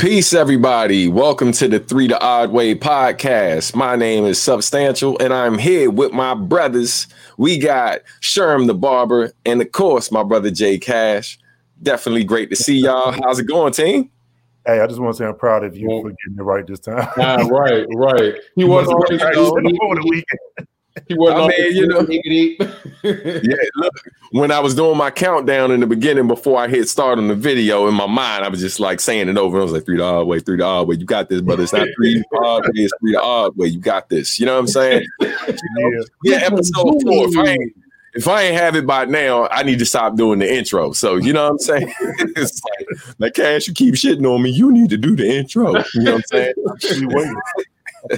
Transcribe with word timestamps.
Peace, 0.00 0.32
everybody. 0.32 1.08
Welcome 1.08 1.52
to 1.52 1.68
the 1.68 1.78
Three 1.78 2.08
the 2.08 2.18
Odd 2.22 2.52
Way 2.52 2.74
podcast. 2.74 3.74
My 3.74 3.96
name 3.96 4.24
is 4.24 4.40
Substantial, 4.40 5.18
and 5.18 5.30
I'm 5.30 5.58
here 5.58 5.90
with 5.90 6.10
my 6.10 6.32
brothers. 6.32 7.06
We 7.36 7.58
got 7.58 8.00
Sherm 8.22 8.66
the 8.66 8.72
Barber, 8.72 9.34
and 9.44 9.60
of 9.60 9.72
course, 9.72 10.10
my 10.10 10.22
brother 10.22 10.50
Jay 10.50 10.78
Cash. 10.78 11.38
Definitely 11.82 12.24
great 12.24 12.48
to 12.48 12.56
see 12.56 12.78
y'all. 12.78 13.12
How's 13.12 13.40
it 13.40 13.44
going, 13.44 13.74
team? 13.74 14.10
Hey, 14.64 14.80
I 14.80 14.86
just 14.86 15.00
want 15.00 15.16
to 15.16 15.22
say 15.22 15.26
I'm 15.26 15.36
proud 15.36 15.64
of 15.64 15.76
you 15.76 15.86
for 15.86 16.08
getting 16.08 16.38
it 16.38 16.42
right 16.44 16.66
this 16.66 16.80
time. 16.80 17.06
Ah, 17.18 17.46
right, 17.50 17.86
right. 17.94 18.34
He 18.56 18.64
wasn't 18.64 18.94
already 18.94 19.16
weekend. 20.08 20.40
He 20.56 20.64
wasn't 21.10 21.40
I 21.40 21.48
mean, 21.48 21.76
you 21.76 21.86
know. 21.86 22.00
know. 22.00 23.40
Yeah, 23.42 23.56
look, 23.76 23.94
when 24.32 24.50
I 24.50 24.58
was 24.60 24.74
doing 24.74 24.96
my 24.96 25.10
countdown 25.10 25.70
in 25.70 25.80
the 25.80 25.86
beginning 25.86 26.26
before 26.26 26.58
I 26.58 26.68
hit 26.68 26.88
start 26.88 27.18
on 27.18 27.28
the 27.28 27.34
video, 27.34 27.86
in 27.88 27.94
my 27.94 28.06
mind, 28.06 28.44
I 28.44 28.48
was 28.48 28.60
just 28.60 28.80
like 28.80 29.00
saying 29.00 29.28
it 29.28 29.38
over. 29.38 29.60
I 29.60 29.62
was 29.62 29.72
like, 29.72 29.84
three 29.84 29.98
the 29.98 30.04
odd 30.04 30.26
way, 30.26 30.40
three 30.40 30.56
the 30.56 30.64
odd 30.64 30.88
way. 30.88 30.96
You 30.96 31.06
got 31.06 31.28
this, 31.28 31.40
brother. 31.40 31.62
It's 31.62 31.72
not 31.72 31.86
three 31.96 32.18
the 32.18 32.38
odd 32.38 32.64
way, 32.64 32.84
it's 32.84 32.92
three 33.00 33.12
the 33.12 33.22
odd 33.22 33.56
way. 33.56 33.68
You 33.68 33.78
got 33.78 34.08
this. 34.08 34.40
You 34.40 34.46
know 34.46 34.54
what 34.54 34.60
I'm 34.60 34.66
saying? 34.66 35.06
You 35.20 35.90
know? 35.90 36.04
Yeah, 36.24 36.36
episode 36.36 37.02
four. 37.02 37.28
If 37.28 37.36
I 37.36 37.48
ain't 37.50 37.76
if 38.14 38.26
I 38.26 38.42
ain't 38.42 38.56
have 38.56 38.74
it 38.76 38.86
by 38.86 39.04
now, 39.04 39.46
I 39.48 39.62
need 39.62 39.78
to 39.78 39.84
stop 39.84 40.16
doing 40.16 40.38
the 40.40 40.52
intro. 40.52 40.92
So 40.92 41.16
you 41.16 41.32
know 41.32 41.44
what 41.44 41.52
I'm 41.52 41.58
saying? 41.58 41.92
it's 42.00 42.60
like, 42.64 43.14
like 43.18 43.34
Cash, 43.34 43.68
you 43.68 43.74
keep 43.74 43.94
shitting 43.94 44.26
on 44.26 44.42
me. 44.42 44.50
You 44.50 44.72
need 44.72 44.90
to 44.90 44.96
do 44.96 45.14
the 45.14 45.28
intro. 45.28 45.72
You 45.94 46.02
know 46.02 46.14
what 46.14 46.14
I'm 46.14 46.22
saying? 46.24 46.54
You 47.00 47.08
waiting. 47.08 47.36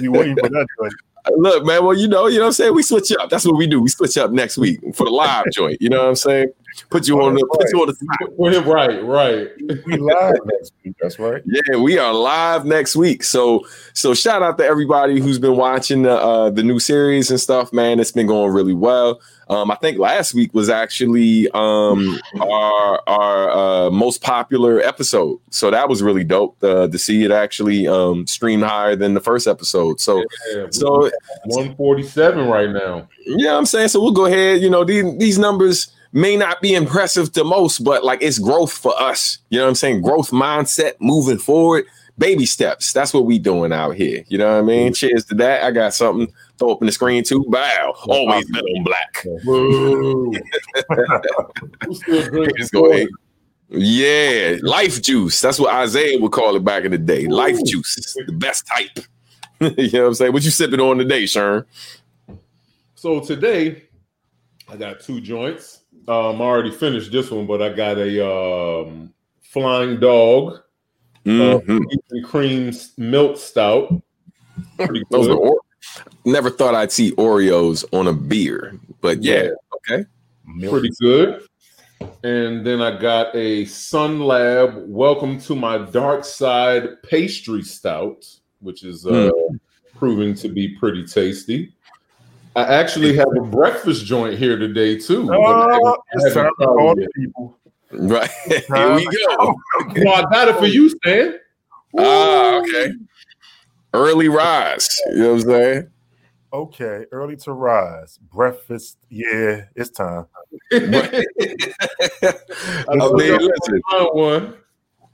You 0.01 0.11
waiting 0.11 0.35
for 0.37 0.49
that 0.49 0.67
joint. 0.79 0.93
Look, 1.31 1.65
man. 1.65 1.85
Well, 1.85 1.97
you 1.97 2.07
know, 2.07 2.27
you 2.27 2.37
know 2.37 2.43
what 2.43 2.47
I'm 2.47 2.53
saying. 2.53 2.75
We 2.75 2.83
switch 2.83 3.11
up. 3.13 3.29
That's 3.29 3.45
what 3.45 3.55
we 3.55 3.67
do. 3.67 3.81
We 3.81 3.89
switch 3.89 4.17
up 4.17 4.31
next 4.31 4.57
week 4.57 4.79
for 4.93 5.05
the 5.05 5.09
live 5.11 5.45
joint. 5.53 5.81
You 5.81 5.89
know 5.89 5.99
what 5.99 6.09
I'm 6.09 6.15
saying? 6.15 6.51
Put 6.89 7.07
you 7.07 7.21
on 7.21 7.35
the 7.35 7.45
put 7.45 7.71
you 7.71 7.81
on 7.81 7.87
the 7.87 7.95
spot. 7.95 8.65
right, 8.65 9.03
right. 9.03 9.49
We 9.85 9.97
live 9.97 10.35
next 10.45 10.73
week. 10.83 10.95
That's 11.01 11.19
right. 11.19 11.41
Yeah, 11.45 11.77
we 11.77 11.97
are 11.97 12.13
live 12.13 12.65
next 12.65 12.95
week. 12.95 13.23
So 13.23 13.65
so 13.93 14.13
shout 14.13 14.41
out 14.41 14.57
to 14.57 14.65
everybody 14.65 15.19
who's 15.19 15.39
been 15.39 15.55
watching 15.55 16.03
the 16.03 16.15
uh, 16.15 16.49
the 16.49 16.63
new 16.63 16.79
series 16.79 17.29
and 17.29 17.39
stuff, 17.39 17.73
man. 17.73 17.99
It's 17.99 18.11
been 18.11 18.27
going 18.27 18.53
really 18.53 18.73
well. 18.73 19.21
Um, 19.49 19.69
I 19.71 19.75
think 19.75 19.99
last 19.99 20.33
week 20.33 20.53
was 20.53 20.69
actually 20.69 21.49
um, 21.53 22.19
our 22.39 23.01
our 23.07 23.51
uh, 23.51 23.91
most 23.91 24.21
popular 24.21 24.79
episode, 24.79 25.39
so 25.49 25.69
that 25.69 25.89
was 25.89 26.01
really 26.01 26.23
dope 26.23 26.63
uh, 26.63 26.87
to 26.87 26.97
see 26.97 27.23
it 27.23 27.31
actually 27.31 27.87
um, 27.87 28.25
streamed 28.25 28.63
higher 28.63 28.95
than 28.95 29.13
the 29.13 29.19
first 29.19 29.47
episode. 29.47 29.99
So, 29.99 30.23
Yeah, 30.53 30.67
so 30.71 31.11
147 31.45 32.47
right 32.47 32.69
now. 32.69 33.07
yeah, 33.25 33.57
I'm 33.57 33.65
saying 33.65 33.89
so. 33.89 34.01
We'll 34.01 34.11
go 34.11 34.25
ahead. 34.25 34.61
You 34.61 34.69
know, 34.69 34.83
these 34.83 35.17
these 35.17 35.37
numbers 35.37 35.91
may 36.13 36.37
not 36.37 36.61
be 36.61 36.75
impressive 36.75 37.31
to 37.33 37.43
most, 37.43 37.83
but 37.83 38.05
like 38.05 38.21
it's 38.21 38.39
growth 38.39 38.71
for 38.71 38.99
us. 39.01 39.39
You 39.49 39.57
know 39.57 39.65
what 39.65 39.69
I'm 39.69 39.75
saying? 39.75 40.01
Growth 40.01 40.31
mindset, 40.31 40.93
moving 40.99 41.39
forward, 41.39 41.85
baby 42.17 42.45
steps. 42.45 42.93
That's 42.93 43.13
what 43.13 43.25
we 43.25 43.39
doing 43.39 43.73
out 43.73 43.95
here. 43.95 44.23
You 44.27 44.37
know 44.37 44.53
what 44.53 44.59
I 44.59 44.61
mean? 44.61 44.87
Mm-hmm. 44.87 44.93
Cheers 44.93 45.25
to 45.25 45.35
that. 45.35 45.63
I 45.63 45.71
got 45.71 45.93
something. 45.93 46.31
Throw 46.57 46.71
up 46.71 46.81
in 46.81 46.85
the 46.85 46.91
screen 46.91 47.23
too. 47.23 47.43
Bow. 47.49 47.95
Always 48.07 48.49
bet 48.51 48.63
on 48.63 48.83
black. 48.83 49.25
Woo. 49.43 50.33
Who's 51.85 52.53
Just 52.57 52.71
go 52.71 52.91
ahead. 52.91 53.07
Yeah, 53.69 54.57
life 54.61 55.01
juice. 55.01 55.41
That's 55.41 55.59
what 55.59 55.73
Isaiah 55.73 56.19
would 56.19 56.31
call 56.31 56.55
it 56.55 56.63
back 56.63 56.85
in 56.85 56.91
the 56.91 56.97
day. 56.99 57.25
Life 57.25 57.63
juice, 57.65 58.15
the 58.27 58.31
best 58.33 58.67
type. 58.67 59.05
you 59.77 59.91
know 59.93 60.01
what 60.01 60.07
I'm 60.09 60.13
saying? 60.13 60.33
What 60.33 60.43
you 60.43 60.51
sipping 60.51 60.79
on 60.79 60.99
today, 60.99 61.23
Sherm? 61.23 61.65
So 62.93 63.19
today, 63.19 63.85
I 64.69 64.77
got 64.77 64.99
two 64.99 65.21
joints. 65.21 65.82
Um, 66.07 66.41
I 66.41 66.45
already 66.45 66.71
finished 66.71 67.11
this 67.11 67.31
one, 67.31 67.47
but 67.47 67.61
I 67.61 67.69
got 67.69 67.97
a 67.97 68.25
um, 68.27 69.13
Flying 69.41 69.99
Dog 69.99 70.53
uh, 71.25 71.29
Mhm. 71.29 71.89
peach 71.89 71.99
and 72.11 72.25
cream 72.25 72.73
milk 72.97 73.37
stout. 73.37 74.01
Those 75.09 75.27
are 75.29 75.35
or- 75.37 75.61
never 76.25 76.49
thought 76.49 76.75
I'd 76.75 76.91
see 76.91 77.11
Oreos 77.13 77.85
on 77.93 78.07
a 78.07 78.13
beer, 78.13 78.77
but 79.01 79.23
yeah, 79.23 79.49
okay. 79.75 80.05
pretty 80.69 80.89
good. 80.99 81.43
And 82.23 82.65
then 82.65 82.81
I 82.81 82.99
got 82.99 83.33
a 83.35 83.63
Sun 83.65 84.19
Lab 84.19 84.83
Welcome 84.87 85.39
to 85.41 85.55
My 85.55 85.77
Dark 85.77 86.25
Side 86.25 87.01
pastry 87.03 87.61
stout, 87.61 88.25
which 88.59 88.83
is 88.83 89.05
uh, 89.05 89.31
proving 89.95 90.33
to 90.35 90.49
be 90.49 90.75
pretty 90.77 91.05
tasty. 91.05 91.72
I 92.55 92.63
actually 92.63 93.15
have 93.15 93.27
a 93.35 93.41
breakfast 93.41 94.05
joint 94.05 94.37
here 94.37 94.57
today 94.57 94.97
too. 94.97 95.29
Oh, 95.31 95.97
it's 96.11 96.33
time 96.33 96.45
to 96.45 96.51
tried 96.55 96.67
call 96.67 96.95
the 96.95 97.09
people. 97.15 97.57
Right. 97.91 98.29
Here 98.47 98.95
we 98.95 99.05
go. 99.05 99.55
well, 99.97 100.15
I 100.15 100.25
got 100.31 100.47
it 100.47 100.57
for 100.57 100.65
you, 100.65 100.89
Stan. 100.89 101.35
Ah, 101.97 102.59
okay. 102.59 102.91
Early 103.93 104.29
rise. 104.29 104.89
You 105.11 105.17
know 105.17 105.33
what 105.33 105.41
I'm 105.41 105.41
saying? 105.41 105.89
Okay, 106.51 107.05
early 107.11 107.35
to 107.37 107.51
rise. 107.51 108.17
Breakfast. 108.17 108.97
Yeah, 109.09 109.65
it's 109.75 109.89
time. 109.89 110.25
I 110.71 110.77
mean, 113.13 113.37
listen, 113.37 113.81
one. 114.13 114.55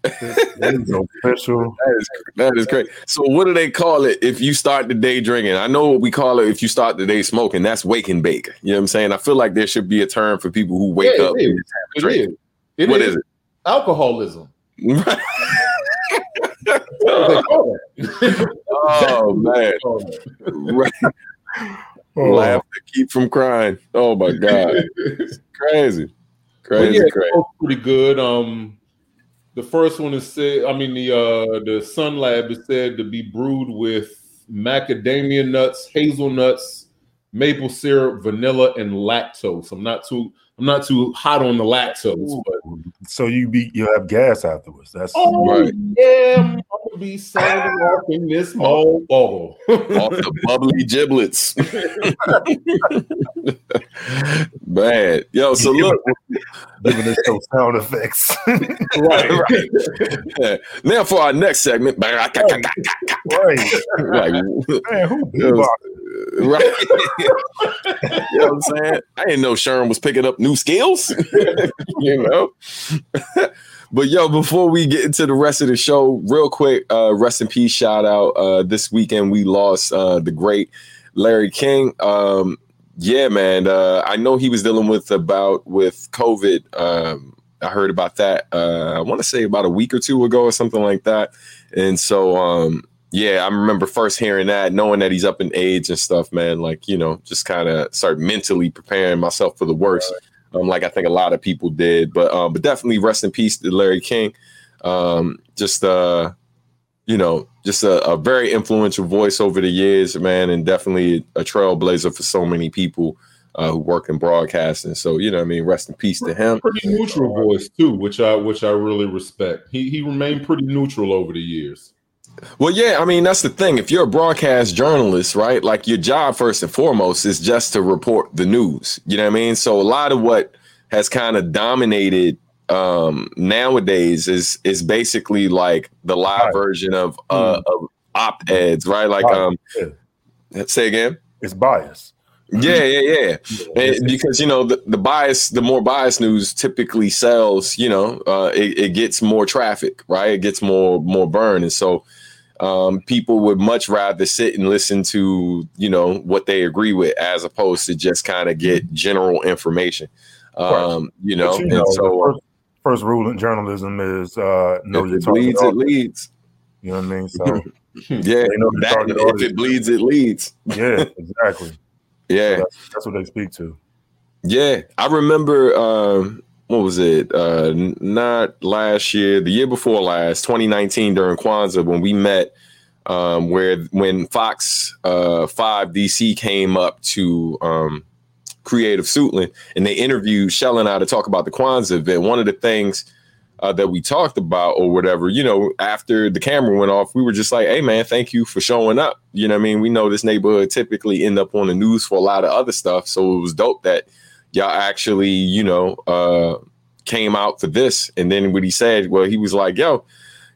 That 0.04 0.76
is 0.82 0.90
official. 1.24 1.76
that 1.86 1.96
is 2.00 2.10
that 2.38 2.54
is 2.58 2.66
great. 2.68 2.88
So, 3.06 3.22
what 3.24 3.46
do 3.46 3.54
they 3.54 3.70
call 3.70 4.06
it 4.06 4.18
if 4.22 4.40
you 4.40 4.54
start 4.54 4.88
the 4.88 4.94
day 4.94 5.20
drinking? 5.20 5.56
I 5.56 5.68
know 5.68 5.90
what 5.90 6.02
we 6.02 6.10
call 6.12 6.40
it 6.40 6.48
if 6.48 6.62
you 6.62 6.68
start 6.70 6.98
the 6.98 7.06
day 7.06 7.22
smoking. 7.22 7.64
That's 7.64 7.84
wake 7.84 8.08
and 8.08 8.24
bake. 8.24 8.48
You 8.62 8.72
know 8.72 8.78
what 8.78 8.80
I'm 8.84 8.88
saying? 8.88 9.12
I 9.12 9.18
feel 9.18 9.36
like 9.36 9.54
there 9.56 9.68
should 9.68 9.90
be 9.90 10.02
a 10.02 10.08
term 10.08 10.40
for 10.40 10.50
people 10.50 10.78
who 10.78 10.92
wake 10.92 11.18
Yeah, 11.18 11.26
up. 11.26 11.36
it 11.38 11.44
is. 11.44 11.64
have 12.02 12.06
a 12.12 12.28
It 12.78 12.90
what 12.90 13.02
is. 13.02 13.10
is 13.10 13.16
it? 13.18 13.24
alcoholism. 13.66 14.48
Right. 14.82 15.20
They 16.66 16.80
call 17.42 17.78
it. 17.98 18.50
oh 18.72 19.34
man, 19.34 19.74
it. 19.74 20.54
right. 20.54 21.14
Oh, 22.16 22.22
Laugh 22.32 22.62
to 22.62 22.82
keep 22.94 23.12
from 23.12 23.30
crying. 23.30 23.78
Oh 23.94 24.16
my 24.16 24.32
god, 24.32 24.76
crazy, 25.54 26.06
But 26.64 26.68
crazy, 26.68 26.96
yeah, 26.98 27.10
crazy. 27.12 27.32
pretty 27.60 27.82
good. 27.82 28.20
Um, 28.20 28.78
the 29.56 29.64
first 29.64 30.00
one 30.00 30.14
is 30.14 30.32
said. 30.32 30.66
I 30.66 30.74
mean, 30.74 30.94
the 30.94 31.12
uh, 31.12 31.60
the 31.66 31.82
Sun 31.82 32.18
Lab 32.18 32.52
is 32.52 32.66
said 32.66 32.98
to 32.98 33.04
be 33.04 33.22
brewed 33.24 33.70
with 33.70 34.44
macadamia 34.52 35.48
nuts, 35.48 35.88
hazelnuts, 35.94 36.88
maple 37.34 37.70
syrup, 37.70 38.24
vanilla, 38.24 38.74
and 38.74 38.92
lactose. 38.92 39.72
I'm 39.72 39.84
not 39.84 40.08
too. 40.08 40.32
I'm 40.58 40.66
not 40.66 40.86
too 40.86 41.14
hot 41.14 41.42
on 41.42 41.58
the 41.58 41.64
lactose, 41.64 42.44
but 42.46 43.10
so 43.10 43.28
you 43.28 43.48
be 43.48 43.72
you 43.74 43.90
have 43.96 44.08
gas 44.08 44.44
afterwards. 44.44 44.92
That's 44.92 45.14
oh 45.16 45.48
Right. 45.48 45.74
yeah, 45.98 46.36
I'm 46.42 46.62
gonna 46.90 47.00
be 47.00 47.18
sounding 47.18 47.78
off 47.78 48.04
in 48.10 48.28
this 48.28 48.54
mole 48.54 49.00
bubble. 49.08 49.58
Off 49.70 50.12
the 50.12 50.42
bubbly 50.44 50.84
giblets. 50.84 51.56
Bad. 54.68 55.26
Yo, 55.32 55.54
so 55.54 55.72
look, 55.72 56.02
giving 56.84 57.08
us 57.08 57.18
those 57.26 57.46
sound 57.54 57.78
effects. 57.78 58.36
right. 58.48 59.30
right. 60.40 60.60
now 60.84 61.04
for 61.04 61.22
our 61.22 61.34
next 61.34 61.62
segment. 61.62 61.98
right. 62.00 62.30
right. 64.00 64.32
Man, 64.32 65.08
who 65.08 65.32
Yes. 65.34 65.52
bebop? 65.52 65.68
right. 66.40 66.74
you 68.32 68.40
know 68.40 68.48
what 68.48 68.54
I'm 68.54 68.62
saying? 68.62 69.02
I 69.18 69.26
didn't 69.26 69.42
know 69.42 69.56
Sharon 69.56 69.90
was 69.90 70.00
picking 70.00 70.26
up 70.26 70.40
new 70.40 70.56
skills. 70.56 71.10
you 72.00 72.24
know. 72.24 72.52
but 73.92 74.08
yo, 74.08 74.30
before 74.30 74.70
we 74.70 74.86
get 74.88 75.06
into 75.06 75.26
the 75.26 75.34
rest 75.34 75.62
of 75.62 75.68
the 75.68 75.76
show, 75.76 76.22
real 76.28 76.50
quick, 76.50 76.86
uh, 76.92 77.14
rest 77.14 77.42
in 77.42 77.48
peace, 77.48 77.72
shout 77.72 78.06
out. 78.06 78.30
Uh, 78.32 78.64
this 78.64 78.92
weekend 78.92 79.32
we 79.32 79.44
lost 79.44 79.92
uh 79.92 80.20
the 80.20 80.32
great 80.32 80.70
Larry 81.16 81.50
King. 81.52 81.94
Um, 82.00 82.58
yeah, 83.02 83.30
man. 83.30 83.66
Uh, 83.66 84.04
I 84.06 84.18
know 84.18 84.36
he 84.36 84.50
was 84.50 84.62
dealing 84.62 84.88
with 84.88 85.10
about 85.10 85.66
with 85.66 86.10
COVID. 86.12 86.78
Um, 86.78 87.34
I 87.62 87.68
heard 87.68 87.90
about 87.90 88.18
that. 88.18 88.48
Uh, 88.52 88.92
I 88.94 89.00
want 89.00 89.20
to 89.20 89.24
say 89.24 89.44
about 89.44 89.64
a 89.64 89.70
week 89.70 89.94
or 89.94 90.00
two 90.00 90.26
ago 90.26 90.44
or 90.44 90.52
something 90.52 90.82
like 90.82 91.04
that. 91.06 91.32
And 91.76 91.98
so, 91.98 92.36
um, 92.36 92.84
yeah, 93.12 93.46
I 93.46 93.48
remember 93.48 93.86
first 93.86 94.20
hearing 94.20 94.48
that, 94.48 94.74
knowing 94.74 95.00
that 95.00 95.14
he's 95.14 95.24
up 95.24 95.40
in 95.40 95.50
age 95.56 95.90
and 95.90 95.98
stuff, 95.98 96.34
man. 96.34 96.60
Like, 96.60 96.90
you 96.90 96.98
know, 96.98 97.22
just 97.24 97.46
kind 97.46 97.70
of 97.70 97.94
start 97.96 98.20
mentally 98.20 98.70
preparing 98.70 99.20
myself 99.20 99.58
for 99.58 99.66
the 99.66 99.74
worst. 99.74 100.14
Um, 100.54 100.68
like 100.68 100.84
I 100.84 100.90
think 100.90 101.08
a 101.08 101.12
lot 101.12 101.32
of 101.32 101.42
people 101.42 101.70
did, 101.70 102.12
but 102.14 102.34
um, 102.34 102.52
but 102.52 102.64
definitely 102.64 102.98
rest 102.98 103.24
in 103.24 103.32
peace 103.32 103.58
to 103.60 103.72
Larry 103.72 104.02
King. 104.02 104.34
Um, 104.84 105.40
just 105.56 105.86
uh, 105.86 106.34
you 107.10 107.18
know, 107.18 107.48
just 107.66 107.84
a, 107.84 108.08
a 108.08 108.16
very 108.16 108.52
influential 108.52 109.04
voice 109.04 109.42
over 109.42 109.60
the 109.60 109.68
years, 109.68 110.16
man, 110.20 110.52
and 110.52 110.64
definitely 110.64 111.26
a 111.36 111.42
trailblazer 111.42 112.16
for 112.16 112.22
so 112.22 112.46
many 112.46 112.70
people 112.70 113.18
uh, 113.56 113.72
who 113.72 113.80
work 113.80 114.10
in 114.10 114.20
broadcasting. 114.20 114.94
So, 114.94 115.18
you 115.18 115.32
know, 115.32 115.38
what 115.38 115.46
I 115.46 115.48
mean, 115.48 115.64
rest 115.64 115.90
in 115.90 115.96
peace 115.96 116.20
to 116.22 116.36
him. 116.36 116.60
pretty 116.60 116.88
neutral 116.88 117.34
voice 117.34 117.68
too, 117.68 117.90
which 117.90 118.20
I 118.20 118.36
which 118.36 118.64
I 118.64 118.70
really 118.70 119.08
respect. 119.08 119.70
He 119.72 119.90
he 119.90 120.04
remained 120.04 120.46
pretty 120.46 120.68
neutral 120.68 121.12
over 121.12 121.34
the 121.34 121.40
years. 121.40 121.94
Well, 122.60 122.72
yeah, 122.72 123.00
I 123.00 123.06
mean, 123.06 123.24
that's 123.24 123.42
the 123.42 123.50
thing. 123.50 123.80
If 123.80 123.90
you're 123.90 124.04
a 124.04 124.08
broadcast 124.08 124.76
journalist, 124.76 125.34
right, 125.34 125.64
like 125.64 125.88
your 125.88 125.98
job 125.98 126.36
first 126.36 126.62
and 126.62 126.72
foremost 126.72 127.26
is 127.26 127.40
just 127.40 127.74
to 127.74 127.82
report 127.82 128.36
the 128.36 128.46
news. 128.46 129.00
You 129.08 129.18
know 129.18 129.24
what 129.24 129.32
I 129.32 129.34
mean? 129.34 129.56
So 129.56 129.82
a 129.82 129.84
lot 129.84 130.12
of 130.12 130.22
what 130.22 130.54
has 130.92 131.10
kind 131.10 131.36
of 131.38 131.52
dominated 131.52 132.38
um, 132.72 133.30
nowadays 133.38 134.28
is 134.28 134.60
is 134.64 134.84
basically 134.84 135.48
like 135.48 135.90
the 136.04 136.16
live 136.18 136.46
Right. 136.46 136.54
version 136.54 136.94
of 136.94 137.20
uh, 137.30 137.62
of 137.66 137.88
op 138.16 138.44
eds, 138.50 138.86
right? 138.86 139.10
Like 139.10 139.26
Right. 139.26 139.38
um, 139.38 139.58
Yeah. 139.78 140.64
say 140.68 140.88
again. 140.88 141.18
It's 141.42 141.54
bias. 141.54 142.14
Yeah, 142.52 142.84
yeah, 142.84 143.38
yeah. 143.76 144.00
Because 144.06 144.40
you 144.40 144.48
know 144.48 144.64
the, 144.64 144.82
the 144.88 144.98
bias, 144.98 145.50
the 145.50 145.62
more 145.62 145.82
bias 145.82 146.20
news 146.20 146.54
typically 146.54 147.10
sells. 147.12 147.78
You 147.78 147.90
know, 147.90 148.22
uh, 148.26 148.52
it, 148.56 148.78
it 148.78 148.90
gets 148.96 149.22
more 149.22 149.46
traffic, 149.46 150.02
right? 150.08 150.32
It 150.32 150.42
gets 150.42 150.62
more 150.62 151.00
more 151.02 151.30
burn, 151.30 151.62
and 151.62 151.72
so 151.72 152.04
um, 152.60 153.02
people 153.02 153.40
would 153.42 153.60
much 153.60 153.88
rather 153.88 154.26
sit 154.26 154.56
and 154.58 154.68
listen 154.68 155.04
to 155.04 155.68
you 155.78 155.90
know 155.90 156.16
what 156.20 156.48
they 156.48 156.64
agree 156.64 156.92
with 156.94 157.16
as 157.20 157.44
opposed 157.44 157.86
to 157.86 157.96
just 157.96 158.26
kind 158.26 158.50
of 158.50 158.58
get 158.58 158.92
general 158.94 159.42
information. 159.44 160.10
Um, 160.58 161.12
you 161.24 161.36
know, 161.36 161.54
you 161.58 161.62
and 161.66 161.70
know, 161.70 161.86
so 161.92 162.40
first, 162.84 163.04
rule 163.04 163.30
in 163.30 163.38
journalism 163.38 164.00
is 164.00 164.38
uh, 164.38 164.80
know 164.86 165.06
if 165.06 165.10
your 165.10 165.18
it 165.20 165.24
target 165.24 165.34
bleeds, 165.34 165.62
it 165.62 165.76
leads. 165.76 166.32
You 166.82 166.92
know 166.92 166.98
what 167.02 167.06
I 167.06 167.08
mean? 167.08 167.28
So 167.30 167.46
Yeah, 168.10 168.44
They 168.44 168.58
know 168.58 168.72
that, 168.82 169.06
if 169.10 169.18
audience. 169.18 169.42
it 169.42 169.56
bleeds, 169.56 169.90
it 169.90 170.02
leads. 170.02 170.54
yeah, 170.66 171.06
exactly. 171.18 171.72
Yeah. 172.30 172.58
That's, 172.58 172.90
that's 172.94 173.06
what 173.06 173.16
they 173.16 173.26
speak 173.26 173.52
to. 173.54 173.78
Yeah, 174.44 174.82
I 174.98 175.08
remember. 175.08 175.76
Um, 175.76 176.44
what 176.68 176.84
was 176.84 177.00
it? 177.00 177.34
Uh, 177.34 177.74
not 178.00 178.64
last 178.64 179.16
year, 179.16 179.42
the 179.42 179.50
year 179.50 179.66
before 179.66 180.02
last, 180.02 180.46
2019, 180.46 181.16
during 181.16 181.36
Kwanzaa, 181.36 181.84
when 181.84 182.00
we 182.00 182.14
met, 182.14 182.54
um, 183.08 183.50
where 183.50 183.86
when 183.86 184.28
Fox 184.28 184.96
uh, 185.04 185.48
Five 185.48 185.90
DC 185.90 186.38
came 186.38 186.78
up 186.78 187.02
to 187.02 187.58
um, 187.62 188.06
Creative 188.70 189.06
Suitland 189.06 189.52
and 189.76 189.86
they 189.86 189.94
interviewed 189.94 190.54
Shell 190.54 190.78
and 190.78 190.88
I 190.88 191.00
to 191.00 191.06
talk 191.06 191.26
about 191.28 191.46
the 191.46 191.52
Kwanzaa 191.52 191.98
event. 191.98 192.22
One 192.22 192.40
of 192.40 192.46
the 192.46 192.54
things 192.54 193.06
uh, 193.62 193.74
that 193.74 193.90
we 193.90 194.00
talked 194.00 194.38
about, 194.38 194.72
or 194.74 194.92
whatever, 194.92 195.28
you 195.28 195.44
know, 195.44 195.74
after 195.80 196.30
the 196.30 196.40
camera 196.40 196.78
went 196.78 196.92
off, 196.92 197.14
we 197.14 197.22
were 197.22 197.32
just 197.32 197.52
like, 197.52 197.68
"Hey, 197.68 197.82
man, 197.82 198.06
thank 198.06 198.32
you 198.32 198.46
for 198.46 198.62
showing 198.62 199.00
up." 199.00 199.20
You 199.34 199.48
know, 199.48 199.56
I 199.56 199.58
mean, 199.58 199.82
we 199.82 199.90
know 199.90 200.10
this 200.10 200.24
neighborhood 200.24 200.70
typically 200.70 201.26
end 201.26 201.38
up 201.38 201.54
on 201.54 201.68
the 201.68 201.76
news 201.76 202.06
for 202.06 202.18
a 202.18 202.22
lot 202.22 202.46
of 202.46 202.52
other 202.52 202.72
stuff, 202.72 203.08
so 203.08 203.38
it 203.38 203.42
was 203.42 203.54
dope 203.54 203.84
that 203.84 204.08
y'all 204.52 204.70
actually, 204.70 205.30
you 205.30 205.64
know, 205.64 205.96
uh, 206.08 206.56
came 207.06 207.36
out 207.36 207.60
for 207.60 207.68
this. 207.68 208.10
And 208.16 208.32
then 208.32 208.54
what 208.54 208.64
he 208.64 208.72
said, 208.72 209.10
well, 209.10 209.24
he 209.24 209.38
was 209.38 209.54
like, 209.54 209.78
"Yo." 209.78 210.06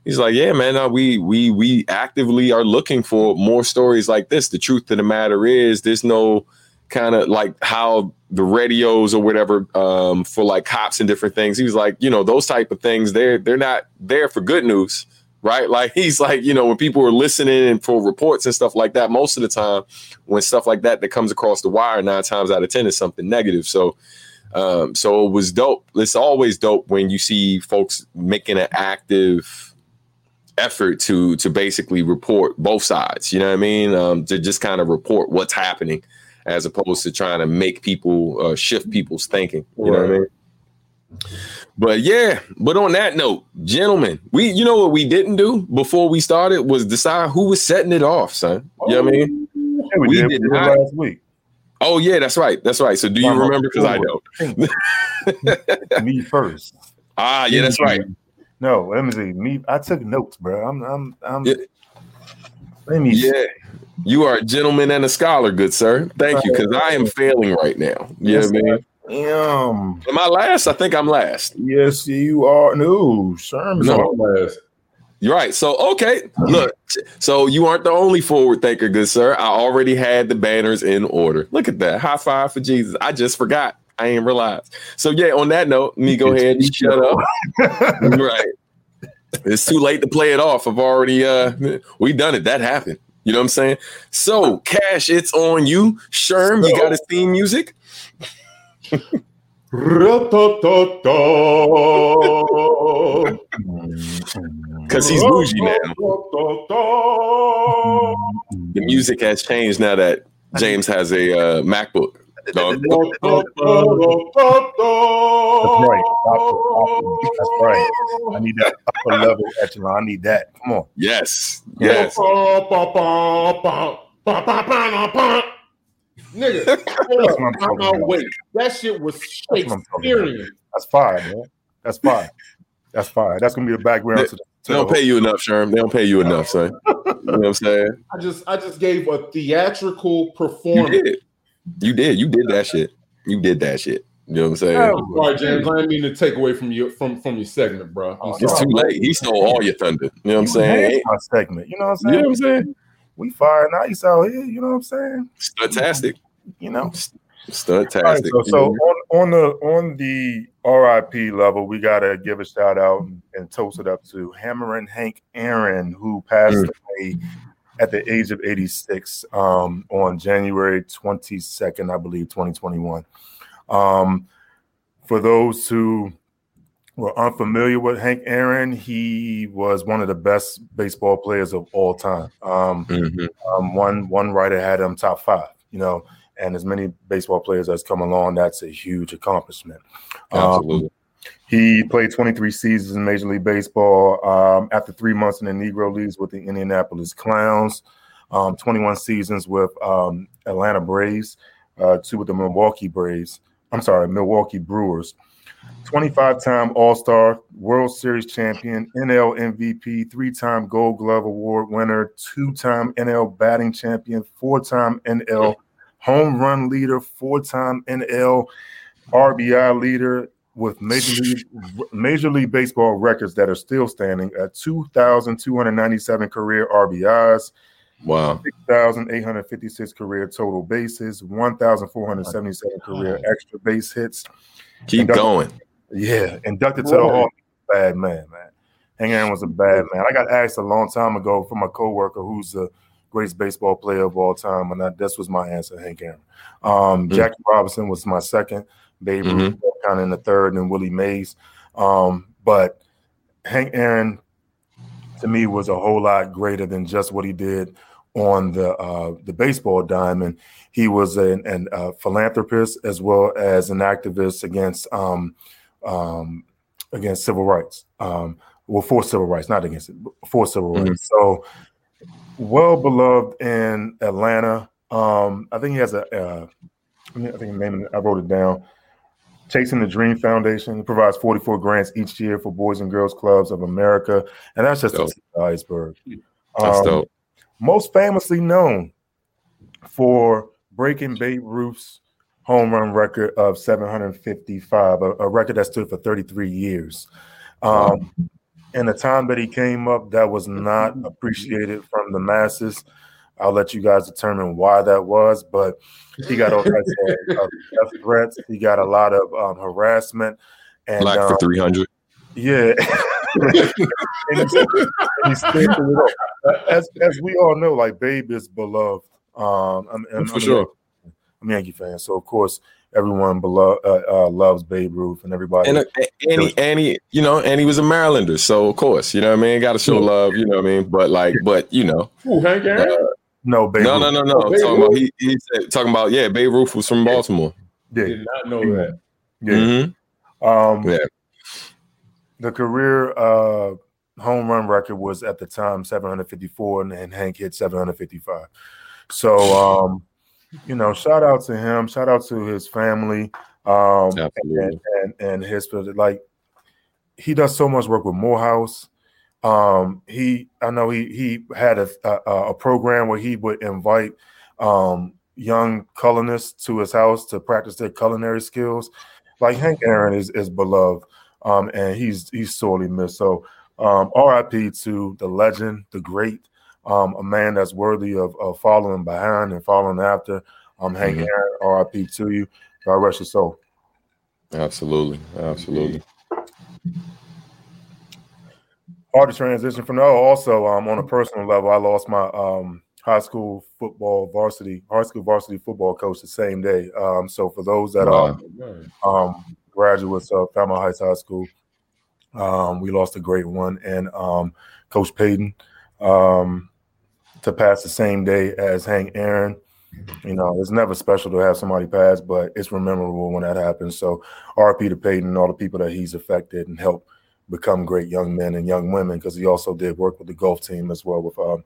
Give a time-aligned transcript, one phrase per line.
[0.05, 0.91] He's like, yeah, man.
[0.91, 4.49] We we we actively are looking for more stories like this.
[4.49, 6.45] The truth of the matter is, there's no
[6.93, 11.57] kind of like how the radios or whatever um, for like cops and different things.
[11.57, 13.13] He was like, you know, those type of things.
[13.13, 15.05] They're they're not there for good news,
[15.41, 15.69] right?
[15.73, 18.93] Like he's like, you know, when people are listening and for reports and stuff like
[18.93, 19.83] that, most of the time,
[20.25, 22.95] when stuff like that that comes across the wire, nine times out of ten is
[22.95, 23.65] something negative.
[23.65, 23.97] So.
[24.55, 25.89] Um, so it was dope.
[25.95, 29.73] It's always dope when you see folks making an active
[30.59, 33.33] effort to to basically report both sides.
[33.33, 33.95] You know what I mean?
[33.95, 36.03] Um, to just kind of report what's happening,
[36.45, 39.65] as opposed to trying to make people uh, shift people's thinking.
[39.77, 40.27] You know what I mean?
[41.77, 46.09] But yeah, but on that note, gentlemen, we you know what we didn't do before
[46.09, 48.69] we started was decide who was setting it off, son.
[48.87, 49.47] You know what I mean?
[49.55, 50.77] Yeah, we, We did, did not.
[50.77, 51.19] last week.
[51.81, 52.63] Oh yeah, that's right.
[52.63, 52.97] That's right.
[52.97, 53.69] So do you remember?
[53.69, 56.03] Because I don't.
[56.03, 56.75] Me first.
[57.15, 58.01] Ah, yeah, that's right.
[58.59, 59.33] No, let me see.
[59.33, 60.67] Me, I took notes, bro.
[60.67, 61.45] I'm, I'm, I'm.
[61.45, 61.53] Yeah.
[62.87, 63.11] Let me.
[63.11, 63.43] Yeah.
[64.05, 66.09] You are a gentleman and a scholar, good sir.
[66.17, 68.09] Thank you, because I am failing right now.
[68.19, 68.85] You know what I mean?
[69.29, 70.01] Um.
[70.07, 70.67] Am I last?
[70.67, 71.53] I think I'm last.
[71.57, 72.75] Yes, you are.
[72.75, 73.97] No, Sherman's No.
[74.17, 74.59] Last.
[75.19, 75.53] You're right.
[75.53, 76.73] So okay, look.
[77.19, 79.35] So you aren't the only forward thinker, good sir.
[79.35, 81.47] I already had the banners in order.
[81.51, 82.01] Look at that.
[82.01, 82.95] High five for Jesus.
[82.99, 83.77] I just forgot.
[83.97, 84.75] I ain't realized.
[84.97, 87.19] So yeah, on that note, me go ahead and shut up.
[88.01, 88.47] right.
[89.45, 90.67] It's too late to play it off.
[90.67, 91.53] I've already uh
[91.99, 92.43] we done it.
[92.43, 92.99] That happened.
[93.23, 93.77] You know what I'm saying?
[94.11, 95.99] So Cash, it's on you.
[96.11, 97.75] Sherm, you got his theme music?
[104.83, 105.77] Because he's bougie now.
[108.73, 110.23] The music has changed now that
[110.57, 112.17] James has a uh, MacBook.
[112.51, 112.81] Dog.
[112.81, 112.91] That's
[115.87, 116.03] right.
[117.37, 117.89] That's right.
[118.35, 120.03] I need that upper level echelon.
[120.03, 120.51] I need that.
[120.61, 120.85] Come on.
[120.95, 121.61] Yes.
[121.79, 122.15] Yes.
[126.35, 128.25] Nigga, That's what I'm talking wait.
[128.53, 130.03] That shit was That's what I'm talking about.
[130.03, 130.51] Shakespearean.
[130.73, 131.43] That's fire, man.
[131.83, 132.29] That's fire.
[132.91, 133.39] That's fire.
[133.39, 134.43] That's gonna be the background to the.
[134.65, 135.71] They don't the pay you enough, Sherm.
[135.71, 136.71] They don't pay you enough, son.
[136.87, 136.93] You
[137.23, 138.03] know what I'm saying?
[138.13, 141.17] I just I just gave a theatrical You performance.
[141.77, 141.87] Did.
[141.87, 142.19] You did.
[142.19, 142.91] You did that shit.
[143.25, 144.05] You did that shit.
[144.27, 144.77] You know what I'm saying?
[144.81, 145.67] Oh, All right, James.
[145.67, 148.17] I didn't mean to take away from your from from your segment, bro.
[148.21, 148.65] I'm It's sorry.
[148.65, 149.01] too late.
[149.01, 150.05] He stole all your thunder.
[150.05, 151.01] You know what I'm saying?
[151.05, 151.69] my segment.
[151.69, 152.13] You know what I'm saying?
[152.15, 152.31] You know what?
[152.31, 152.75] I'm saying?
[153.15, 154.43] We fire nice out here.
[154.45, 155.29] You know what I'm saying?
[155.59, 156.15] Fantastic.
[156.59, 156.83] You know.
[156.83, 158.31] All right, Fantastic.
[158.31, 163.01] so, so on, on the on the RIP level, we gotta give a shout out
[163.01, 166.69] and, and toast it up to Hammerin' Hank Aaron, who passed Mm.
[166.99, 167.17] away
[167.79, 173.05] at the age of 86 um, on January 22nd, I believe, 2021.
[173.69, 174.27] Um,
[175.07, 176.13] for those who
[176.95, 181.95] were unfamiliar with Hank Aaron, he was one of the best baseball players of all
[181.95, 182.31] time.
[182.41, 183.27] Um, Mhm.
[183.57, 186.05] um, one one writer had him top five, you know,
[186.39, 189.81] and as many baseball players as come along, that's a huge accomplishment.
[190.31, 190.91] Um, Absolutely.
[191.53, 194.25] He played 23 seasons in Major League Baseball.
[194.27, 197.83] Um, after three months in the Negro Leagues with the Indianapolis Clowns,
[198.31, 201.37] um, 21 seasons with um, Atlanta Braves,
[201.77, 203.39] uh, two with the Milwaukee Braves.
[203.71, 205.13] I'm sorry, Milwaukee Brewers.
[205.85, 212.13] 25 time All Star, World Series champion, NL MVP, three time Gold Glove Award winner,
[212.17, 215.53] two time NL batting champion, four time NL
[215.99, 218.47] home run leader, four time NL
[219.11, 221.45] RBI leader, with major league
[221.91, 227.51] major league baseball records that are still standing at 2,297 career RBIs.
[228.05, 228.41] Wow.
[228.43, 234.25] 6,856 career total bases, 1,477 career extra base hits.
[234.87, 235.51] Keep inducted, going.
[235.91, 237.29] Yeah, inducted to the Hall.
[237.69, 238.49] Bad man, man.
[238.99, 240.03] Hank Aaron was a bad man.
[240.07, 242.69] I got asked a long time ago from a coworker who's the
[243.09, 246.19] greatest baseball player of all time, and that, this was my answer, Hank Aaron.
[246.61, 247.15] Um, mm-hmm.
[247.15, 248.65] Jackie Robinson was my second.
[249.01, 249.39] Babe mm-hmm.
[249.39, 251.35] kind of in the third, and Willie Mays.
[251.75, 252.81] Um, but
[253.45, 254.19] Hank Aaron,
[255.21, 257.75] to me, was a whole lot greater than just what he did
[258.13, 260.39] on the uh, the baseball diamond.
[260.71, 265.35] He was an, an uh, philanthropist as well as an activist against um,
[265.85, 266.45] um,
[266.91, 267.85] against civil rights.
[267.99, 268.37] Um,
[268.67, 269.95] well, for civil rights, not against it,
[270.27, 270.89] for civil mm-hmm.
[270.89, 271.09] rights.
[271.09, 271.45] So,
[272.37, 274.69] well beloved in Atlanta.
[274.89, 276.07] Um, I think he has a.
[276.15, 276.47] Uh,
[277.15, 278.63] I think name I wrote it down.
[279.53, 280.83] Chasing the Dream Foundation.
[280.83, 284.95] Provides 44 grants each year for Boys and Girls Clubs of America, and that's just
[284.95, 285.95] the iceberg.
[286.57, 287.11] That's um, dope.
[287.59, 288.91] Most famously known
[289.87, 291.99] for breaking Babe Ruth's
[292.41, 297.07] home run record of 755, a, a record that stood for 33 years.
[297.61, 298.11] Um,
[298.73, 302.83] in the time that he came up, that was not appreciated from the masses.
[303.39, 305.79] I'll let you guys determine why that was, but
[306.27, 306.95] he got all types
[307.29, 308.37] of, of death threats.
[308.47, 310.39] He got a lot of um, harassment.
[310.87, 311.87] And, Black um, for 300.
[312.35, 312.73] Yeah.
[313.35, 314.49] and
[315.25, 315.67] he's, he's
[316.69, 319.05] as, as we all know, like Babe is beloved.
[319.35, 320.67] Um, I'm, I'm, for I'm sure.
[321.41, 322.61] I'm a Yankee fan, so of course
[322.95, 325.69] everyone below uh, uh, loves Babe Ruth and everybody.
[325.69, 325.83] And, uh,
[326.29, 329.21] and, he, and he, you know, and he was a Marylander, so of course, you
[329.21, 331.35] know, what I mean, got to show love, you know, what I mean, but like,
[331.43, 333.07] but you know, Ooh, Hank Aaron.
[333.43, 334.57] No, Babe no, no, no, no, no.
[334.57, 337.53] talking about he, he said, talking about yeah, Babe Ruth was from Baltimore.
[337.93, 338.05] Yeah.
[338.05, 338.99] Did not know that.
[339.41, 339.53] Yeah.
[339.53, 340.47] Mm-hmm.
[340.47, 340.97] Um, yeah.
[342.39, 343.75] The career uh,
[344.19, 348.47] home run record was at the time 754, and, and Hank hit 755.
[349.11, 350.03] So, um,
[350.65, 351.87] you know, shout out to him.
[351.87, 353.31] Shout out to his family.
[353.65, 356.21] Um, and, and, and his like
[357.17, 358.89] he does so much work with Morehouse.
[359.43, 364.13] Um, he I know he he had a, a, a program where he would invite
[364.59, 368.89] um, young colonists to his house to practice their culinary skills.
[369.41, 371.05] Like Hank Aaron is is beloved,
[371.41, 373.17] um, and he's he's sorely missed.
[373.17, 373.45] So
[373.79, 374.71] um, R.I.P.
[374.71, 376.47] to the legend, the great,
[376.85, 380.41] um, a man that's worthy of, of, following behind and following after.
[380.79, 381.25] Um, Hank mm-hmm.
[381.63, 382.47] Aaron, RIP to you.
[382.85, 383.59] God rest your soul.
[384.53, 386.03] Absolutely, absolutely.
[389.15, 389.99] Hard to transition from.
[389.99, 394.81] Oh, also, um, on a personal level, I lost my um high school football varsity,
[394.89, 396.89] high school varsity football coach the same day.
[396.97, 398.39] Um, so for those that wow.
[399.03, 401.45] are um graduates of Falmouth Heights High School,
[402.33, 404.53] um, we lost a great one, and um,
[404.89, 405.53] Coach Payton,
[405.99, 406.69] um,
[407.41, 409.57] to pass the same day as Hank Aaron.
[410.23, 413.97] You know, it's never special to have somebody pass, but it's memorable when that happens.
[413.97, 414.23] So,
[414.57, 417.07] RP to Payton and all the people that he's affected and helped
[417.49, 420.61] become great young men and young women because he also did work with the golf
[420.61, 421.63] team as well with um.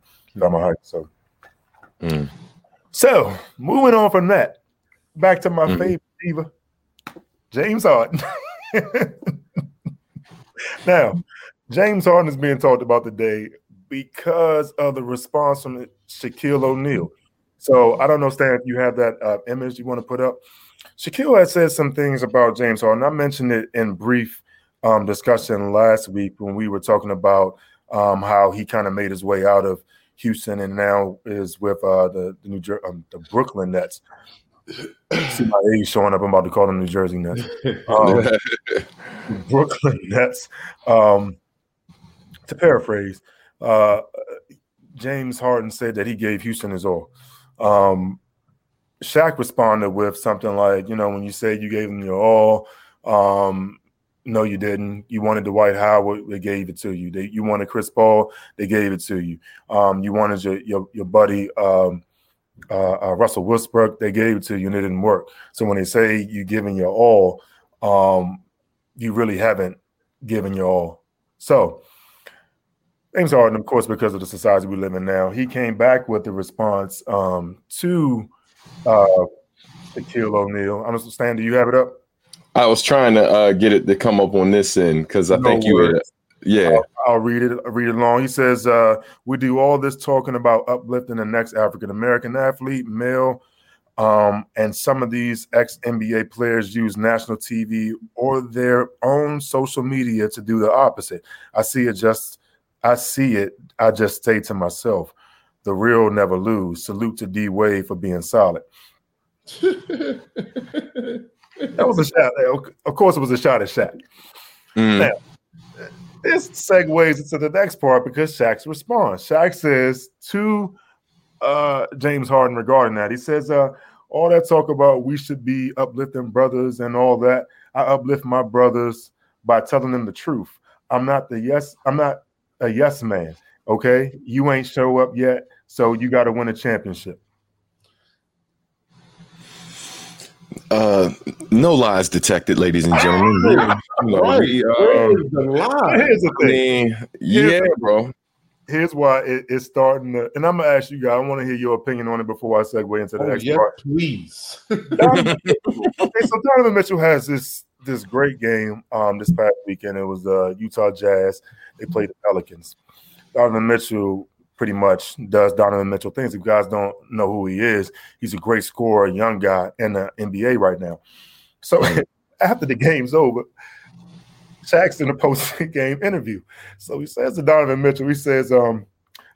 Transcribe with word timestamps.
So, 0.81 1.09
mm. 2.01 2.29
so 2.91 3.35
moving 3.57 3.95
on 3.95 4.11
from 4.11 4.27
that, 4.27 4.57
back 5.15 5.41
to 5.41 5.49
my 5.49 5.65
mm. 5.65 5.79
favorite 5.79 6.01
diva, 6.21 6.51
James 7.49 7.83
Harden. 7.83 8.19
now, 10.85 11.23
James 11.71 12.05
Harden 12.05 12.29
is 12.29 12.37
being 12.37 12.59
talked 12.59 12.83
about 12.83 13.03
today 13.03 13.49
because 13.89 14.71
of 14.73 14.95
the 14.95 15.03
response 15.03 15.63
from 15.63 15.87
Shaquille 16.07 16.63
O'Neal. 16.63 17.09
So 17.57 17.99
I 17.99 18.07
don't 18.07 18.19
know, 18.19 18.29
Stan, 18.29 18.53
if 18.53 18.61
you 18.65 18.77
have 18.77 18.95
that 18.97 19.15
uh, 19.23 19.39
image 19.47 19.79
you 19.79 19.85
want 19.85 19.99
to 19.99 20.05
put 20.05 20.21
up. 20.21 20.37
Shaquille 20.97 21.37
had 21.37 21.49
said 21.49 21.71
some 21.71 21.93
things 21.93 22.23
about 22.23 22.57
James 22.57 22.81
Harden. 22.81 23.03
I 23.03 23.09
mentioned 23.09 23.51
it 23.51 23.69
in 23.73 23.93
brief 23.93 24.41
um, 24.83 25.05
discussion 25.05 25.71
last 25.71 26.07
week 26.07 26.35
when 26.39 26.55
we 26.55 26.67
were 26.67 26.79
talking 26.79 27.11
about 27.11 27.57
um, 27.91 28.21
how 28.21 28.51
he 28.51 28.65
kind 28.65 28.87
of 28.87 28.93
made 28.93 29.11
his 29.11 29.23
way 29.23 29.45
out 29.45 29.65
of 29.65 29.83
Houston 30.17 30.59
and 30.59 30.75
now 30.75 31.19
is 31.25 31.59
with 31.59 31.77
uh, 31.83 32.07
the 32.09 32.35
the 32.41 32.49
New 32.49 32.59
Jer- 32.59 32.85
um, 32.85 33.05
the 33.11 33.19
Brooklyn 33.19 33.71
Nets. 33.71 34.01
See 35.29 35.45
my 35.45 35.61
age 35.75 35.87
showing 35.87 36.13
up. 36.13 36.21
I'm 36.21 36.29
about 36.29 36.43
to 36.43 36.49
call 36.49 36.67
them 36.67 36.79
New 36.79 36.87
Jersey 36.87 37.17
Nets. 37.17 37.43
Um, 37.87 38.23
Brooklyn 39.49 39.99
Nets. 40.03 40.49
Um, 40.85 41.37
to 42.47 42.55
paraphrase, 42.55 43.21
uh, 43.61 44.01
James 44.95 45.39
Harden 45.39 45.71
said 45.71 45.95
that 45.95 46.07
he 46.07 46.15
gave 46.15 46.41
Houston 46.41 46.71
his 46.71 46.85
all. 46.85 47.11
Um, 47.59 48.19
Shaq 49.03 49.37
responded 49.37 49.91
with 49.91 50.17
something 50.17 50.55
like, 50.55 50.89
you 50.89 50.95
know, 50.95 51.09
when 51.09 51.23
you 51.23 51.31
say 51.31 51.59
you 51.59 51.69
gave 51.69 51.89
him 51.89 52.03
your 52.03 52.19
all, 52.19 52.67
um, 53.05 53.79
no, 54.27 54.43
you 54.43 54.57
didn't. 54.57 55.05
You 55.07 55.21
wanted 55.21 55.45
Dwight 55.45 55.75
Howard, 55.75 56.27
they 56.27 56.39
gave 56.39 56.67
it 56.67 56.77
to 56.79 56.91
you. 56.91 57.09
They, 57.09 57.29
you 57.29 57.43
wanted 57.43 57.69
Chris 57.69 57.89
Paul, 57.89 58.31
they 58.57 58.67
gave 58.67 58.91
it 58.91 58.99
to 59.05 59.19
you. 59.19 59.39
Um, 59.69 60.03
you 60.03 60.11
wanted 60.11 60.43
your 60.43 60.59
your, 60.59 60.87
your 60.93 61.05
buddy 61.05 61.49
um, 61.55 62.03
uh, 62.69 62.97
uh, 63.01 63.13
Russell 63.13 63.45
Westbrook, 63.45 63.99
they 63.99 64.11
gave 64.11 64.37
it 64.37 64.43
to 64.43 64.57
you, 64.57 64.67
and 64.67 64.75
it 64.75 64.81
didn't 64.81 65.01
work. 65.01 65.29
So 65.53 65.65
when 65.65 65.77
they 65.77 65.85
say 65.85 66.27
you're 66.29 66.43
giving 66.43 66.75
your 66.75 66.89
all, 66.89 67.41
um, 67.81 68.43
you 68.97 69.13
really 69.13 69.37
haven't 69.37 69.77
given 70.25 70.53
your 70.53 70.65
all. 70.65 71.03
So 71.37 71.83
James 73.15 73.31
Harden, 73.31 73.57
of 73.57 73.65
course, 73.65 73.87
because 73.87 74.13
of 74.13 74.19
the 74.19 74.25
society 74.25 74.67
we 74.67 74.75
live 74.75 74.93
in 74.95 75.05
now, 75.05 75.29
he 75.29 75.47
came 75.47 75.77
back 75.77 76.09
with 76.09 76.25
the 76.25 76.31
response 76.31 77.01
um, 77.07 77.59
to 77.69 78.27
uh, 78.85 79.05
Shaquille 79.93 80.35
O'Neal. 80.35 80.83
I 80.83 80.89
understand. 80.89 81.37
Do 81.37 81.43
you 81.43 81.53
have 81.53 81.69
it 81.69 81.75
up? 81.75 81.93
I 82.57 82.65
was 82.65 82.81
trying 82.81 83.13
to 83.13 83.23
uh, 83.23 83.51
get 83.53 83.71
it 83.71 83.85
to 83.85 83.95
come 83.95 84.19
up 84.19 84.33
on 84.33 84.49
this 84.49 84.77
end 84.77 85.07
because 85.07 85.29
I 85.29 85.37
no 85.37 85.49
think 85.49 85.63
you 85.63 85.75
were. 85.75 86.01
Yeah, 86.43 86.69
I'll, 86.69 87.13
I'll, 87.13 87.19
read 87.19 87.43
it. 87.43 87.51
I'll 87.65 87.71
read 87.71 87.89
it 87.89 87.95
along. 87.95 88.21
He 88.21 88.27
says, 88.27 88.65
uh, 88.65 88.95
"We 89.25 89.37
do 89.37 89.59
all 89.59 89.77
this 89.77 89.95
talking 89.95 90.35
about 90.35 90.67
uplifting 90.67 91.17
the 91.17 91.25
next 91.25 91.53
African 91.53 91.91
American 91.91 92.35
athlete, 92.35 92.87
male, 92.87 93.43
Um, 93.99 94.45
and 94.55 94.75
some 94.75 95.03
of 95.03 95.11
these 95.11 95.47
ex 95.53 95.77
NBA 95.83 96.31
players 96.31 96.75
use 96.75 96.97
national 96.97 97.37
TV 97.37 97.93
or 98.15 98.41
their 98.41 98.89
own 99.03 99.39
social 99.39 99.83
media 99.83 100.27
to 100.29 100.41
do 100.41 100.59
the 100.59 100.71
opposite. 100.71 101.23
I 101.53 101.61
see 101.61 101.85
it 101.85 101.93
just, 101.93 102.39
I 102.83 102.95
see 102.95 103.35
it. 103.35 103.53
I 103.77 103.91
just 103.91 104.23
say 104.23 104.39
to 104.41 104.53
myself, 104.55 105.13
the 105.63 105.73
real 105.73 106.09
never 106.09 106.37
lose. 106.37 106.85
Salute 106.85 107.17
to 107.17 107.27
D 107.27 107.49
Wade 107.49 107.85
for 107.87 107.95
being 107.95 108.21
solid. 108.21 108.63
that 111.59 111.87
was 111.87 111.99
a 111.99 112.05
shot. 112.05 112.31
Of 112.85 112.95
course, 112.95 113.17
it 113.17 113.19
was 113.19 113.31
a 113.31 113.37
shot 113.37 113.61
at 113.61 113.67
Shaq. 113.67 113.99
Mm. 114.75 114.99
Now, 114.99 115.11
this 116.23 116.49
segues 116.49 117.17
into 117.17 117.37
the 117.37 117.49
next 117.49 117.75
part 117.75 118.05
because 118.05 118.35
Shaq's 118.37 118.67
response. 118.67 119.27
Shaq 119.27 119.55
says 119.55 120.09
to 120.29 120.75
uh, 121.41 121.87
James 121.97 122.29
Harden 122.29 122.57
regarding 122.57 122.95
that. 122.95 123.11
He 123.11 123.17
says, 123.17 123.49
uh, 123.51 123.69
all 124.09 124.29
that 124.29 124.47
talk 124.47 124.69
about 124.69 125.03
we 125.03 125.17
should 125.17 125.43
be 125.43 125.71
uplifting 125.77 126.27
brothers 126.27 126.79
and 126.79 126.95
all 126.95 127.17
that. 127.19 127.45
I 127.75 127.81
uplift 127.81 128.25
my 128.25 128.41
brothers 128.41 129.11
by 129.45 129.61
telling 129.61 129.91
them 129.91 130.05
the 130.05 130.11
truth. 130.11 130.49
I'm 130.89 131.05
not 131.05 131.29
the 131.29 131.39
yes, 131.39 131.75
I'm 131.85 131.97
not 131.97 132.23
a 132.61 132.69
yes 132.69 133.03
man. 133.03 133.35
Okay. 133.67 134.17
You 134.23 134.51
ain't 134.51 134.67
show 134.67 134.97
up 134.97 135.15
yet, 135.15 135.47
so 135.67 135.93
you 135.93 136.09
got 136.09 136.25
to 136.25 136.31
win 136.31 136.47
a 136.47 136.53
championship. 136.53 137.21
Uh, 140.71 141.11
no 141.51 141.73
lies 141.73 142.09
detected, 142.09 142.57
ladies 142.59 142.85
and 142.85 142.97
gentlemen. 142.99 143.79
right. 144.03 144.41
Here's 144.41 145.31
the 145.31 145.45
lie. 145.47 145.97
Here's 145.97 146.21
the 146.21 146.33
thing. 146.41 146.93
I 146.93 146.99
mean, 146.99 147.07
yeah, 147.21 147.59
bro 147.77 148.11
here's 148.67 148.93
why 148.93 149.19
it, 149.19 149.45
it's 149.49 149.65
starting 149.65 150.13
to, 150.13 150.29
and 150.35 150.45
I'm 150.45 150.57
gonna 150.57 150.69
ask 150.69 150.91
you 150.91 151.01
guys. 151.01 151.13
I 151.13 151.19
want 151.19 151.41
to 151.41 151.45
hear 151.45 151.55
your 151.55 151.75
opinion 151.75 152.07
on 152.07 152.21
it 152.21 152.27
before 152.27 152.59
I 152.59 152.63
segue 152.63 153.01
into 153.01 153.17
the 153.17 153.23
oh, 153.23 153.27
next 153.27 153.43
yeah, 153.43 153.55
part. 153.55 153.81
Please. 153.81 154.61
Okay, 154.69 156.25
so 156.25 156.41
Donovan 156.43 156.73
Mitchell 156.73 156.99
has 156.99 157.27
this 157.27 157.63
this 157.85 158.03
great 158.03 158.39
game 158.39 158.83
um 158.91 159.17
this 159.17 159.31
past 159.31 159.53
weekend. 159.65 159.97
It 159.97 160.03
was 160.03 160.23
the 160.23 160.37
uh, 160.37 160.53
Utah 160.57 160.91
Jazz. 160.91 161.41
They 161.79 161.85
played 161.85 162.09
the 162.09 162.15
Pelicans. 162.25 162.75
Donovan 163.33 163.67
Mitchell 163.67 164.27
pretty 164.57 164.73
much 164.73 165.15
does 165.29 165.53
Donovan 165.53 165.89
Mitchell 165.89 166.11
things. 166.11 166.33
If 166.33 166.39
you 166.39 166.45
guys 166.45 166.67
don't 166.67 166.95
know 167.09 167.31
who 167.31 167.45
he 167.45 167.59
is, 167.59 167.91
he's 168.19 168.33
a 168.33 168.37
great 168.37 168.63
scorer, 168.63 169.07
young 169.07 169.39
guy 169.39 169.71
in 169.79 169.93
the 169.93 170.11
NBA 170.19 170.57
right 170.59 170.79
now. 170.79 170.99
So 171.61 171.81
after 172.41 172.65
the 172.65 172.75
game's 172.75 173.13
over, 173.13 173.43
Shaq's 174.65 174.99
in 174.99 175.09
a 175.09 175.15
post 175.15 175.57
game 175.71 176.03
interview. 176.03 176.41
So 176.77 176.99
he 176.99 177.05
says 177.05 177.35
to 177.35 177.41
Donovan 177.41 177.81
Mitchell, 177.81 178.07
he 178.07 178.13
says, 178.13 178.51
um, 178.51 178.85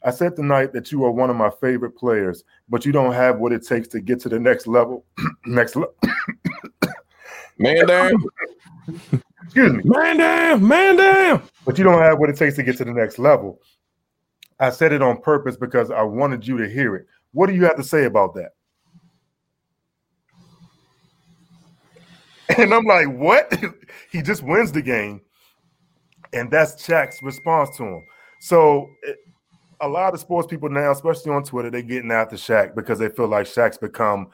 I 0.03 0.09
said 0.09 0.35
tonight 0.35 0.73
that 0.73 0.91
you 0.91 1.05
are 1.05 1.11
one 1.11 1.29
of 1.29 1.35
my 1.35 1.51
favorite 1.61 1.91
players, 1.91 2.43
but 2.67 2.85
you 2.85 2.91
don't 2.91 3.13
have 3.13 3.37
what 3.37 3.51
it 3.51 3.65
takes 3.65 3.87
to 3.89 4.01
get 4.01 4.19
to 4.21 4.29
the 4.29 4.39
next 4.39 4.65
level. 4.65 5.05
next 5.45 5.75
level. 5.75 5.93
man 7.59 7.85
down. 7.85 8.13
Excuse 9.43 9.73
me. 9.73 9.83
Man 9.85 10.17
down, 10.17 10.67
man 10.67 10.95
down. 10.95 11.43
But 11.65 11.77
you 11.77 11.83
don't 11.83 12.01
have 12.01 12.17
what 12.17 12.29
it 12.29 12.37
takes 12.37 12.55
to 12.55 12.63
get 12.63 12.77
to 12.77 12.85
the 12.85 12.93
next 12.93 13.19
level. 13.19 13.61
I 14.61 14.69
said 14.69 14.93
it 14.93 15.01
on 15.01 15.19
purpose 15.21 15.57
because 15.57 15.89
I 15.89 16.03
wanted 16.03 16.47
you 16.47 16.57
to 16.59 16.69
hear 16.69 16.95
it. 16.95 17.07
What 17.33 17.47
do 17.47 17.55
you 17.55 17.63
have 17.63 17.77
to 17.77 17.83
say 17.83 18.05
about 18.05 18.35
that? 18.35 18.51
And 22.57 22.73
I'm 22.73 22.85
like, 22.85 23.07
what? 23.07 23.51
he 24.11 24.21
just 24.21 24.43
wins 24.43 24.71
the 24.71 24.81
game. 24.81 25.21
And 26.31 26.51
that's 26.51 26.75
Shaq's 26.75 27.23
response 27.23 27.75
to 27.77 27.83
him. 27.83 28.05
So 28.39 28.87
it, 29.01 29.17
a 29.81 29.87
lot 29.87 30.13
of 30.13 30.19
sports 30.19 30.47
people 30.47 30.69
now, 30.69 30.91
especially 30.91 31.31
on 31.31 31.43
Twitter, 31.43 31.71
they're 31.71 31.81
getting 31.81 32.11
after 32.11 32.35
Shaq 32.35 32.75
because 32.75 32.99
they 32.99 33.09
feel 33.09 33.27
like 33.27 33.47
Shaq's 33.47 33.79
become 33.79 34.29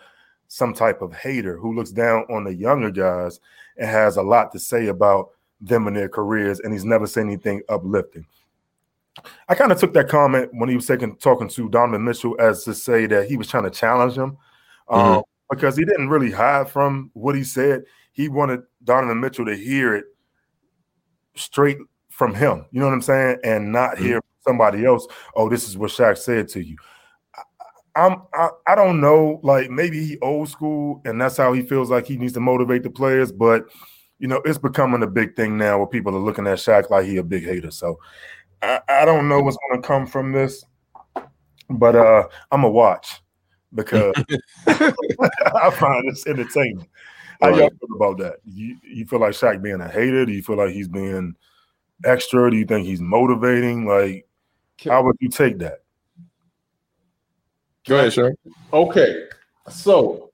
some 0.49 0.73
type 0.73 1.01
of 1.01 1.13
hater 1.13 1.57
who 1.57 1.73
looks 1.73 1.91
down 1.91 2.25
on 2.29 2.43
the 2.43 2.53
younger 2.53 2.91
guys 2.91 3.39
and 3.77 3.87
has 3.87 4.17
a 4.17 4.21
lot 4.21 4.51
to 4.51 4.59
say 4.59 4.87
about 4.87 5.29
them 5.61 5.87
and 5.87 5.95
their 5.95 6.09
careers, 6.09 6.59
and 6.59 6.73
he's 6.73 6.85
never 6.85 7.07
said 7.07 7.25
anything 7.25 7.61
uplifting. 7.69 8.25
I 9.49 9.55
kind 9.55 9.71
of 9.71 9.79
took 9.79 9.93
that 9.93 10.09
comment 10.09 10.49
when 10.53 10.69
he 10.69 10.75
was 10.75 10.85
taking, 10.85 11.15
talking 11.17 11.47
to 11.49 11.69
Donovan 11.69 12.03
Mitchell 12.03 12.35
as 12.39 12.63
to 12.65 12.73
say 12.73 13.05
that 13.07 13.27
he 13.27 13.37
was 13.37 13.47
trying 13.47 13.63
to 13.63 13.69
challenge 13.69 14.15
him 14.15 14.37
mm-hmm. 14.89 15.17
um, 15.17 15.23
because 15.49 15.75
he 15.77 15.85
didn't 15.85 16.09
really 16.09 16.31
hide 16.31 16.69
from 16.69 17.11
what 17.13 17.35
he 17.35 17.43
said 17.43 17.83
he 18.17 18.29
wanted 18.29 18.61
Donovan 18.83 19.19
Mitchell 19.19 19.45
to 19.45 19.55
hear 19.55 19.95
it 19.95 20.05
straight 21.35 21.77
from 22.09 22.33
him. 22.33 22.65
You 22.71 22.79
know 22.79 22.87
what 22.87 22.93
I'm 22.93 23.01
saying? 23.03 23.37
And 23.43 23.71
not 23.71 23.91
mm-hmm. 23.91 24.05
hear 24.05 24.21
somebody 24.41 24.85
else. 24.85 25.05
Oh, 25.35 25.47
this 25.49 25.69
is 25.69 25.77
what 25.77 25.91
Shaq 25.91 26.17
said 26.17 26.47
to 26.49 26.61
you. 26.61 26.77
I, 27.35 27.43
I'm 27.95 28.23
I, 28.33 28.49
I 28.65 28.75
don't 28.75 28.99
know. 28.99 29.39
Like 29.43 29.69
maybe 29.69 30.03
he 30.03 30.17
old 30.19 30.49
school, 30.49 31.01
and 31.05 31.21
that's 31.21 31.37
how 31.37 31.53
he 31.53 31.61
feels 31.61 31.91
like 31.91 32.07
he 32.07 32.17
needs 32.17 32.33
to 32.33 32.39
motivate 32.39 32.81
the 32.81 32.89
players. 32.89 33.31
But 33.31 33.65
you 34.17 34.27
know, 34.27 34.41
it's 34.45 34.57
becoming 34.57 35.03
a 35.03 35.07
big 35.07 35.35
thing 35.35 35.55
now 35.55 35.77
where 35.77 35.87
people 35.87 36.15
are 36.15 36.19
looking 36.19 36.47
at 36.47 36.57
Shaq 36.57 36.89
like 36.89 37.05
he 37.05 37.17
a 37.17 37.23
big 37.23 37.45
hater. 37.45 37.69
So 37.69 37.99
I, 38.61 38.79
I 38.87 39.05
don't 39.05 39.29
know 39.29 39.41
what's 39.41 39.57
going 39.69 39.81
to 39.81 39.87
come 39.87 40.07
from 40.07 40.31
this, 40.31 40.63
but 41.69 41.95
uh, 41.95 42.27
I'm 42.51 42.63
a 42.63 42.69
watch 42.69 43.21
because 43.73 44.15
I 44.67 45.69
find 45.71 46.09
this 46.09 46.25
entertaining. 46.27 46.87
How 47.41 47.49
y'all 47.49 47.69
feel 47.69 47.95
about 47.95 48.17
that? 48.19 48.37
You 48.45 48.77
you 48.83 49.05
feel 49.05 49.19
like 49.19 49.33
Shaq 49.33 49.61
being 49.61 49.81
a 49.81 49.87
hater? 49.87 50.25
Do 50.25 50.31
you 50.31 50.41
feel 50.41 50.57
like 50.57 50.71
he's 50.71 50.87
being 50.87 51.35
extra? 52.03 52.49
Do 52.49 52.57
you 52.57 52.65
think 52.65 52.87
he's 52.87 53.01
motivating? 53.01 53.85
Like, 53.85 54.27
how 54.83 55.03
would 55.03 55.17
you 55.19 55.29
take 55.29 55.59
that? 55.59 55.83
Go 57.87 57.97
ahead, 57.97 58.13
sure. 58.13 58.33
Okay, 58.73 59.25
so 59.69 60.26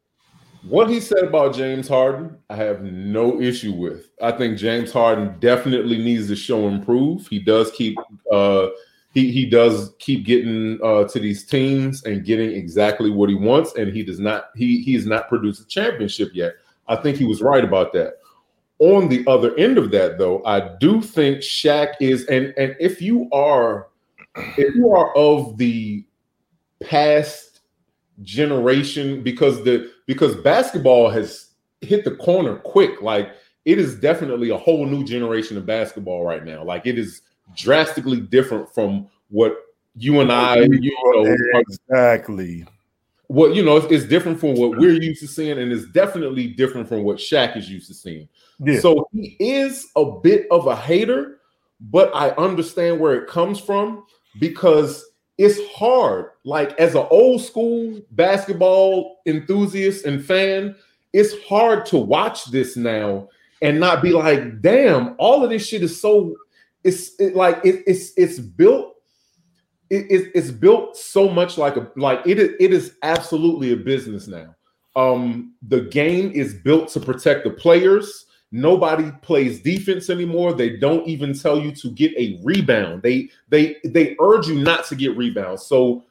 what 0.68 0.90
he 0.90 1.00
said 1.00 1.24
about 1.24 1.56
James 1.56 1.88
Harden, 1.88 2.38
I 2.50 2.56
have 2.56 2.84
no 2.84 3.42
issue 3.42 3.74
with. 3.74 4.10
I 4.22 4.32
think 4.32 4.58
James 4.58 4.92
Harden 4.92 5.38
definitely 5.40 5.98
needs 5.98 6.28
to 6.30 6.36
show 6.36 6.68
improve. 6.68 7.28
He 7.28 7.40
does 7.40 7.72
keep 7.72 7.98
uh 8.32 8.68
he 9.14 9.32
he 9.32 9.46
does 9.46 9.94
keep 10.00 10.26
getting 10.26 10.80
uh 10.84 11.06
to 11.06 11.20
these 11.20 11.46
teams 11.46 12.04
and 12.06 12.26
getting 12.26 12.52
exactly 12.52 13.10
what 13.10 13.30
he 13.30 13.36
wants, 13.36 13.76
and 13.76 13.94
he 13.94 14.04
does 14.04 14.20
not 14.20 14.46
he 14.56 14.82
he 14.82 14.94
has 14.94 15.06
not 15.06 15.30
produced 15.30 15.62
a 15.62 15.68
championship 15.68 16.32
yet. 16.34 16.54
I 16.88 16.96
think 16.96 17.18
he 17.18 17.26
was 17.26 17.42
right 17.42 17.64
about 17.64 17.94
that. 17.94 18.20
On 18.80 19.08
the 19.08 19.24
other 19.28 19.56
end 19.56 19.78
of 19.78 19.92
that, 19.92 20.18
though, 20.18 20.44
I 20.46 20.76
do 20.80 21.02
think 21.02 21.40
Shaq 21.40 21.94
is, 22.00 22.26
and 22.26 22.54
and 22.58 22.76
if 22.80 23.02
you 23.02 23.30
are, 23.32 23.88
if 24.36 24.76
you 24.76 24.92
are 24.92 25.16
of 25.16 25.58
the 25.58 26.04
past 26.82 27.62
generation, 28.24 29.24
because 29.24 29.64
the 29.64 29.93
because 30.06 30.36
basketball 30.36 31.10
has 31.10 31.52
hit 31.82 32.04
the 32.04 32.16
corner 32.16 32.58
quick, 32.58 33.02
like 33.02 33.32
it 33.66 33.80
is 33.80 33.96
definitely 34.00 34.50
a 34.50 34.58
whole 34.58 34.86
new 34.86 35.04
generation 35.04 35.58
of 35.58 35.66
basketball 35.66 36.26
right 36.26 36.46
now. 36.46 36.64
Like 36.64 36.86
it 36.86 36.98
is 36.98 37.22
drastically 37.56 38.20
different 38.20 38.74
from 38.74 39.08
what 39.30 39.56
you 39.96 40.22
and 40.22 40.32
I, 40.32 40.58
you 40.58 40.96
know, 41.14 41.36
exactly 41.60 42.66
what 43.28 43.56
you 43.56 43.64
know 43.64 43.78
it's, 43.78 43.92
it's, 43.92 44.06
different 44.06 44.40
from 44.40 44.56
what 44.56 44.78
we're 44.78 45.02
used 45.02 45.22
to 45.22 45.28
seeing, 45.28 45.58
and 45.58 45.72
it's 45.72 45.88
definitely 45.92 46.48
different 46.48 46.88
from 46.88 47.04
what 47.04 47.18
Shaq 47.18 47.58
is 47.58 47.70
used 47.70 47.88
to 47.88 47.94
seeing. 47.94 48.28
Yeah. 48.60 48.80
So 48.80 49.08
he 49.12 49.36
is 49.40 49.88
a 49.96 50.06
bit 50.06 50.46
of 50.52 50.68
a 50.68 50.76
hater, 50.76 51.40
but 51.80 52.12
I 52.16 52.30
understand 52.32 53.00
where 53.00 53.16
it 53.16 53.28
comes 53.28 53.60
from 53.60 54.06
because 54.40 55.04
it's 55.38 55.60
hard. 55.74 56.32
Like 56.44 56.78
as 56.80 56.96
an 56.96 57.08
old 57.10 57.42
school 57.42 58.02
basketball 58.12 59.22
enthusiast 59.26 60.06
and 60.06 60.24
fan, 60.24 60.76
it's 61.12 61.34
hard 61.48 61.86
to 61.88 61.98
watch 61.98 62.46
this 62.46 62.76
now 62.76 63.30
and 63.62 63.80
not 63.80 64.02
be 64.02 64.12
like, 64.12 64.62
damn, 64.62 65.16
all 65.18 65.44
of 65.44 65.50
this 65.50 65.66
shit 65.66 65.84
is 65.84 66.00
so 66.00 66.36
it's 66.84 67.12
it, 67.20 67.36
like 67.36 67.60
it, 67.64 67.84
it's 67.88 68.12
it's 68.18 68.40
built 68.40 68.96
it, 69.90 70.06
it, 70.10 70.32
it's 70.36 70.52
built 70.52 70.98
so 70.98 71.30
much 71.30 71.58
like 71.58 71.78
a 71.78 71.90
like 71.96 72.20
it 72.26 72.40
it 72.40 72.74
is 72.74 72.96
absolutely 73.04 73.72
a 73.72 73.78
business 73.78 74.28
now. 74.28 74.56
Um, 74.96 75.56
the 75.68 75.82
game 75.82 76.32
is 76.32 76.54
built 76.54 76.90
to 76.90 77.00
protect 77.00 77.46
the 77.46 77.50
players. 77.52 78.26
Nobody 78.56 79.12
plays 79.24 79.62
defense 79.62 80.12
anymore. 80.12 80.54
They 80.54 80.78
don't 80.78 81.08
even 81.08 81.34
tell 81.34 81.60
you 81.60 81.72
to 81.72 81.90
get 81.90 82.12
a 82.16 82.40
rebound. 82.44 83.02
They 83.02 83.30
they 83.50 83.78
they 83.84 84.16
urge 84.22 84.48
you 84.48 84.60
not 84.60 84.86
to 84.90 84.96
get 84.96 85.18
rebounds. 85.18 85.66
So 85.66 86.04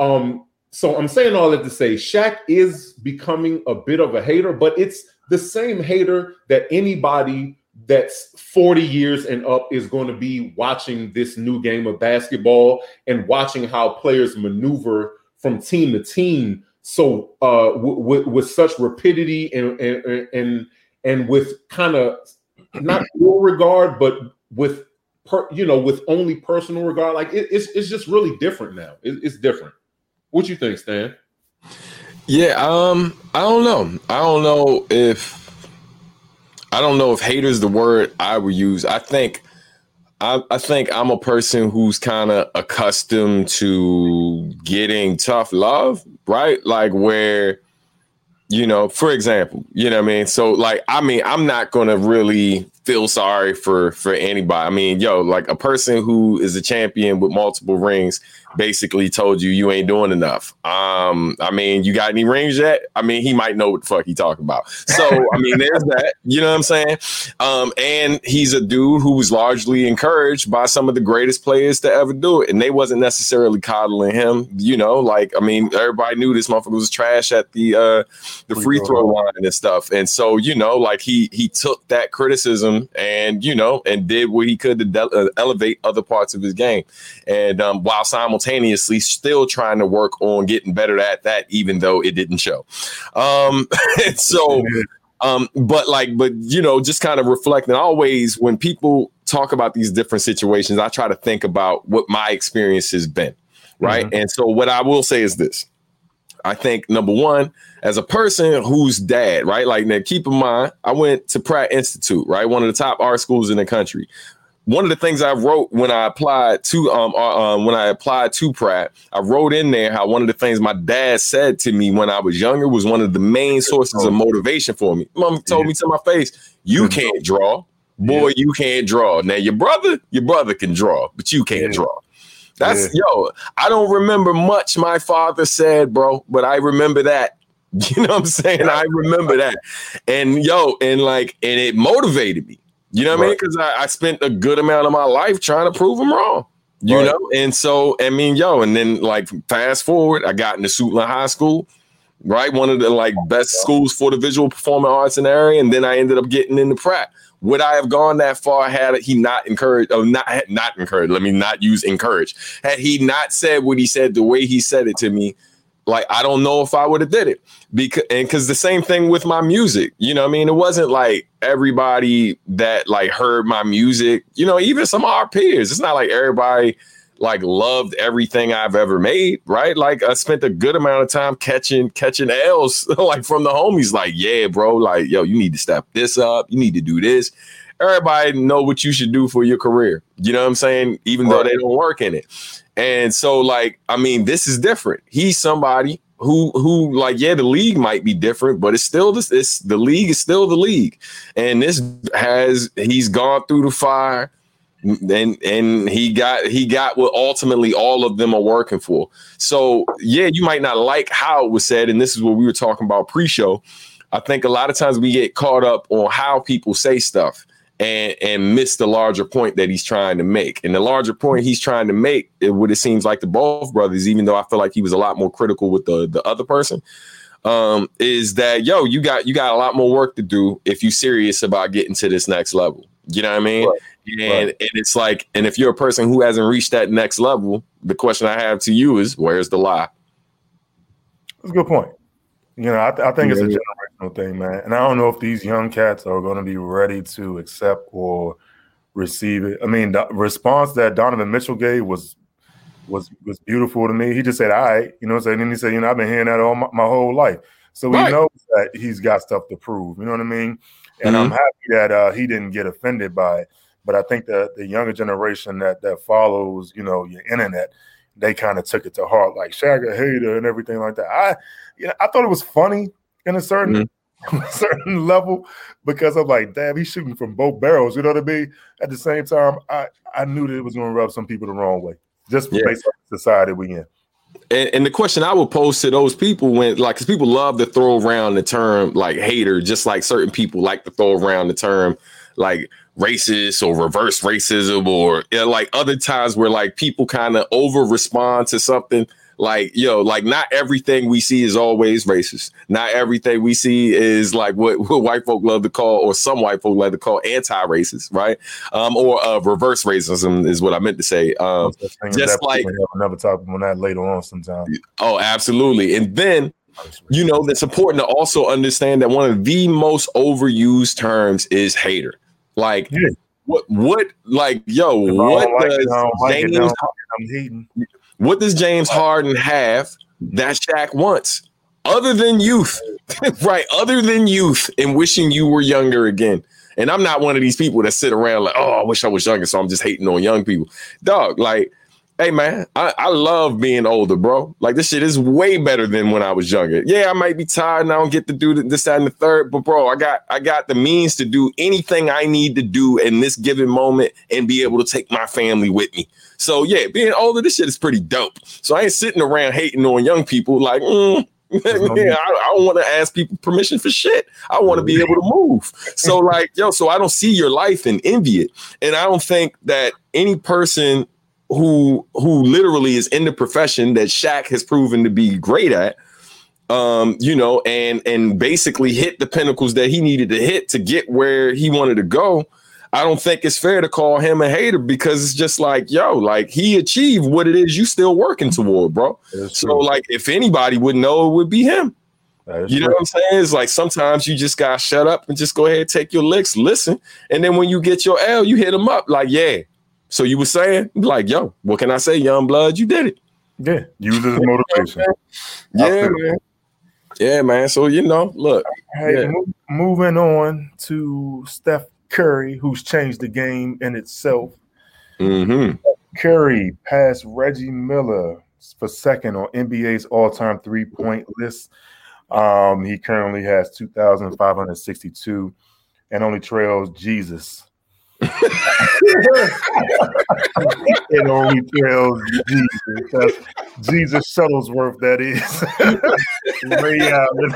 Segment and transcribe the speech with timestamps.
[0.00, 4.22] um so I'm saying all that to say Shaq is becoming a bit of a
[4.22, 10.08] hater, but it's the same hater that anybody that's 40 years and up is going
[10.08, 15.92] to be watching this new game of basketball and watching how players maneuver from team
[15.92, 20.66] to team so uh w- w- with such rapidity and and and,
[21.04, 22.18] and with kind of
[22.74, 24.18] not real regard but
[24.54, 24.84] with
[25.26, 28.94] per, you know with only personal regard like it, it's, it's just really different now
[29.02, 29.74] it, it's different
[30.30, 31.14] what you think stan
[32.26, 34.00] Yeah, um, I don't know.
[34.08, 35.44] I don't know if
[36.72, 38.84] I don't know if hater is the word I would use.
[38.84, 39.42] I think
[40.20, 46.64] I, I think I'm a person who's kind of accustomed to getting tough love, right?
[46.64, 47.60] Like where,
[48.54, 50.26] you know, for example, you know what I mean?
[50.26, 54.66] So like, I mean, I'm not gonna really feel sorry for for anybody.
[54.66, 58.20] I mean, yo, like a person who is a champion with multiple rings
[58.56, 60.54] basically told you you ain't doing enough.
[60.64, 62.82] Um, I mean, you got any rings yet?
[62.94, 64.68] I mean, he might know what the fuck he talking about.
[64.68, 66.14] So, I mean, there's that.
[66.24, 66.98] You know what I'm saying?
[67.40, 71.80] Um, and he's a dude who was largely encouraged by some of the greatest players
[71.80, 74.48] to ever do it, and they wasn't necessarily coddling him.
[74.56, 78.04] You know, like I mean, everybody knew this motherfucker was trash at the uh
[78.48, 82.12] the free throw line and stuff, and so you know, like he he took that
[82.12, 86.34] criticism and you know and did what he could to de- uh, elevate other parts
[86.34, 86.84] of his game,
[87.26, 91.78] and um, while simultaneously simultaneously still trying to work on getting better at that, even
[91.78, 92.64] though it didn't show.
[93.14, 93.68] Um,
[94.14, 94.64] so,
[95.20, 99.74] um, but like, but you know, just kind of reflecting always when people talk about
[99.74, 103.34] these different situations, I try to think about what my experience has been.
[103.80, 104.06] Right.
[104.06, 104.14] Mm-hmm.
[104.14, 105.66] And so, what I will say is this
[106.44, 107.52] I think number one,
[107.82, 109.66] as a person who's dad, right?
[109.66, 112.48] Like now, keep in mind, I went to Pratt Institute, right?
[112.48, 114.08] One of the top art schools in the country
[114.66, 117.86] one of the things I wrote when I applied to um, uh, um, when I
[117.86, 121.58] applied to Pratt, I wrote in there how one of the things my dad said
[121.60, 124.96] to me when I was younger was one of the main sources of motivation for
[124.96, 125.06] me.
[125.14, 127.64] Mom told me to my face, "You can't draw,
[127.98, 128.32] boy.
[128.36, 129.20] You can't draw.
[129.20, 132.00] Now your brother, your brother can draw, but you can't draw."
[132.58, 133.30] That's yo.
[133.56, 137.38] I don't remember much my father said, bro, but I remember that.
[137.96, 138.68] You know what I'm saying?
[138.68, 139.56] I remember that,
[140.06, 142.60] and yo, and like, and it motivated me.
[142.92, 143.24] You know what right.
[143.24, 143.36] I mean?
[143.40, 146.46] Because I, I, spent a good amount of my life trying to prove them wrong.
[146.82, 147.06] You right.
[147.06, 151.08] know, and so I mean, yo, and then like fast forward, I got into Suitland
[151.08, 151.66] High School,
[152.24, 152.52] right?
[152.52, 155.72] One of the like best schools for the visual performing arts in the area, and
[155.72, 157.12] then I ended up getting into Pratt.
[157.42, 161.12] Would I have gone that far had he not encouraged, or not not encouraged?
[161.12, 162.34] Let me not use encourage.
[162.62, 165.36] Had he not said what he said the way he said it to me,
[165.86, 167.42] like I don't know if I would have did it
[167.74, 170.88] because and because the same thing with my music, you know, I mean, it wasn't
[170.88, 175.70] like everybody that like heard my music, you know, even some of our peers.
[175.70, 176.76] It's not like everybody
[177.18, 179.76] like loved everything I've ever made, right?
[179.76, 183.92] Like I spent a good amount of time catching catching L's like from the homies,
[183.92, 187.00] like, yeah, bro, like, yo, you need to step this up, you need to do
[187.00, 187.30] this.
[187.80, 190.02] Everybody know what you should do for your career.
[190.16, 191.00] You know what I'm saying?
[191.04, 191.32] Even right.
[191.32, 192.26] though they don't work in it.
[192.76, 195.02] And so, like, I mean, this is different.
[195.06, 199.32] He's somebody who who like yeah the league might be different but it's still this
[199.32, 200.98] it's the league is still the league
[201.36, 201.82] and this
[202.14, 204.30] has he's gone through the fire
[204.84, 209.84] and and he got he got what ultimately all of them are working for so
[209.98, 212.52] yeah you might not like how it was said and this is what we were
[212.52, 213.62] talking about pre-show
[214.12, 217.46] i think a lot of times we get caught up on how people say stuff
[217.80, 220.60] and and miss the larger point that he's trying to make.
[220.64, 223.72] And the larger point he's trying to make, it, what it seems like the both
[223.72, 226.22] brothers, even though I feel like he was a lot more critical with the the
[226.22, 226.82] other person,
[227.44, 230.82] um, is that yo, you got you got a lot more work to do if
[230.82, 232.86] you're serious about getting to this next level.
[233.08, 233.68] You know what I mean?
[233.68, 233.80] Right.
[234.06, 234.56] And right.
[234.60, 237.94] and it's like, and if you're a person who hasn't reached that next level, the
[237.94, 239.88] question I have to you is, where's the lie?
[241.42, 241.88] That's a good point.
[242.56, 243.44] You know, I, th- I think yeah.
[243.44, 244.60] it's a generational thing, man.
[244.64, 247.88] And I don't know if these young cats are going to be ready to accept
[247.90, 248.36] or
[248.94, 249.58] receive it.
[249.62, 252.16] I mean, the response that Donovan Mitchell gave was
[252.86, 254.14] was was beautiful to me.
[254.14, 255.40] He just said, "All right," you know what I'm saying?
[255.40, 257.38] And he said, "You know, I've been hearing that all my, my whole life."
[257.72, 258.12] So he right.
[258.12, 259.98] knows that he's got stuff to prove.
[259.98, 260.58] You know what I mean?
[261.02, 261.24] And mm-hmm.
[261.24, 263.48] I'm happy that uh, he didn't get offended by it.
[263.84, 267.72] But I think that the younger generation that that follows, you know, your internet,
[268.16, 271.06] they kind of took it to heart, like Shaq a hater and everything like that.
[271.06, 271.36] I
[271.76, 272.88] you know, I thought it was funny
[273.26, 273.88] in a certain
[274.28, 274.46] mm-hmm.
[274.50, 275.46] certain level
[275.84, 277.96] because I'm like, damn, he's shooting from both barrels.
[277.96, 278.52] You know what I mean?
[278.80, 281.46] At the same time, I I knew that it was going to rub some people
[281.46, 281.94] the wrong way,
[282.30, 282.62] just yeah.
[282.64, 283.84] based on the society we in.
[284.54, 287.58] And, and, the question I would pose to those people when, like, because people love
[287.58, 291.48] to throw around the term like hater, just like certain people like to throw around
[291.48, 291.98] the term
[292.36, 297.36] like racist or reverse racism, or you know, like other times where like people kind
[297.36, 299.08] of over respond to something
[299.38, 302.50] like yo like not everything we see is always racist.
[302.68, 306.40] Not everything we see is like what, what white folk love to call or some
[306.40, 308.38] white folk love to call anti-racist right?
[308.72, 311.34] Um or uh, reverse racism is what i meant to say.
[311.34, 311.72] Um
[312.16, 314.66] just like another topic on that later on sometime.
[315.00, 315.94] Oh absolutely.
[315.94, 316.52] And then
[317.10, 321.74] you know that's important to also understand that one of the most overused terms is
[321.74, 322.14] hater.
[322.56, 323.08] Like yeah.
[323.46, 325.86] what what like yo what does
[326.20, 326.72] like James,
[327.18, 327.68] I'm hating
[328.18, 331.42] what does James Harden have that Shaq wants?
[331.84, 332.80] other than youth,
[333.42, 333.66] right?
[333.72, 336.42] Other than youth and wishing you were younger again.
[336.76, 339.08] And I'm not one of these people that sit around like, oh, I wish I
[339.08, 340.68] was younger, so I'm just hating on young people.
[341.04, 341.70] Dog, like,
[342.18, 344.54] hey man, I, I love being older, bro.
[344.60, 346.82] Like this shit is way better than when I was younger.
[346.86, 349.10] Yeah, I might be tired and I don't get to do this, that, and the
[349.10, 352.62] third, but bro, I got I got the means to do anything I need to
[352.62, 356.08] do in this given moment and be able to take my family with me.
[356.36, 358.38] So yeah, being older, this shit is pretty dope.
[358.44, 362.64] So I ain't sitting around hating on young people like, mm, yeah, I, I don't
[362.64, 364.26] want to ask people permission for shit.
[364.50, 365.72] I want to be able to move.
[365.94, 368.50] So, like, yo, so I don't see your life and envy it.
[368.82, 371.06] And I don't think that any person
[371.48, 375.96] who who literally is in the profession that Shaq has proven to be great at,
[376.70, 380.78] um, you know, and and basically hit the pinnacles that he needed to hit to
[380.78, 382.46] get where he wanted to go
[382.94, 386.16] I don't think it's fair to call him a hater because it's just like, yo,
[386.16, 389.18] like he achieved what it is you still working toward, bro.
[389.48, 389.84] So, true.
[389.84, 391.96] like, if anybody would know, it would be him.
[392.46, 392.86] You know true.
[392.86, 393.42] what I'm saying?
[393.42, 396.56] It's like sometimes you just gotta shut up and just go ahead, take your licks,
[396.56, 399.58] listen, and then when you get your L, you hit him up like, yeah.
[400.08, 402.78] So you were saying, like, yo, what can I say, young blood?
[402.78, 403.18] You did it.
[403.58, 405.02] Yeah, use it as motivation.
[405.74, 406.36] yeah, man.
[407.18, 407.68] Yeah, man.
[407.68, 408.64] So you know, look.
[408.94, 409.28] Hey, yeah.
[409.28, 414.52] mo- moving on to Steph Curry, who's changed the game in itself.
[415.20, 415.76] Mm-hmm.
[416.16, 418.42] Curry passed Reggie Miller
[418.78, 421.70] for second on NBA's all-time three-point list.
[422.30, 425.54] Um, he currently has 2,562
[426.10, 427.64] and only trails Jesus.
[431.10, 432.68] it only tells Jesus.
[433.12, 433.36] That's
[433.80, 435.62] Jesus Shuttlesworth, that is.
[436.82, 437.52] Ray Allen.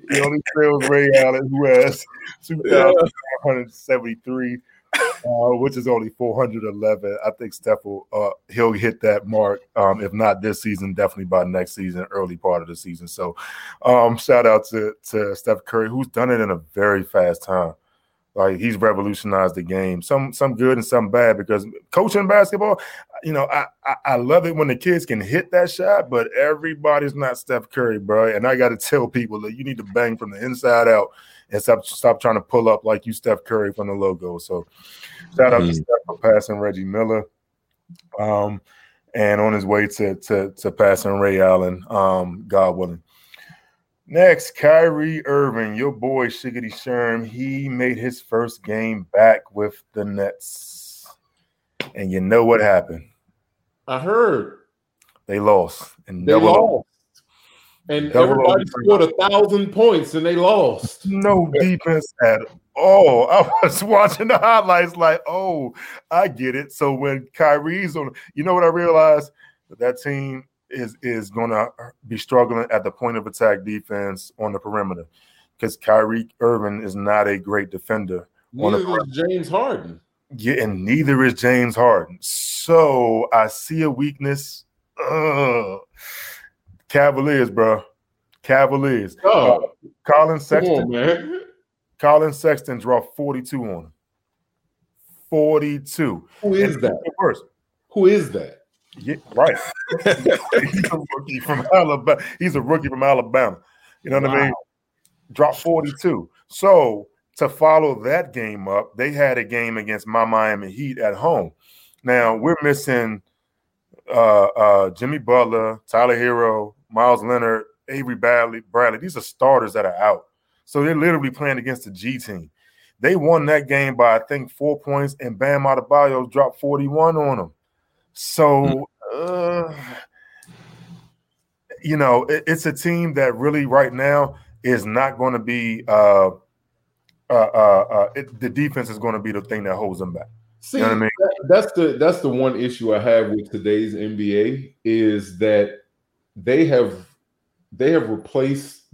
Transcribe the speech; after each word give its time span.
he 0.10 0.20
only 0.20 0.40
trails 0.54 0.86
Ray 0.88 1.08
Allen, 1.16 1.48
who 1.48 1.66
has 1.66 2.04
2,173. 2.44 4.58
Uh, 5.24 5.56
which 5.56 5.78
is 5.78 5.88
only 5.88 6.10
411. 6.10 7.16
I 7.24 7.30
think 7.38 7.54
Steph 7.54 7.78
will 7.84 8.06
uh, 8.12 8.28
he'll 8.52 8.72
hit 8.72 9.00
that 9.00 9.26
mark. 9.26 9.62
Um, 9.74 10.02
if 10.02 10.12
not 10.12 10.42
this 10.42 10.60
season, 10.60 10.92
definitely 10.92 11.24
by 11.24 11.44
next 11.44 11.74
season, 11.74 12.04
early 12.10 12.36
part 12.36 12.60
of 12.60 12.68
the 12.68 12.76
season. 12.76 13.08
So, 13.08 13.34
um, 13.86 14.18
shout 14.18 14.46
out 14.46 14.66
to 14.66 14.92
to 15.10 15.34
Steph 15.34 15.64
Curry, 15.64 15.88
who's 15.88 16.08
done 16.08 16.30
it 16.30 16.42
in 16.42 16.50
a 16.50 16.58
very 16.74 17.04
fast 17.04 17.42
time. 17.42 17.72
Like 18.34 18.58
he's 18.58 18.76
revolutionized 18.76 19.56
the 19.56 19.62
game. 19.62 20.00
Some 20.00 20.32
some 20.32 20.54
good 20.54 20.78
and 20.78 20.84
some 20.84 21.10
bad 21.10 21.36
because 21.36 21.66
coaching 21.90 22.26
basketball, 22.26 22.80
you 23.22 23.32
know, 23.32 23.46
I, 23.52 23.66
I, 23.84 23.94
I 24.06 24.16
love 24.16 24.46
it 24.46 24.56
when 24.56 24.68
the 24.68 24.76
kids 24.76 25.04
can 25.04 25.20
hit 25.20 25.50
that 25.50 25.70
shot, 25.70 26.08
but 26.08 26.32
everybody's 26.32 27.14
not 27.14 27.36
Steph 27.36 27.68
Curry, 27.68 27.98
bro. 27.98 28.34
And 28.34 28.46
I 28.46 28.56
got 28.56 28.70
to 28.70 28.76
tell 28.88 29.06
people 29.06 29.38
that 29.42 29.54
you 29.54 29.64
need 29.64 29.76
to 29.76 29.84
bang 29.94 30.16
from 30.16 30.30
the 30.30 30.42
inside 30.42 30.88
out 30.88 31.08
and 31.50 31.62
stop 31.62 31.84
stop 31.84 32.20
trying 32.20 32.36
to 32.36 32.40
pull 32.40 32.70
up 32.70 32.84
like 32.84 33.04
you 33.04 33.12
Steph 33.12 33.44
Curry 33.44 33.72
from 33.72 33.88
the 33.88 33.92
logo. 33.92 34.38
So 34.38 34.66
shout 35.36 35.52
out 35.52 35.60
mm-hmm. 35.60 35.68
to 35.68 35.74
Steph 35.74 35.86
for 36.06 36.18
passing 36.18 36.58
Reggie 36.58 36.84
Miller. 36.84 37.24
Um, 38.18 38.62
and 39.14 39.42
on 39.42 39.52
his 39.52 39.66
way 39.66 39.86
to 39.86 40.14
to 40.14 40.52
to 40.52 40.72
passing 40.72 41.18
Ray 41.18 41.40
Allen, 41.40 41.84
um, 41.90 42.44
God 42.48 42.76
willing. 42.76 43.02
Next, 44.12 44.56
Kyrie 44.56 45.24
Irving, 45.24 45.74
your 45.74 45.90
boy 45.90 46.26
Shiggity 46.26 46.70
Sherm, 46.70 47.26
he 47.26 47.66
made 47.66 47.96
his 47.96 48.20
first 48.20 48.62
game 48.62 49.06
back 49.10 49.54
with 49.54 49.82
the 49.94 50.04
Nets. 50.04 51.06
And 51.94 52.12
you 52.12 52.20
know 52.20 52.44
what 52.44 52.60
happened? 52.60 53.08
I 53.88 53.98
heard. 53.98 54.58
They 55.24 55.40
lost. 55.40 55.94
And 56.08 56.28
they 56.28 56.34
lost. 56.34 56.86
And 57.88 58.12
everybody 58.12 58.66
scored 58.66 59.00
a 59.00 59.12
thousand 59.18 59.72
points 59.72 60.12
and 60.12 60.26
they 60.26 60.36
lost. 60.36 61.06
No 61.06 61.50
defense 61.58 62.12
at 62.22 62.42
all. 62.76 63.30
I 63.30 63.50
was 63.62 63.82
watching 63.82 64.28
the 64.28 64.36
highlights 64.36 64.94
like, 64.94 65.22
oh, 65.26 65.72
I 66.10 66.28
get 66.28 66.54
it. 66.54 66.72
So 66.72 66.92
when 66.92 67.28
Kyrie's 67.32 67.96
on, 67.96 68.10
you 68.34 68.44
know 68.44 68.52
what 68.52 68.64
I 68.64 68.66
realized? 68.66 69.30
That, 69.70 69.78
that 69.78 70.02
team 70.02 70.44
is 70.72 70.96
is 71.02 71.30
going 71.30 71.50
to 71.50 71.68
be 72.08 72.18
struggling 72.18 72.66
at 72.70 72.82
the 72.84 72.90
point 72.90 73.16
of 73.16 73.26
attack 73.26 73.64
defense 73.64 74.32
on 74.38 74.52
the 74.52 74.58
perimeter 74.58 75.06
because 75.56 75.76
Kyrie 75.76 76.28
Irving 76.40 76.82
is 76.82 76.96
not 76.96 77.28
a 77.28 77.38
great 77.38 77.70
defender. 77.70 78.28
Neither 78.52 78.98
is 78.98 79.16
James 79.16 79.48
Harden. 79.48 80.00
Yeah, 80.36 80.62
and 80.62 80.84
neither 80.84 81.24
is 81.24 81.34
James 81.34 81.76
Harden. 81.76 82.18
So 82.20 83.28
I 83.32 83.46
see 83.48 83.82
a 83.82 83.90
weakness. 83.90 84.64
Ugh. 85.10 85.80
Cavaliers, 86.88 87.50
bro. 87.50 87.82
Cavaliers. 88.42 89.16
Oh, 89.24 89.64
uh, 89.64 89.88
Collin 90.04 90.40
Sexton. 90.40 90.82
On, 90.82 90.90
man. 90.90 91.40
Collin 91.98 92.32
Sexton 92.32 92.78
dropped 92.78 93.14
42 93.16 93.62
on 93.62 93.68
him. 93.84 93.92
42. 95.30 96.28
Who 96.40 96.54
is 96.54 96.74
and 96.74 96.84
that? 96.84 96.98
Who 97.90 98.06
is 98.06 98.30
that? 98.32 98.61
Yeah, 98.98 99.16
right. 99.34 99.56
he's 100.04 100.84
a 100.92 101.02
rookie 101.16 101.40
from 101.40 101.66
Alabama. 101.72 102.20
He's 102.38 102.56
a 102.56 102.60
rookie 102.60 102.88
from 102.88 103.02
Alabama. 103.02 103.58
You 104.02 104.10
know 104.10 104.20
what 104.20 104.30
wow. 104.30 104.36
I 104.36 104.42
mean? 104.44 104.52
Drop 105.32 105.56
42. 105.56 106.28
So 106.48 107.08
to 107.36 107.48
follow 107.48 108.02
that 108.02 108.32
game 108.32 108.68
up, 108.68 108.96
they 108.96 109.12
had 109.12 109.38
a 109.38 109.44
game 109.44 109.78
against 109.78 110.06
my 110.06 110.24
Miami 110.24 110.70
Heat 110.70 110.98
at 110.98 111.14
home. 111.14 111.52
Now 112.04 112.36
we're 112.36 112.56
missing 112.62 113.22
uh, 114.12 114.44
uh, 114.44 114.90
Jimmy 114.90 115.18
Butler, 115.18 115.80
Tyler 115.86 116.16
Herro, 116.16 116.74
Meyers 116.90 117.22
Leonard, 117.22 117.64
Avery 117.88 118.16
Bradley, 118.16 118.60
Bradley. 118.60 118.98
These 118.98 119.16
are 119.16 119.22
starters 119.22 119.72
that 119.72 119.86
are 119.86 119.96
out. 119.96 120.26
So 120.64 120.82
they're 120.82 120.94
literally 120.94 121.30
playing 121.30 121.58
against 121.58 121.84
the 121.84 121.90
G 121.90 122.18
team. 122.18 122.50
They 123.00 123.16
won 123.16 123.46
that 123.46 123.68
game 123.68 123.96
by 123.96 124.16
I 124.16 124.20
think 124.20 124.50
four 124.50 124.78
points, 124.78 125.16
and 125.18 125.38
Bam 125.38 125.62
Adebayo 125.62 126.30
dropped 126.30 126.60
41 126.60 127.16
on 127.16 127.36
them. 127.36 127.52
So, 128.14 128.88
uh, 129.14 129.74
you 131.82 131.96
know, 131.96 132.24
it, 132.24 132.44
it's 132.46 132.66
a 132.66 132.72
team 132.72 133.14
that 133.14 133.34
really 133.36 133.66
right 133.66 133.92
now 133.92 134.36
is 134.62 134.86
not 134.86 135.18
going 135.18 135.32
to 135.32 135.38
be. 135.38 135.84
Uh, 135.88 136.30
uh, 137.30 137.34
uh, 137.34 137.86
uh 137.90 138.08
it, 138.14 138.40
the 138.40 138.50
defense 138.50 138.90
is 138.90 138.98
going 138.98 139.14
to 139.14 139.20
be 139.20 139.32
the 139.32 139.40
thing 139.40 139.64
that 139.64 139.76
holds 139.76 139.98
them 139.98 140.12
back. 140.12 140.28
See, 140.60 140.78
you 140.78 140.84
know 140.84 140.90
I 140.90 140.94
mean? 140.94 141.10
that's 141.48 141.72
the 141.72 141.96
that's 141.98 142.20
the 142.20 142.28
one 142.28 142.60
issue 142.60 142.94
I 142.94 143.00
have 143.00 143.30
with 143.30 143.50
today's 143.50 143.94
NBA 143.94 144.74
is 144.84 145.38
that 145.38 145.80
they 146.36 146.66
have 146.66 146.94
they 147.72 147.90
have 147.90 148.08
replaced 148.08 148.84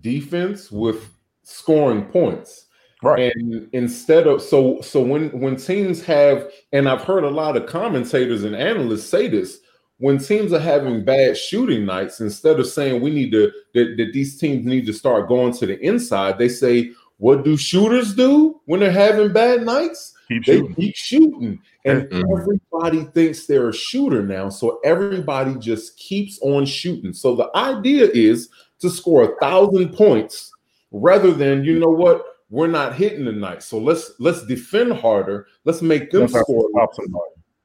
defense 0.00 0.70
with 0.70 1.08
scoring 1.42 2.04
points. 2.04 2.65
Right. 3.02 3.32
And 3.34 3.68
instead 3.72 4.26
of 4.26 4.40
so 4.40 4.80
so 4.80 5.02
when 5.02 5.28
when 5.38 5.56
teams 5.56 6.02
have 6.04 6.50
and 6.72 6.88
I've 6.88 7.02
heard 7.02 7.24
a 7.24 7.30
lot 7.30 7.56
of 7.56 7.66
commentators 7.66 8.42
and 8.44 8.56
analysts 8.56 9.06
say 9.06 9.28
this 9.28 9.60
when 9.98 10.18
teams 10.18 10.52
are 10.52 10.60
having 10.60 11.04
bad 11.04 11.36
shooting 11.36 11.86
nights 11.86 12.20
instead 12.20 12.60
of 12.60 12.66
saying 12.66 13.00
we 13.00 13.10
need 13.10 13.32
to 13.32 13.50
that, 13.74 13.96
that 13.96 14.12
these 14.12 14.38
teams 14.38 14.64
need 14.64 14.86
to 14.86 14.92
start 14.92 15.28
going 15.28 15.52
to 15.54 15.66
the 15.66 15.78
inside 15.80 16.38
they 16.38 16.48
say 16.48 16.90
what 17.18 17.44
do 17.44 17.56
shooters 17.56 18.14
do 18.14 18.60
when 18.66 18.80
they're 18.80 18.90
having 18.90 19.32
bad 19.32 19.62
nights 19.62 20.14
keep 20.28 20.44
they 20.44 20.58
shooting. 20.58 20.74
keep 20.74 20.96
shooting 20.96 21.58
and 21.84 22.02
mm-hmm. 22.02 22.38
everybody 22.38 23.04
thinks 23.12 23.46
they're 23.46 23.68
a 23.68 23.74
shooter 23.74 24.22
now 24.22 24.48
so 24.48 24.80
everybody 24.84 25.54
just 25.56 25.96
keeps 25.98 26.38
on 26.40 26.64
shooting 26.64 27.12
so 27.12 27.34
the 27.34 27.50
idea 27.56 28.08
is 28.12 28.48
to 28.78 28.90
score 28.90 29.24
a 29.24 29.40
thousand 29.40 29.94
points 29.94 30.50
rather 30.92 31.32
than 31.32 31.64
you 31.64 31.78
know 31.78 31.88
what 31.88 32.22
we're 32.48 32.66
not 32.66 32.94
hitting 32.94 33.24
tonight. 33.24 33.62
So 33.62 33.78
let's 33.78 34.12
let's 34.18 34.46
defend 34.46 34.92
harder. 34.92 35.46
Let's 35.64 35.82
make 35.82 36.10
them 36.10 36.28
score. 36.28 36.68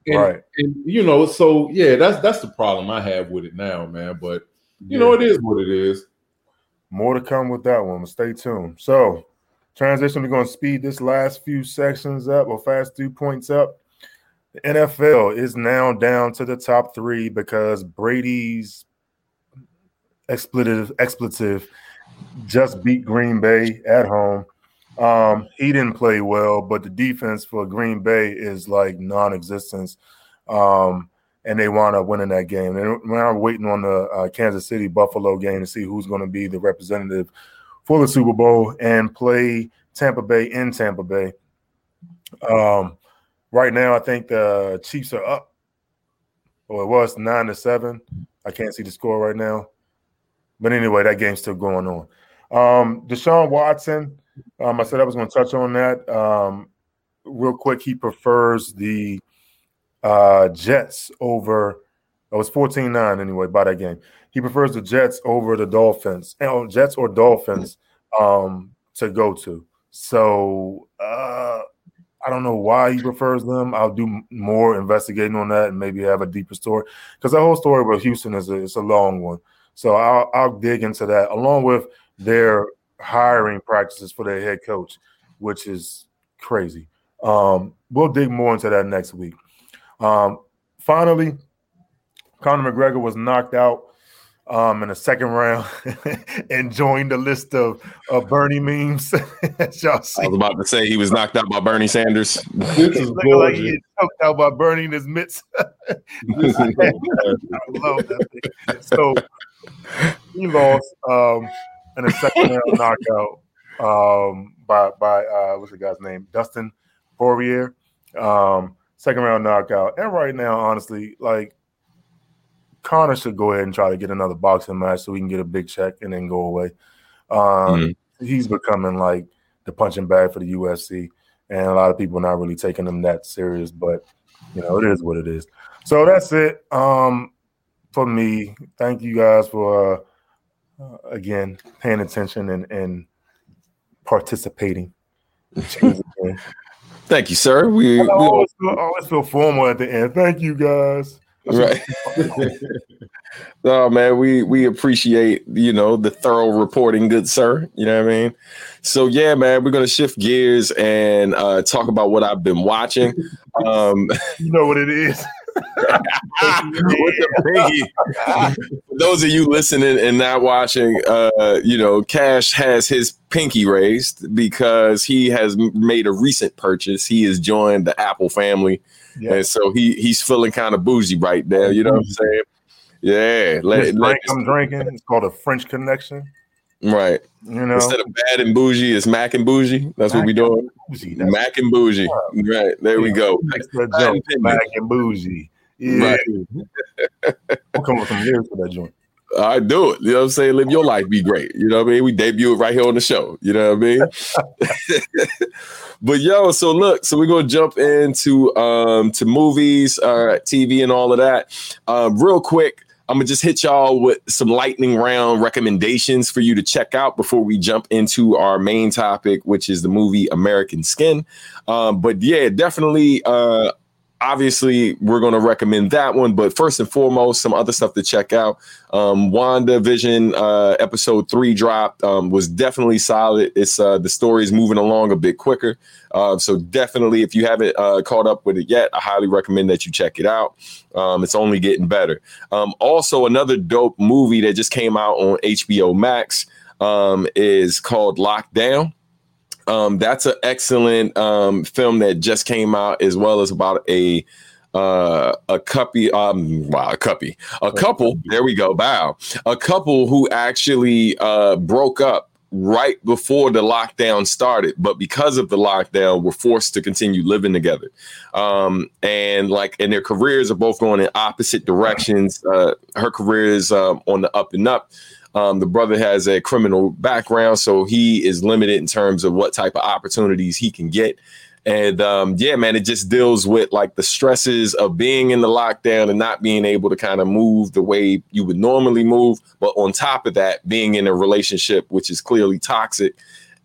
And, 0.08 0.18
right. 0.18 0.42
And 0.58 0.76
you 0.86 1.04
know, 1.04 1.26
so 1.26 1.70
yeah, 1.72 1.96
that's 1.96 2.22
that's 2.22 2.40
the 2.40 2.48
problem 2.50 2.90
I 2.90 3.02
have 3.02 3.30
with 3.30 3.46
it 3.46 3.56
now, 3.56 3.86
man. 3.86 4.18
But 4.20 4.48
you 4.88 4.98
know, 4.98 5.14
it 5.14 5.22
is 5.22 5.40
what 5.42 5.62
it 5.62 5.70
is. 5.70 6.06
More 6.90 7.14
to 7.14 7.22
come 7.22 7.50
with 7.50 7.64
that 7.64 7.80
one. 7.80 8.06
Stay 8.06 8.34
tuned. 8.34 8.78
So, 8.80 9.28
transition. 9.76 10.24
We're 10.24 10.30
going 10.30 10.46
to 10.46 10.52
speed 10.52 10.82
this 10.82 11.00
last 11.00 11.46
few 11.46 11.64
sections 11.64 12.28
up 12.28 12.48
or 12.48 12.60
fast 12.60 12.98
two 12.98 13.10
points 13.10 13.50
up. 13.50 13.78
The 14.54 14.62
NFL 14.62 15.38
is 15.38 15.56
now 15.56 15.94
down 15.94 16.34
to 16.34 16.46
the 16.46 16.58
top 16.58 16.94
three 16.94 17.30
because 17.30 17.84
Brady's 17.84 18.86
expletive 20.28 20.92
expletive 21.00 21.70
just 22.46 22.84
beat 22.84 23.06
Green 23.06 23.40
Bay 23.40 23.82
at 23.88 24.08
home. 24.08 24.46
Um, 25.02 25.48
he 25.58 25.72
didn't 25.72 25.94
play 25.94 26.22
well, 26.22 26.62
but 26.62 26.84
the 26.84 26.90
defense 26.90 27.44
for 27.44 27.66
Green 27.66 28.02
Bay 28.02 28.32
is 28.32 28.70
like 28.70 29.00
non-existence. 29.00 29.98
Um, 30.48 31.10
and 31.44 31.60
they 31.60 31.70
wound 31.70 31.96
up 31.96 32.06
winning 32.06 32.30
that 32.30 32.46
game. 32.46 32.78
And 32.78 33.02
we're 33.04 33.34
waiting 33.34 33.66
on 33.66 33.82
the 33.82 34.08
uh, 34.10 34.30
Kansas 34.30 34.68
City 34.68 34.88
Buffalo 34.88 35.38
game 35.38 35.62
to 35.62 35.66
see 35.66 35.84
who's 35.84 36.06
going 36.06 36.22
to 36.22 36.28
be 36.28 36.46
the 36.46 36.60
representative 36.60 37.32
for 37.84 38.00
the 38.00 38.08
Super 38.08 38.34
Bowl 38.34 38.76
and 38.80 39.14
play 39.14 39.72
Tampa 39.96 40.22
Bay 40.22 40.52
in 40.52 40.72
Tampa 40.72 41.04
Bay. 41.04 41.34
Um, 42.48 42.98
right 43.52 43.74
now, 43.74 43.96
I 43.96 44.00
think 44.00 44.28
the 44.28 44.80
Chiefs 44.84 45.14
are 45.14 45.26
up. 45.26 45.52
Well, 46.68 46.84
it 46.84 46.88
was 46.88 47.18
nine 47.18 47.48
to 47.48 47.56
seven. 47.56 48.02
I 48.46 48.52
can't 48.52 48.74
see 48.74 48.84
the 48.84 48.92
score 48.92 49.20
right 49.20 49.36
now, 49.36 49.68
but 50.60 50.74
anyway, 50.74 51.04
that 51.04 51.20
game's 51.20 51.40
still 51.40 51.56
going 51.56 51.88
on. 51.88 52.08
Um, 52.52 53.02
Deshaun 53.08 53.50
Watson. 53.50 54.21
Um, 54.60 54.80
I 54.80 54.84
said 54.84 55.00
I 55.00 55.04
was 55.04 55.16
going 55.16 55.28
to 55.28 55.34
touch 55.34 55.54
on 55.54 55.74
that 55.74 56.08
um, 56.10 56.70
real 57.26 57.56
quick. 57.56 57.82
He 57.82 57.96
prefers 57.96 58.74
the 58.74 59.20
uh, 60.04 60.50
Jets 60.50 61.12
over. 61.20 61.82
It 62.32 62.36
was 62.36 62.50
14-9 62.50 63.20
anyway 63.20 63.48
by 63.48 63.66
that 63.66 63.78
game. 63.78 64.00
He 64.32 64.40
prefers 64.40 64.74
the 64.74 64.82
Jets 64.82 65.20
over 65.26 65.58
the 65.58 65.66
Dolphins. 65.66 66.36
And 66.40 66.72
Jets 66.72 66.96
or 66.96 67.10
Dolphins 67.10 67.78
um, 68.20 68.72
to 68.96 69.10
go 69.10 69.34
to. 69.34 69.66
So 69.92 70.88
uh, 71.00 71.62
I 72.26 72.30
don't 72.30 72.44
know 72.44 72.56
why 72.56 72.94
he 72.94 73.02
prefers 73.02 73.44
them. 73.44 73.74
I'll 73.74 73.94
do 73.94 74.22
more 74.32 74.80
investigating 74.80 75.36
on 75.36 75.50
that 75.50 75.70
and 75.70 75.80
maybe 75.80 76.02
have 76.04 76.22
a 76.22 76.26
deeper 76.26 76.56
story 76.56 76.86
because 77.18 77.32
the 77.32 77.40
whole 77.40 77.56
story 77.56 77.84
about 77.84 78.02
Houston 78.02 78.34
is 78.34 78.50
a, 78.50 78.56
it's 78.56 78.78
a 78.78 78.82
long 78.82 79.22
one. 79.22 79.40
So 79.74 79.96
I'll, 79.96 80.30
I'll 80.34 80.60
dig 80.60 80.84
into 80.84 81.06
that 81.08 81.32
along 81.32 81.64
with 81.64 81.88
their 82.18 82.68
hiring 83.02 83.62
practices 83.62 84.12
for 84.12 84.26
their 84.26 84.42
head 84.42 84.60
coach, 84.66 84.98
which 85.40 85.68
is 85.68 86.06
crazy. 86.40 86.88
Um, 87.24 87.74
we'll 87.92 88.10
dig 88.10 88.30
more 88.30 88.54
into 88.54 88.70
that 88.70 88.86
next 88.86 89.14
week. 89.14 89.34
Um, 90.00 90.40
finally, 90.80 91.38
Conor 92.42 92.72
McGregor 92.72 93.00
was 93.00 93.16
knocked 93.16 93.54
out 93.54 93.84
um, 94.48 94.84
in 94.84 94.90
the 94.90 94.96
second 94.96 95.28
round 95.28 95.66
and 96.50 96.72
joined 96.72 97.12
the 97.12 97.18
list 97.18 97.54
of, 97.54 97.82
of 98.10 98.28
Bernie 98.28 98.60
memes. 98.60 99.12
y'all 99.82 100.02
see. 100.02 100.24
I 100.24 100.28
was 100.28 100.36
about 100.36 100.58
to 100.58 100.66
say 100.66 100.88
he 100.88 100.98
was 100.98 101.12
knocked 101.12 101.38
out 101.38 101.50
by 101.50 101.60
Bernie 101.60 101.88
Sanders. 101.88 102.44
This 102.54 102.98
is 102.98 103.12
like 103.12 103.56
he 103.56 103.80
choked 104.00 104.22
out 104.24 104.38
by 104.38 104.50
Bernie 104.50 104.86
in 104.86 104.92
his 104.92 105.08
mitts. 105.08 105.44
I 105.58 105.64
love 107.70 108.08
that 108.08 108.28
thing. 108.32 108.82
So 108.82 109.14
he 110.34 110.48
lost 110.48 110.96
um, 111.10 111.48
in 111.98 112.06
a 112.06 112.12
second 112.12 112.50
round 112.50 112.62
knockout 113.08 113.40
um, 113.80 114.56
by 114.66 114.92
by 115.00 115.24
uh, 115.26 115.56
what's 115.58 115.72
the 115.72 115.78
guy's 115.78 116.00
name? 116.00 116.28
Dustin 116.32 116.72
Poirier. 117.18 117.76
Um, 118.18 118.76
second 118.98 119.24
round 119.24 119.44
knockout. 119.44 119.98
And 119.98 120.14
right 120.14 120.36
now, 120.36 120.60
honestly, 120.60 121.16
like 121.20 121.56
Conor 122.84 123.16
should 123.16 123.38
go 123.38 123.52
ahead 123.52 123.64
and 123.64 123.74
try 123.74 123.90
to 123.90 123.98
get 123.98 124.12
another 124.12 124.36
boxing 124.36 124.78
match 124.78 125.02
so 125.02 125.12
we 125.12 125.20
can 125.20 125.28
get 125.28 125.40
a 125.40 125.46
big 125.46 125.68
check 125.68 125.96
and 126.02 126.14
then 126.14 126.28
go 126.28 126.42
away. 126.42 126.72
Um, 127.30 127.40
mm-hmm. 127.40 128.26
He's 128.26 128.48
becoming 128.48 128.98
like 128.98 129.26
the 129.66 129.72
punching 129.72 130.08
bag 130.08 130.34
for 130.34 130.40
the 130.40 130.52
UFC, 130.52 131.10
and 131.50 131.66
a 131.66 131.74
lot 131.74 131.90
of 131.90 131.98
people 131.98 132.18
are 132.18 132.22
not 132.22 132.40
really 132.40 132.56
taking 132.56 132.86
him 132.86 133.02
that 133.02 133.26
serious. 133.26 133.72
But 133.72 134.04
you 134.54 134.62
know, 134.62 134.78
it 134.78 134.86
is 134.86 135.02
what 135.02 135.18
it 135.18 135.28
is. 135.28 135.48
So 135.86 136.06
that's 136.06 136.32
it 136.32 136.64
um, 136.72 137.32
for 137.92 138.06
me. 138.06 138.56
Thank 138.78 139.02
you 139.02 139.16
guys 139.16 139.48
for 139.48 139.96
uh, 139.96 140.00
again 141.10 141.58
paying 141.80 142.00
attention 142.00 142.50
and, 142.50 142.70
and 142.72 143.06
participating. 144.06 144.94
Thank 145.56 147.30
you, 147.30 147.36
sir. 147.36 147.68
We, 147.70 148.00
I 148.00 148.06
always, 148.08 148.54
feel, 148.60 148.70
always 148.70 149.08
feel 149.08 149.24
formal 149.24 149.68
at 149.68 149.78
the 149.78 149.92
end. 149.92 150.14
Thank 150.14 150.40
you, 150.40 150.56
guys. 150.56 151.20
Right. 151.46 151.82
no, 153.64 153.90
man, 153.90 154.18
we 154.18 154.44
we 154.44 154.66
appreciate 154.66 155.44
you 155.52 155.74
know 155.74 155.98
the 155.98 156.12
thorough 156.12 156.52
reporting, 156.52 157.08
good 157.08 157.28
sir. 157.28 157.68
You 157.74 157.86
know 157.86 158.04
what 158.04 158.12
I 158.12 158.16
mean. 158.16 158.36
So 158.82 159.08
yeah, 159.08 159.34
man, 159.34 159.64
we're 159.64 159.72
gonna 159.72 159.88
shift 159.88 160.20
gears 160.20 160.72
and 160.72 161.34
uh, 161.34 161.64
talk 161.64 161.88
about 161.88 162.12
what 162.12 162.24
I've 162.24 162.44
been 162.44 162.64
watching. 162.64 163.14
Um, 163.66 164.10
you 164.40 164.50
know 164.50 164.66
what 164.66 164.78
it 164.78 164.88
is. 164.88 165.22
With 165.56 167.16
the 167.18 167.28
pinky. 167.54 168.74
Those 168.98 169.24
of 169.24 169.30
you 169.30 169.46
listening 169.46 170.00
and 170.00 170.18
not 170.18 170.42
watching, 170.42 171.02
uh, 171.08 171.60
you 171.64 171.78
know, 171.78 172.02
Cash 172.04 172.54
has 172.54 172.88
his 172.88 173.14
pinky 173.30 173.66
raised 173.66 174.34
because 174.36 175.04
he 175.04 175.30
has 175.30 175.58
made 175.58 176.08
a 176.08 176.12
recent 176.12 176.56
purchase. 176.56 177.06
He 177.06 177.24
has 177.24 177.40
joined 177.40 177.86
the 177.86 178.00
Apple 178.00 178.30
family, 178.30 178.82
yeah. 179.20 179.36
and 179.36 179.46
so 179.46 179.72
he 179.72 179.94
he's 179.94 180.22
feeling 180.22 180.52
kind 180.52 180.76
of 180.76 180.84
bougie 180.84 181.18
right 181.18 181.46
now. 181.46 181.68
You 181.68 181.84
know 181.84 181.92
what 181.92 182.00
I'm 182.00 182.06
saying? 182.06 182.42
Yeah, 183.02 183.60
let, 183.64 183.96
let 183.96 184.18
I'm 184.30 184.44
drinking. 184.44 184.82
It's 184.82 185.04
called 185.04 185.24
a 185.24 185.32
French 185.32 185.68
Connection. 185.68 186.24
Right. 186.84 187.22
You 187.44 187.66
know, 187.66 187.76
instead 187.76 188.00
of 188.00 188.14
bad 188.14 188.40
and 188.40 188.54
bougie, 188.54 188.96
it's 188.96 189.08
Mac 189.08 189.34
and 189.34 189.46
bougie. 189.46 189.92
That's 189.98 190.14
Mac 190.14 190.22
what 190.22 190.28
we 190.28 190.34
doing. 190.34 190.70
Bougie, 190.90 191.16
Mac 191.16 191.58
and 191.58 191.72
bougie. 191.72 192.08
Right. 192.34 192.76
There 192.82 192.98
yeah, 192.98 193.04
we 193.04 193.12
go. 193.12 193.40
Mac 193.44 194.60
and 194.76 194.90
bougie. 194.90 195.50
Yeah. 195.78 196.12
Right. 196.12 196.20
we'll 197.74 197.84
come 197.84 198.00
with 198.00 198.08
some 198.08 198.24
lyrics 198.24 198.50
for 198.50 198.58
that 198.58 198.72
joint. 198.72 198.94
I 199.38 199.60
do 199.60 199.92
it. 199.92 200.02
You 200.02 200.12
know 200.12 200.18
what 200.18 200.24
I'm 200.24 200.30
saying? 200.30 200.56
Live 200.56 200.70
your 200.70 200.84
life, 200.84 201.08
be 201.08 201.24
great. 201.24 201.56
You 201.56 201.68
know 201.68 201.84
what 201.84 201.90
I 201.90 201.94
mean? 201.94 202.04
We 202.04 202.12
debut 202.12 202.54
it 202.54 202.58
right 202.58 202.74
here 202.74 202.88
on 202.88 202.96
the 202.96 203.02
show. 203.02 203.38
You 203.42 203.54
know 203.54 203.76
what 203.76 203.78
I 203.78 203.80
mean? 203.80 204.02
but 206.02 206.20
yo, 206.20 206.52
so 206.52 206.74
look, 206.74 207.06
so 207.06 207.18
we're 207.18 207.28
gonna 207.28 207.48
jump 207.48 207.78
into 207.78 208.56
um 208.56 209.12
to 209.14 209.26
movies, 209.26 210.00
uh 210.00 210.40
TV 210.46 210.84
and 210.84 210.92
all 210.92 211.12
of 211.12 211.20
that. 211.20 211.52
Um, 211.88 212.22
real 212.22 212.42
quick. 212.42 212.86
I'm 213.12 213.18
gonna 213.18 213.26
just 213.26 213.42
hit 213.42 213.62
y'all 213.64 214.00
with 214.00 214.20
some 214.30 214.48
lightning 214.48 214.96
round 214.96 215.42
recommendations 215.42 216.32
for 216.32 216.40
you 216.40 216.56
to 216.56 216.64
check 216.64 216.96
out 216.96 217.18
before 217.18 217.44
we 217.44 217.58
jump 217.58 217.86
into 217.90 218.38
our 218.38 218.58
main 218.58 218.90
topic, 218.90 219.42
which 219.44 219.70
is 219.70 219.82
the 219.82 219.90
movie 219.90 220.28
American 220.28 220.82
Skin. 220.82 221.26
Um, 221.68 222.00
but 222.00 222.22
yeah, 222.22 222.48
definitely 222.48 223.22
uh, 223.26 223.74
obviously 224.22 224.94
we're 225.02 225.20
going 225.20 225.34
to 225.34 225.40
recommend 225.40 225.90
that 225.92 226.14
one 226.14 226.36
but 226.36 226.56
first 226.56 226.80
and 226.80 226.90
foremost 226.90 227.42
some 227.42 227.54
other 227.54 227.72
stuff 227.72 227.94
to 227.96 228.04
check 228.04 228.32
out. 228.32 228.58
Um 228.92 229.32
WandaVision 229.32 230.34
uh 230.36 230.76
episode 230.80 231.30
three 231.30 231.54
dropped 231.54 232.04
um 232.04 232.30
was 232.30 232.48
definitely 232.48 233.00
solid. 233.00 233.52
It's 233.56 233.80
uh 233.80 233.98
the 233.98 234.10
story 234.10 234.44
is 234.44 234.52
moving 234.52 234.78
along 234.78 235.12
a 235.12 235.16
bit 235.16 235.38
quicker. 235.38 235.78
Uh, 236.12 236.38
so 236.38 236.58
definitely 236.58 237.24
if 237.24 237.34
you 237.34 237.46
haven't 237.46 237.74
uh 237.78 238.02
caught 238.04 238.28
up 238.28 238.46
with 238.46 238.58
it 238.58 238.70
yet 238.70 238.90
i 238.94 239.00
highly 239.00 239.28
recommend 239.28 239.70
that 239.70 239.86
you 239.86 239.92
check 239.92 240.20
it 240.20 240.26
out. 240.26 240.56
Um 240.94 241.24
it's 241.24 241.36
only 241.36 241.60
getting 241.60 241.88
better. 241.88 242.22
Um 242.52 242.74
also 242.80 243.26
another 243.26 243.58
dope 243.58 244.00
movie 244.00 244.42
that 244.42 244.54
just 244.54 244.72
came 244.72 244.96
out 244.96 245.16
on 245.16 245.38
hbo 245.44 245.96
max 245.96 246.46
um 246.80 247.28
is 247.36 247.80
called 247.80 248.18
lockdown 248.18 248.94
um, 249.68 249.98
that's 249.98 250.26
an 250.26 250.36
excellent 250.44 251.16
um, 251.18 251.64
film 251.64 252.00
that 252.00 252.16
just 252.16 252.46
came 252.46 252.76
out, 252.76 253.02
as 253.02 253.16
well 253.18 253.42
as 253.42 253.52
about 253.52 253.84
a 253.90 254.26
uh, 254.74 255.34
a 255.50 255.60
cuppy, 255.60 256.12
um, 256.14 256.70
wow, 256.70 256.92
a 256.92 256.98
cuppy, 256.98 257.36
a 257.62 257.72
couple. 257.72 258.18
There 258.26 258.44
we 258.44 258.56
go. 258.56 258.74
Bow, 258.74 259.18
a 259.46 259.58
couple 259.58 260.08
who 260.08 260.30
actually 260.30 261.18
uh, 261.20 261.58
broke 261.58 262.00
up 262.00 262.30
right 262.52 263.04
before 263.06 263.50
the 263.50 263.62
lockdown 263.62 264.28
started, 264.28 264.76
but 264.78 264.98
because 264.98 265.38
of 265.38 265.50
the 265.50 265.58
lockdown, 265.58 266.22
were 266.22 266.32
forced 266.32 266.74
to 266.74 266.82
continue 266.82 267.24
living 267.24 267.54
together. 267.54 267.90
Um, 268.34 268.90
and 269.02 269.50
like, 269.50 269.76
and 269.80 269.92
their 269.92 270.02
careers 270.02 270.52
are 270.52 270.56
both 270.56 270.80
going 270.80 271.00
in 271.00 271.10
opposite 271.16 271.66
directions. 271.66 272.44
Uh, 272.46 272.76
her 272.96 273.10
career 273.10 273.46
is 273.46 273.72
um, 273.72 274.02
on 274.06 274.22
the 274.22 274.36
up 274.36 274.54
and 274.54 274.68
up. 274.68 274.92
Um, 275.34 275.60
the 275.60 275.66
brother 275.66 275.98
has 275.98 276.28
a 276.28 276.42
criminal 276.42 276.92
background, 276.92 277.60
so 277.60 277.86
he 277.86 278.26
is 278.26 278.44
limited 278.44 278.78
in 278.78 278.86
terms 278.86 279.24
of 279.24 279.34
what 279.34 279.54
type 279.54 279.76
of 279.76 279.82
opportunities 279.82 280.58
he 280.58 280.72
can 280.72 280.90
get. 280.90 281.18
And 281.66 282.02
um, 282.02 282.36
yeah, 282.38 282.56
man, 282.56 282.76
it 282.76 282.86
just 282.86 283.08
deals 283.08 283.46
with 283.46 283.72
like 283.72 283.96
the 283.96 284.04
stresses 284.04 284.74
of 284.74 284.98
being 284.98 285.30
in 285.30 285.42
the 285.42 285.48
lockdown 285.48 286.10
and 286.10 286.18
not 286.18 286.42
being 286.42 286.66
able 286.66 286.90
to 286.90 286.96
kind 286.96 287.22
of 287.22 287.28
move 287.28 287.74
the 287.74 287.84
way 287.84 288.24
you 288.32 288.44
would 288.44 288.58
normally 288.58 289.04
move. 289.04 289.38
But 289.60 289.74
on 289.76 289.92
top 289.92 290.26
of 290.26 290.34
that, 290.34 290.68
being 290.68 290.96
in 290.96 291.06
a 291.06 291.14
relationship 291.14 291.86
which 291.90 292.10
is 292.10 292.20
clearly 292.20 292.58
toxic 292.58 293.16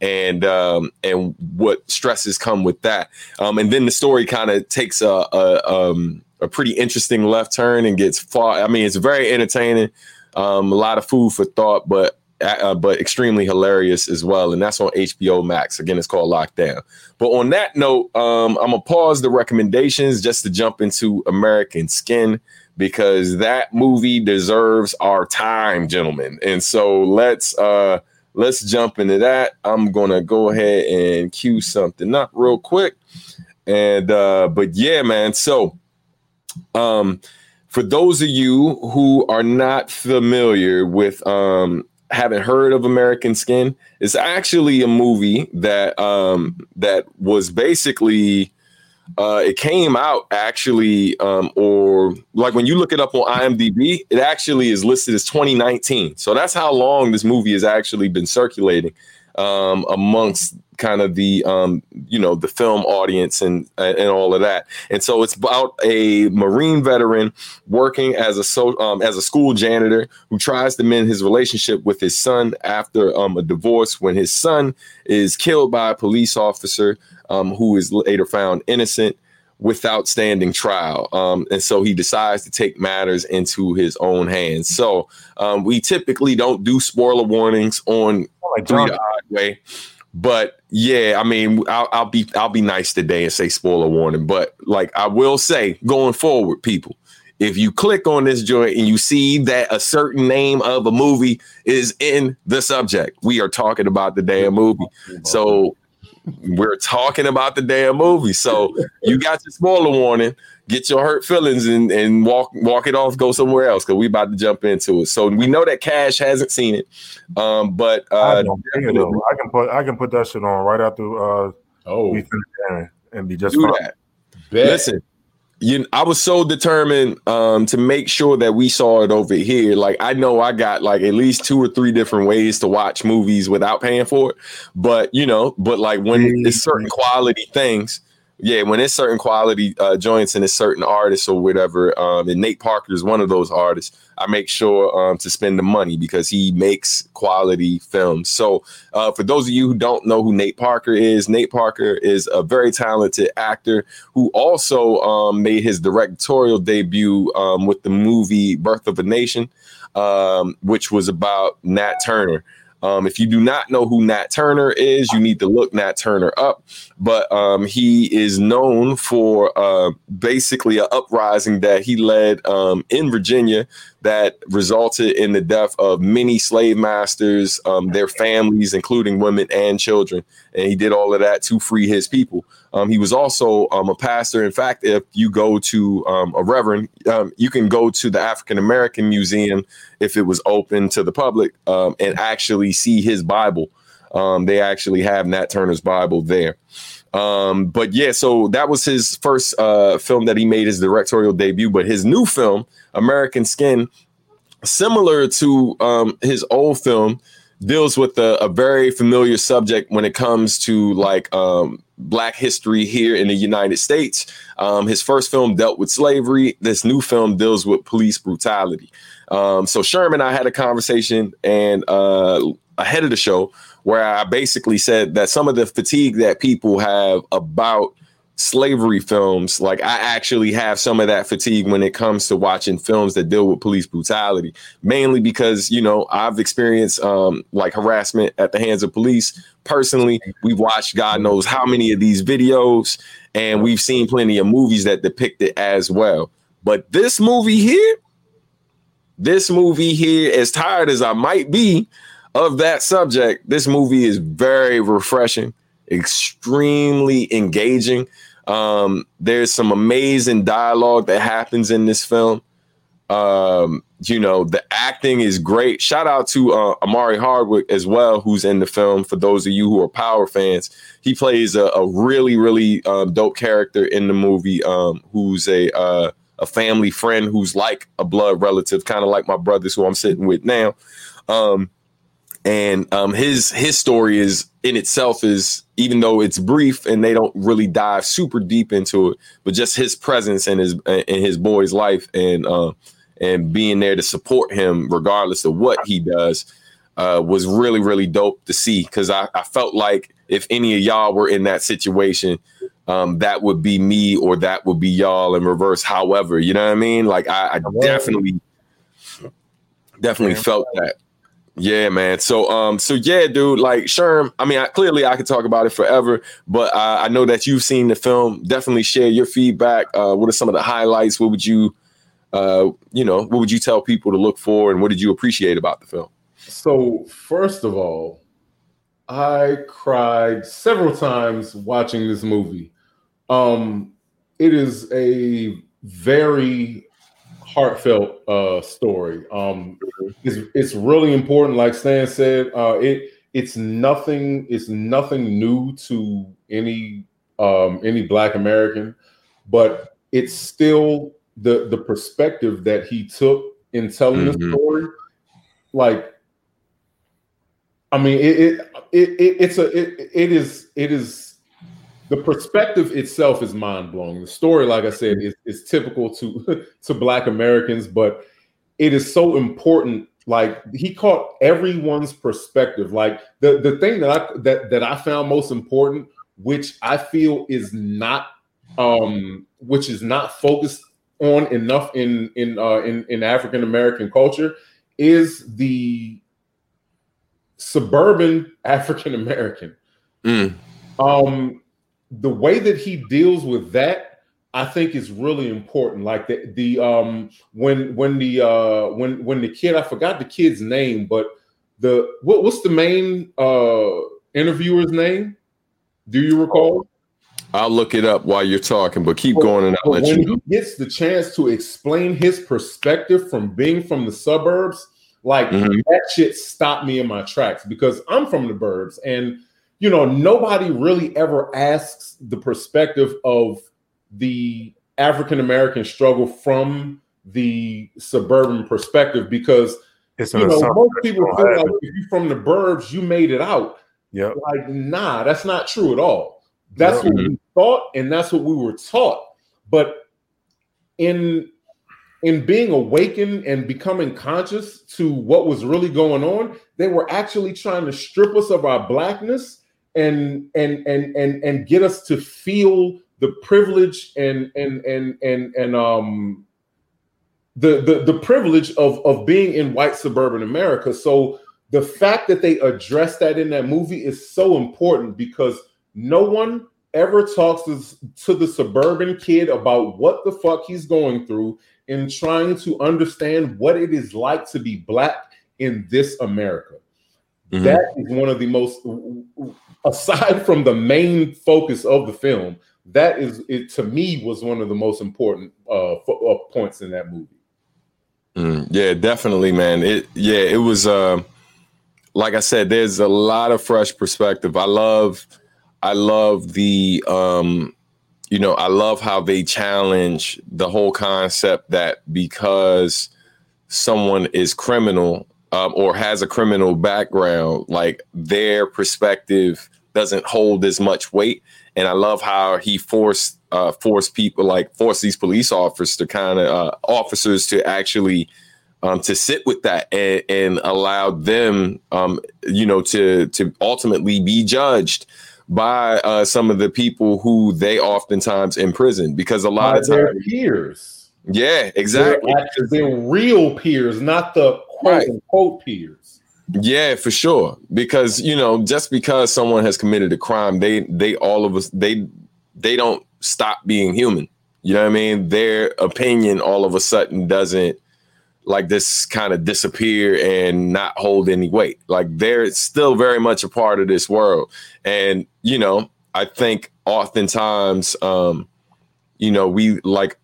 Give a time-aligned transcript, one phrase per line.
[0.02, 3.08] and um, and what stresses come with that.
[3.38, 7.54] Um, and then the story kind of takes a, a, um, a pretty interesting left
[7.54, 8.60] turn and gets far.
[8.60, 9.90] I mean, it's very entertaining.
[10.36, 14.52] Um, a lot of food for thought, but uh, but extremely hilarious as well.
[14.52, 15.80] And that's on HBO Max.
[15.80, 16.82] Again, it's called Lockdown.
[17.18, 21.88] But on that note, um, I'm gonna pause the recommendations just to jump into American
[21.88, 22.40] Skin
[22.76, 26.38] because that movie deserves our time, gentlemen.
[26.42, 28.00] And so let's uh
[28.34, 29.52] let's jump into that.
[29.64, 32.94] I'm gonna go ahead and cue something up real quick.
[33.66, 35.32] And uh, but yeah, man.
[35.32, 35.78] So
[36.74, 37.20] um
[37.76, 43.76] for those of you who are not familiar with um haven't heard of American Skin,
[44.00, 48.50] it's actually a movie that um that was basically
[49.18, 54.00] uh it came out actually um or like when you look it up on IMDb,
[54.08, 56.16] it actually is listed as 2019.
[56.16, 58.94] So that's how long this movie has actually been circulating
[59.36, 64.40] um amongst kind of the um, you know the film audience and and all of
[64.40, 64.66] that.
[64.90, 67.32] And so it's about a Marine veteran
[67.66, 71.84] working as a so um, as a school janitor who tries to mend his relationship
[71.84, 74.74] with his son after um, a divorce when his son
[75.04, 76.98] is killed by a police officer
[77.30, 79.16] um, who is later found innocent
[79.58, 81.08] without standing trial.
[81.12, 84.68] Um, and so he decides to take matters into his own hands.
[84.68, 85.08] So
[85.38, 88.26] um, we typically don't do spoiler warnings on
[88.56, 89.60] like Three the Hard Way.
[90.14, 94.26] But yeah, I mean, I'll, I'll, be I'll be nice today and say spoiler warning.
[94.26, 96.96] But like I will say, going forward, people,
[97.38, 100.90] if you click on this joint and you see that a certain name of a
[100.90, 104.86] movie is in the subject, we are talking about the damn movie.
[105.24, 105.76] So
[106.42, 108.32] we're talking about the damn movie.
[108.32, 110.34] So you got your spoiler warning
[110.68, 114.06] get your hurt feelings and, and walk walk it off, go somewhere else because we
[114.06, 115.06] about to jump into it.
[115.06, 116.88] So we know that Cash hasn't seen it,
[117.36, 121.46] um, but uh, I, I, can put I can put that shit on right after
[121.46, 121.52] uh,
[121.86, 123.72] oh we finish and be just do fine.
[123.80, 123.96] that.
[124.50, 125.02] Listen,
[125.60, 129.74] you I was so determined um, to make sure that we saw it over here.
[129.74, 133.04] Like I know I got like at least two or three different ways to watch
[133.04, 134.36] movies without paying for it,
[134.74, 138.00] but you know, but like when it's certain quality things
[138.38, 142.40] yeah, when it's certain quality uh, joints and it's certain artists or whatever, um, and
[142.40, 145.96] Nate Parker is one of those artists, I make sure um, to spend the money
[145.96, 148.28] because he makes quality films.
[148.28, 151.94] So, uh, for those of you who don't know who Nate Parker is, Nate Parker
[151.94, 157.90] is a very talented actor who also um, made his directorial debut um, with the
[157.90, 159.50] movie Birth of a Nation,
[159.94, 162.44] um, which was about Nat Turner.
[162.82, 165.96] Um, if you do not know who Nat Turner is, you need to look Nat
[165.96, 166.62] Turner up.
[166.98, 173.10] But um, he is known for uh, basically an uprising that he led um, in
[173.10, 173.66] Virginia
[174.02, 179.80] that resulted in the death of many slave masters, um, their families, including women and
[179.80, 180.24] children.
[180.54, 182.44] And he did all of that to free his people.
[182.72, 184.44] Um, he was also um, a pastor.
[184.44, 188.20] In fact, if you go to um, a reverend, um, you can go to the
[188.20, 189.64] African American Museum
[189.98, 193.70] if it was open to the public um, and actually see his Bible.
[194.44, 196.56] they actually have Nat Turner's Bible there.
[197.16, 201.32] Um, but yeah, so that was his first uh, film that he made his directorial
[201.32, 201.70] debut.
[201.70, 202.66] But his new film,
[202.96, 203.88] American Skin,
[204.64, 207.20] similar to um, his old film,
[207.64, 212.84] deals with a, a, very familiar subject when it comes to like um, Black history
[212.84, 214.26] here in the United States.
[214.58, 216.58] Um, his first film dealt with slavery.
[216.60, 218.92] This new film deals with police brutality.
[219.28, 222.44] Um, so Sherman, and I had a conversation and uh,
[222.78, 223.52] ahead of the show
[223.84, 227.94] where I basically said that some of the fatigue that people have about
[228.36, 232.78] slavery films, like I actually have some of that fatigue when it comes to watching
[232.78, 238.34] films that deal with police brutality, mainly because, you know, I've experienced um, like harassment
[238.38, 239.42] at the hands of police.
[239.64, 243.00] Personally, we've watched God knows how many of these videos,
[243.34, 246.30] and we've seen plenty of movies that depict it as well.
[246.62, 247.96] But this movie here,
[249.18, 251.88] this movie here, as tired as I might be,
[252.34, 255.54] of that subject, this movie is very refreshing,
[255.90, 258.08] extremely engaging.
[258.46, 262.42] Um, there's some amazing dialogue that happens in this film.
[263.08, 265.80] Um, you know, the acting is great.
[265.80, 269.04] Shout out to uh, Omari Hardwick as well, who's in the film.
[269.04, 270.70] For those of you who are Power fans,
[271.02, 274.62] he plays a, a really, really um, dope character in the movie.
[274.64, 279.26] Um, who's a uh, a family friend who's like a blood relative, kind of like
[279.26, 280.74] my brothers who I'm sitting with now.
[281.28, 281.70] Um,
[282.44, 287.14] and um, his his story is in itself is even though it's brief and they
[287.14, 291.38] don't really dive super deep into it, but just his presence and his in his
[291.38, 292.72] boy's life and uh,
[293.20, 296.52] and being there to support him regardless of what he does
[296.96, 300.80] uh, was really really dope to see because I, I felt like if any of
[300.80, 302.38] y'all were in that situation,
[302.88, 305.84] um, that would be me or that would be y'all in reverse.
[305.84, 307.06] However, you know what I mean?
[307.06, 308.40] Like I, I definitely
[310.00, 310.96] Definitely felt that.
[311.58, 312.18] Yeah, man.
[312.18, 313.58] So, um, so yeah, dude.
[313.58, 317.08] Like Sherm, I mean, I, clearly I could talk about it forever, but uh, I
[317.08, 318.42] know that you've seen the film.
[318.44, 319.86] Definitely share your feedback.
[319.94, 321.18] Uh, what are some of the highlights?
[321.18, 321.74] What would you,
[322.34, 325.10] uh, you know, what would you tell people to look for, and what did you
[325.10, 326.08] appreciate about the film?
[326.36, 328.22] So, first of all,
[329.08, 332.70] I cried several times watching this movie.
[333.30, 333.94] Um,
[334.38, 336.86] it is a very
[337.56, 339.24] heartfelt uh, story.
[339.32, 339.78] Um,
[340.22, 341.56] it's, it's really important.
[341.56, 344.46] Like Stan said, uh, it it's nothing.
[344.50, 347.06] It's nothing new to any
[347.38, 348.94] um, any Black American,
[349.48, 353.42] but it's still the the perspective that he took
[353.72, 354.38] in telling mm-hmm.
[354.38, 354.86] the story.
[355.72, 356.14] Like,
[357.90, 358.60] I mean, it it,
[358.92, 361.25] it, it it's a it, it is it is
[362.08, 364.20] the perspective itself is mind blowing.
[364.20, 368.26] The story, like I said, is, is typical to to Black Americans, but
[368.78, 370.08] it is so important.
[370.26, 372.92] Like he caught everyone's perspective.
[372.92, 377.46] Like the the thing that I that that I found most important, which I feel
[377.48, 378.28] is not
[378.78, 380.82] um which is not focused
[381.20, 384.54] on enough in in uh, in in African American culture,
[384.98, 386.20] is the
[387.56, 389.76] suburban African American.
[390.24, 390.54] Mm.
[390.98, 391.62] Um,
[392.10, 394.16] the way that he deals with that
[394.56, 396.02] I think is really important.
[396.02, 400.24] Like the the um when when the uh when when the kid I forgot the
[400.24, 401.26] kid's name, but
[401.78, 404.00] the what, what's the main uh
[404.32, 405.36] interviewer's name?
[406.08, 406.88] Do you recall?
[407.52, 410.24] I'll look it up while you're talking, but keep going and I'll let when you
[410.24, 410.40] know.
[410.46, 414.86] he gets the chance to explain his perspective from being from the suburbs,
[415.22, 415.80] like mm-hmm.
[415.86, 419.40] that shit stopped me in my tracks because I'm from the burbs and
[419.78, 423.60] you know, nobody really ever asks the perspective of
[424.10, 429.76] the African American struggle from the suburban perspective because
[430.18, 433.40] it's you know, most people feel like if you're from the burbs, you made it
[433.42, 433.78] out.
[434.12, 434.32] Yeah.
[434.50, 436.42] Like, nah, that's not true at all.
[436.74, 437.12] That's yep.
[437.12, 439.22] what we thought, and that's what we were taught.
[439.68, 440.06] But
[440.96, 441.50] in
[442.22, 447.52] in being awakened and becoming conscious to what was really going on, they were actually
[447.52, 449.64] trying to strip us of our blackness
[449.96, 455.54] and and and and and get us to feel the privilege and and and and
[455.54, 456.44] and um
[457.56, 460.92] the the the privilege of of being in white suburban America.
[460.92, 461.40] So
[461.70, 465.58] the fact that they address that in that movie is so important because
[465.94, 471.26] no one ever talks to, to the suburban kid about what the fuck he's going
[471.26, 476.74] through in trying to understand what it is like to be black in this America.
[477.50, 477.64] Mm-hmm.
[477.64, 478.80] That is one of the most
[479.86, 482.56] aside from the main focus of the film,
[482.86, 486.90] that is it to me was one of the most important uh, uh points in
[486.90, 487.28] that movie.
[488.36, 489.82] Mm, yeah, definitely, man.
[489.82, 491.22] It yeah, it was uh,
[492.14, 494.56] like I said, there's a lot of fresh perspective.
[494.56, 495.26] I love
[495.82, 497.72] I love the um
[498.28, 503.08] you know, I love how they challenge the whole concept that because
[503.68, 510.78] someone is criminal um, or has a criminal background, like their perspective doesn't hold as
[510.78, 511.42] much weight.
[511.74, 516.06] And I love how he forced uh, forced people like force these police officers to
[516.06, 518.28] kind of uh, officers to actually
[518.82, 524.20] um, to sit with that and, and allow them, um, you know, to to ultimately
[524.20, 525.06] be judged
[525.48, 529.86] by uh, some of the people who they oftentimes imprison because a lot by of
[529.88, 531.10] times peers.
[531.28, 532.32] Yeah, exactly.
[532.32, 535.08] They're, they're real peers, not the quote right.
[535.08, 536.05] unquote peers.
[536.52, 537.58] Yeah, for sure.
[537.72, 541.70] Because you know, just because someone has committed a crime, they they all of us
[541.70, 542.06] they
[542.54, 544.28] they don't stop being human.
[544.62, 545.28] You know what I mean?
[545.28, 547.78] Their opinion all of a sudden doesn't
[548.44, 551.80] like this kind of disappear and not hold any weight.
[551.88, 554.50] Like they're still very much a part of this world.
[554.84, 558.48] And you know, I think oftentimes um,
[559.18, 560.16] you know, we like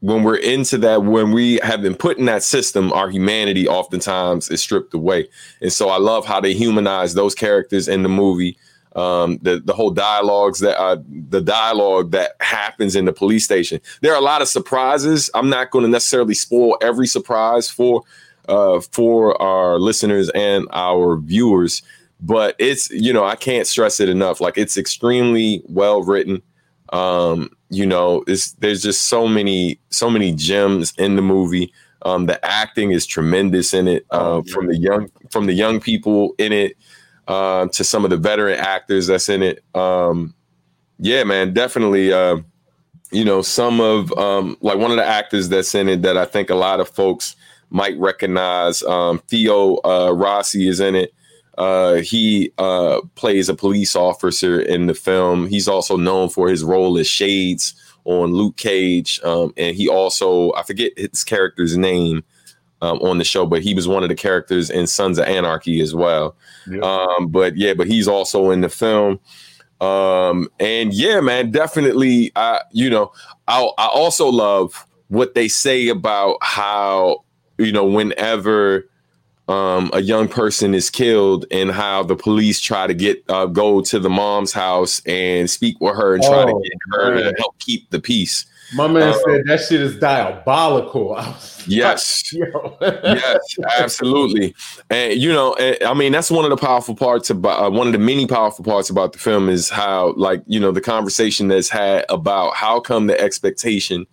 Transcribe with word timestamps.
when 0.00 0.22
we're 0.22 0.36
into 0.36 0.78
that, 0.78 1.04
when 1.04 1.32
we 1.32 1.58
have 1.62 1.82
been 1.82 1.94
put 1.94 2.18
in 2.18 2.26
that 2.26 2.42
system, 2.42 2.92
our 2.92 3.08
humanity 3.08 3.66
oftentimes 3.66 4.50
is 4.50 4.60
stripped 4.60 4.94
away. 4.94 5.28
And 5.60 5.72
so 5.72 5.88
I 5.88 5.98
love 5.98 6.26
how 6.26 6.40
they 6.40 6.52
humanize 6.52 7.14
those 7.14 7.34
characters 7.34 7.88
in 7.88 8.02
the 8.02 8.08
movie. 8.08 8.58
Um, 8.94 9.38
the 9.42 9.60
the 9.60 9.74
whole 9.74 9.90
dialogues 9.90 10.60
that 10.60 10.80
uh, 10.80 10.96
the 11.28 11.42
dialogue 11.42 12.12
that 12.12 12.32
happens 12.40 12.96
in 12.96 13.04
the 13.04 13.12
police 13.12 13.44
station. 13.44 13.78
There 14.00 14.12
are 14.12 14.18
a 14.18 14.24
lot 14.24 14.40
of 14.40 14.48
surprises. 14.48 15.28
I'm 15.34 15.50
not 15.50 15.70
going 15.70 15.82
to 15.84 15.90
necessarily 15.90 16.32
spoil 16.32 16.78
every 16.80 17.06
surprise 17.06 17.68
for 17.68 18.04
uh, 18.48 18.80
for 18.80 19.40
our 19.40 19.78
listeners 19.78 20.30
and 20.30 20.66
our 20.72 21.18
viewers, 21.18 21.82
but 22.20 22.56
it's 22.58 22.88
you 22.90 23.12
know 23.12 23.24
I 23.24 23.36
can't 23.36 23.66
stress 23.66 24.00
it 24.00 24.08
enough. 24.08 24.40
Like 24.40 24.56
it's 24.56 24.78
extremely 24.78 25.62
well 25.66 26.02
written. 26.02 26.40
Um, 26.90 27.50
you 27.70 27.86
know, 27.86 28.22
it's, 28.26 28.52
there's 28.52 28.82
just 28.82 29.04
so 29.04 29.26
many 29.26 29.78
so 29.90 30.10
many 30.10 30.32
gems 30.32 30.92
in 30.98 31.16
the 31.16 31.22
movie. 31.22 31.72
Um, 32.02 32.26
the 32.26 32.44
acting 32.44 32.92
is 32.92 33.06
tremendous 33.06 33.74
in 33.74 33.88
it, 33.88 34.06
uh, 34.12 34.36
oh, 34.36 34.42
from 34.44 34.66
the 34.68 34.76
young 34.76 35.10
from 35.30 35.46
the 35.46 35.52
young 35.52 35.80
people 35.80 36.34
in 36.38 36.52
it 36.52 36.76
uh, 37.26 37.66
to 37.68 37.84
some 37.84 38.04
of 38.04 38.10
the 38.10 38.16
veteran 38.16 38.58
actors 38.58 39.08
that's 39.08 39.28
in 39.28 39.42
it. 39.42 39.64
Um, 39.74 40.34
yeah, 40.98 41.24
man, 41.24 41.52
definitely. 41.52 42.12
Uh, 42.12 42.38
you 43.12 43.24
know, 43.24 43.42
some 43.42 43.80
of 43.80 44.12
um, 44.18 44.56
like 44.60 44.78
one 44.78 44.90
of 44.90 44.96
the 44.96 45.04
actors 45.04 45.48
that's 45.48 45.74
in 45.74 45.88
it 45.88 46.02
that 46.02 46.16
I 46.16 46.24
think 46.24 46.50
a 46.50 46.54
lot 46.54 46.80
of 46.80 46.88
folks 46.88 47.36
might 47.70 47.98
recognize. 47.98 48.82
Um, 48.82 49.20
Theo 49.28 49.76
uh, 49.84 50.12
Rossi 50.14 50.68
is 50.68 50.80
in 50.80 50.94
it. 50.94 51.14
Uh, 51.56 51.96
he 51.96 52.52
uh, 52.58 53.00
plays 53.14 53.48
a 53.48 53.54
police 53.54 53.96
officer 53.96 54.60
in 54.60 54.86
the 54.86 54.94
film. 54.94 55.46
He's 55.46 55.68
also 55.68 55.96
known 55.96 56.28
for 56.28 56.48
his 56.48 56.62
role 56.62 56.98
as 56.98 57.06
Shades 57.06 57.74
on 58.04 58.32
Luke 58.32 58.56
Cage, 58.56 59.20
um, 59.24 59.52
and 59.56 59.74
he 59.74 59.88
also 59.88 60.52
I 60.52 60.62
forget 60.62 60.92
his 60.96 61.24
character's 61.24 61.76
name 61.76 62.22
um, 62.82 62.98
on 62.98 63.18
the 63.18 63.24
show, 63.24 63.46
but 63.46 63.62
he 63.62 63.74
was 63.74 63.88
one 63.88 64.02
of 64.02 64.08
the 64.08 64.14
characters 64.14 64.70
in 64.70 64.86
Sons 64.86 65.18
of 65.18 65.26
Anarchy 65.26 65.80
as 65.80 65.94
well. 65.94 66.36
Yeah. 66.70 66.80
Um, 66.80 67.28
but 67.28 67.56
yeah, 67.56 67.74
but 67.74 67.86
he's 67.86 68.06
also 68.06 68.50
in 68.50 68.60
the 68.60 68.68
film. 68.68 69.18
Um, 69.80 70.48
and 70.58 70.92
yeah, 70.94 71.20
man, 71.20 71.50
definitely. 71.50 72.32
I 72.36 72.60
you 72.72 72.90
know 72.90 73.12
I 73.48 73.62
I 73.78 73.86
also 73.86 74.28
love 74.28 74.86
what 75.08 75.34
they 75.34 75.48
say 75.48 75.88
about 75.88 76.38
how 76.42 77.24
you 77.58 77.72
know 77.72 77.84
whenever 77.84 78.88
um, 79.48 79.90
a 79.92 80.00
young 80.00 80.28
person 80.28 80.74
is 80.74 80.90
killed 80.90 81.46
and 81.50 81.70
how 81.70 82.02
the 82.02 82.16
police 82.16 82.60
try 82.60 82.86
to 82.86 82.94
get 82.94 83.22
uh, 83.28 83.46
go 83.46 83.80
to 83.82 83.98
the 83.98 84.10
mom's 84.10 84.52
house 84.52 85.00
and 85.06 85.48
speak 85.48 85.80
with 85.80 85.96
her 85.96 86.14
and 86.14 86.22
try 86.22 86.42
oh, 86.42 86.46
to 86.46 86.60
get 86.62 86.72
her 86.92 87.14
man. 87.14 87.24
to 87.24 87.34
help 87.38 87.58
keep 87.60 87.88
the 87.90 88.00
peace. 88.00 88.46
My 88.74 88.88
man 88.88 89.12
um, 89.12 89.20
said 89.24 89.42
that 89.46 89.60
shit 89.60 89.80
is 89.80 89.96
diabolical. 90.00 91.16
yes, 91.66 92.32
yes, 92.80 93.56
absolutely. 93.78 94.54
And 94.90 95.14
you 95.14 95.32
know, 95.32 95.56
I 95.86 95.94
mean, 95.94 96.10
that's 96.10 96.30
one 96.32 96.44
of 96.44 96.50
the 96.50 96.56
powerful 96.56 96.96
parts 96.96 97.30
about 97.30 97.64
uh, 97.64 97.70
one 97.70 97.86
of 97.86 97.92
the 97.92 98.00
many 98.00 98.26
powerful 98.26 98.64
parts 98.64 98.90
about 98.90 99.12
the 99.12 99.20
film 99.20 99.48
is 99.48 99.68
how, 99.68 100.14
like, 100.16 100.42
you 100.46 100.58
know, 100.58 100.72
the 100.72 100.80
conversation 100.80 101.46
that's 101.46 101.68
had 101.68 102.04
about 102.08 102.56
how 102.56 102.80
come 102.80 103.06
the 103.06 103.20
expectation 103.20 104.06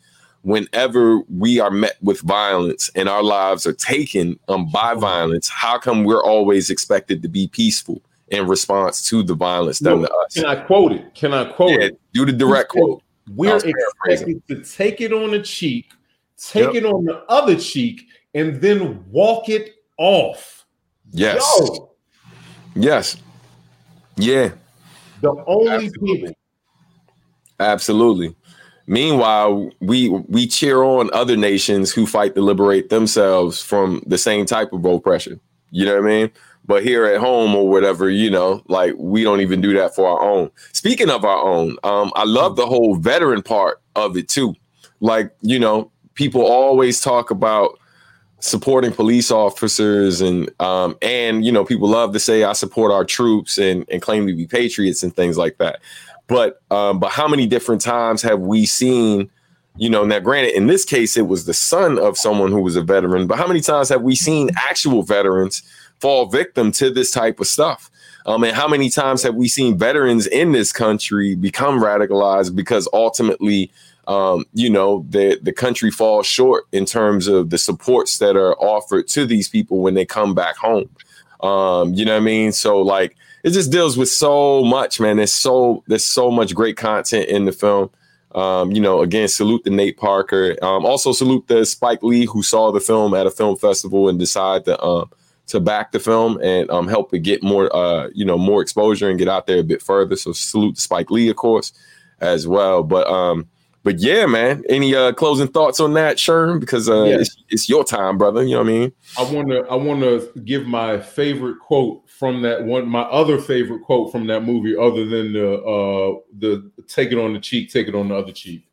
whenever 0.43 1.21
we 1.29 1.59
are 1.59 1.71
met 1.71 1.97
with 2.01 2.21
violence 2.21 2.89
and 2.95 3.09
our 3.09 3.23
lives 3.23 3.65
are 3.65 3.73
taken 3.73 4.39
um, 4.49 4.69
by 4.69 4.93
violence, 4.93 5.49
how 5.49 5.79
come 5.79 6.03
we're 6.03 6.23
always 6.23 6.69
expected 6.69 7.21
to 7.23 7.27
be 7.27 7.47
peaceful 7.47 8.01
in 8.27 8.47
response 8.47 9.07
to 9.09 9.23
the 9.23 9.33
violence 9.33 9.79
done 9.79 10.01
to 10.01 10.13
us? 10.13 10.35
Can 10.35 10.45
I 10.45 10.55
quote 10.55 10.91
it? 10.91 11.15
Can 11.15 11.33
I 11.33 11.45
quote 11.45 11.71
yeah, 11.71 11.87
it? 11.87 11.99
Do 12.13 12.25
the 12.25 12.33
direct 12.33 12.69
quote. 12.69 13.01
We're 13.33 13.55
expected 13.55 14.45
to 14.49 14.63
take 14.63 14.99
it 14.99 15.13
on 15.13 15.31
the 15.31 15.41
cheek, 15.41 15.91
take 16.37 16.73
yep. 16.73 16.75
it 16.75 16.85
on 16.85 17.05
the 17.05 17.23
other 17.29 17.57
cheek, 17.57 18.07
and 18.35 18.59
then 18.61 19.03
walk 19.09 19.47
it 19.47 19.75
off. 19.97 20.65
Yes. 21.11 21.41
Yo. 21.59 21.91
Yes. 22.75 23.17
Yeah. 24.17 24.51
The 25.21 25.31
only 25.47 25.71
Absolutely. 25.71 26.17
people. 26.17 26.33
Absolutely. 27.59 28.35
Meanwhile, 28.85 29.71
we 29.79 30.09
we 30.09 30.47
cheer 30.47 30.83
on 30.83 31.09
other 31.13 31.37
nations 31.37 31.91
who 31.91 32.05
fight 32.05 32.35
to 32.35 32.41
liberate 32.41 32.89
themselves 32.89 33.61
from 33.61 34.03
the 34.05 34.17
same 34.17 34.45
type 34.45 34.73
of 34.73 34.83
oppression. 34.83 35.39
You 35.71 35.85
know 35.85 35.95
what 35.95 36.05
I 36.05 36.07
mean? 36.07 36.31
But 36.65 36.83
here 36.83 37.05
at 37.05 37.19
home 37.19 37.55
or 37.55 37.69
whatever, 37.69 38.09
you 38.09 38.29
know, 38.29 38.61
like 38.67 38.93
we 38.97 39.23
don't 39.23 39.41
even 39.41 39.61
do 39.61 39.73
that 39.73 39.95
for 39.95 40.07
our 40.07 40.21
own. 40.21 40.49
Speaking 40.71 41.09
of 41.09 41.25
our 41.25 41.41
own, 41.43 41.77
um, 41.83 42.11
I 42.15 42.23
love 42.25 42.55
the 42.55 42.65
whole 42.65 42.95
veteran 42.95 43.41
part 43.41 43.81
of 43.95 44.15
it 44.15 44.29
too. 44.29 44.55
Like, 44.99 45.33
you 45.41 45.59
know, 45.59 45.91
people 46.13 46.41
always 46.41 47.01
talk 47.01 47.31
about 47.31 47.79
supporting 48.39 48.91
police 48.91 49.31
officers 49.31 50.19
and 50.19 50.49
um, 50.61 50.97
and 51.01 51.45
you 51.45 51.51
know 51.51 51.63
people 51.63 51.87
love 51.87 52.11
to 52.11 52.19
say 52.19 52.43
I 52.43 52.51
support 52.53 52.91
our 52.91 53.05
troops 53.05 53.57
and 53.57 53.85
and 53.89 54.01
claim 54.01 54.27
to 54.27 54.35
be 54.35 54.47
patriots 54.47 55.01
and 55.01 55.15
things 55.15 55.37
like 55.37 55.57
that. 55.59 55.79
But 56.27 56.61
um, 56.71 56.99
but 56.99 57.11
how 57.11 57.27
many 57.27 57.47
different 57.47 57.81
times 57.81 58.21
have 58.21 58.39
we 58.39 58.65
seen, 58.65 59.29
you 59.77 59.89
know, 59.89 60.05
now 60.05 60.19
granted, 60.19 60.55
in 60.55 60.67
this 60.67 60.85
case, 60.85 61.17
it 61.17 61.27
was 61.27 61.45
the 61.45 61.53
son 61.53 61.99
of 61.99 62.17
someone 62.17 62.51
who 62.51 62.61
was 62.61 62.75
a 62.75 62.81
veteran, 62.81 63.27
but 63.27 63.37
how 63.37 63.47
many 63.47 63.61
times 63.61 63.89
have 63.89 64.01
we 64.01 64.15
seen 64.15 64.49
actual 64.55 65.03
veterans 65.03 65.63
fall 65.99 66.25
victim 66.27 66.71
to 66.73 66.89
this 66.89 67.11
type 67.11 67.39
of 67.39 67.47
stuff? 67.47 67.89
Um, 68.25 68.43
and 68.43 68.55
how 68.55 68.67
many 68.67 68.89
times 68.89 69.21
have 69.23 69.35
we 69.35 69.47
seen 69.47 69.77
veterans 69.77 70.27
in 70.27 70.53
this 70.53 70.71
country 70.71 71.35
become 71.35 71.79
radicalized 71.79 72.55
because 72.55 72.87
ultimately, 72.93 73.69
um, 74.07 74.45
you 74.53 74.69
know, 74.69 75.05
the 75.09 75.39
the 75.41 75.51
country 75.51 75.91
falls 75.91 76.25
short 76.25 76.65
in 76.71 76.85
terms 76.85 77.27
of 77.27 77.49
the 77.49 77.57
supports 77.57 78.19
that 78.19 78.37
are 78.37 78.55
offered 78.55 79.07
to 79.09 79.25
these 79.25 79.49
people 79.49 79.79
when 79.79 79.93
they 79.93 80.05
come 80.05 80.33
back 80.33 80.55
home. 80.55 80.89
Um, 81.41 81.93
you 81.93 82.05
know 82.05 82.13
what 82.13 82.21
I 82.21 82.25
mean? 82.25 82.53
So 82.53 82.79
like 82.79 83.17
it 83.43 83.51
just 83.51 83.71
deals 83.71 83.97
with 83.97 84.09
so 84.09 84.63
much, 84.63 84.99
man. 84.99 85.17
There's 85.17 85.33
so 85.33 85.83
there's 85.87 86.05
so 86.05 86.31
much 86.31 86.55
great 86.55 86.77
content 86.77 87.27
in 87.27 87.45
the 87.45 87.51
film. 87.51 87.89
Um, 88.33 88.71
you 88.71 88.81
know, 88.81 89.01
again, 89.01 89.27
salute 89.27 89.63
to 89.65 89.69
Nate 89.69 89.97
Parker. 89.97 90.57
Um, 90.63 90.85
also 90.85 91.11
salute 91.11 91.47
the 91.47 91.65
Spike 91.65 92.01
Lee 92.01 92.25
who 92.25 92.41
saw 92.41 92.71
the 92.71 92.79
film 92.79 93.13
at 93.13 93.27
a 93.27 93.31
film 93.31 93.57
festival 93.57 94.09
and 94.09 94.17
decided 94.17 94.65
to 94.65 94.83
um, 94.83 95.11
to 95.47 95.59
back 95.59 95.91
the 95.91 95.99
film 95.99 96.39
and 96.41 96.69
um, 96.71 96.87
help 96.87 97.13
it 97.13 97.19
get 97.19 97.43
more 97.43 97.73
uh, 97.75 98.09
you 98.13 98.25
know 98.25 98.37
more 98.37 98.61
exposure 98.61 99.09
and 99.09 99.19
get 99.19 99.27
out 99.27 99.45
there 99.45 99.59
a 99.59 99.63
bit 99.63 99.81
further. 99.81 100.15
So 100.15 100.31
salute 100.31 100.75
to 100.75 100.81
Spike 100.81 101.11
Lee, 101.11 101.29
of 101.29 101.35
course, 101.35 101.73
as 102.21 102.47
well. 102.47 102.81
But 102.81 103.07
um, 103.07 103.47
but 103.83 103.99
yeah, 103.99 104.25
man. 104.25 104.63
Any 104.69 104.95
uh, 104.95 105.11
closing 105.11 105.49
thoughts 105.49 105.79
on 105.79 105.93
that, 105.93 106.15
Sherm? 106.17 106.59
Because 106.59 106.89
uh, 106.89 107.03
yeah. 107.03 107.19
it's, 107.19 107.35
it's 107.49 107.69
your 107.69 107.83
time, 107.83 108.17
brother. 108.17 108.41
You 108.41 108.51
know 108.51 108.59
what 108.59 108.67
I 108.67 108.71
mean? 108.71 108.91
I 109.17 109.23
want 109.23 109.49
to 109.49 109.59
I 109.69 109.75
want 109.75 109.99
to 109.99 110.31
give 110.45 110.65
my 110.65 110.99
favorite 110.99 111.59
quote 111.59 112.02
from 112.17 112.41
that 112.41 112.63
one. 112.63 112.87
My 112.87 113.01
other 113.03 113.37
favorite 113.37 113.81
quote 113.81 114.11
from 114.11 114.27
that 114.27 114.41
movie, 114.41 114.75
other 114.75 115.05
than 115.05 115.33
the 115.33 115.55
uh, 115.55 116.19
the 116.39 116.71
take 116.87 117.11
it 117.11 117.17
on 117.17 117.33
the 117.33 117.39
cheek, 117.39 117.71
take 117.71 117.87
it 117.87 117.95
on 117.95 118.09
the 118.09 118.15
other 118.15 118.31
cheek. 118.31 118.67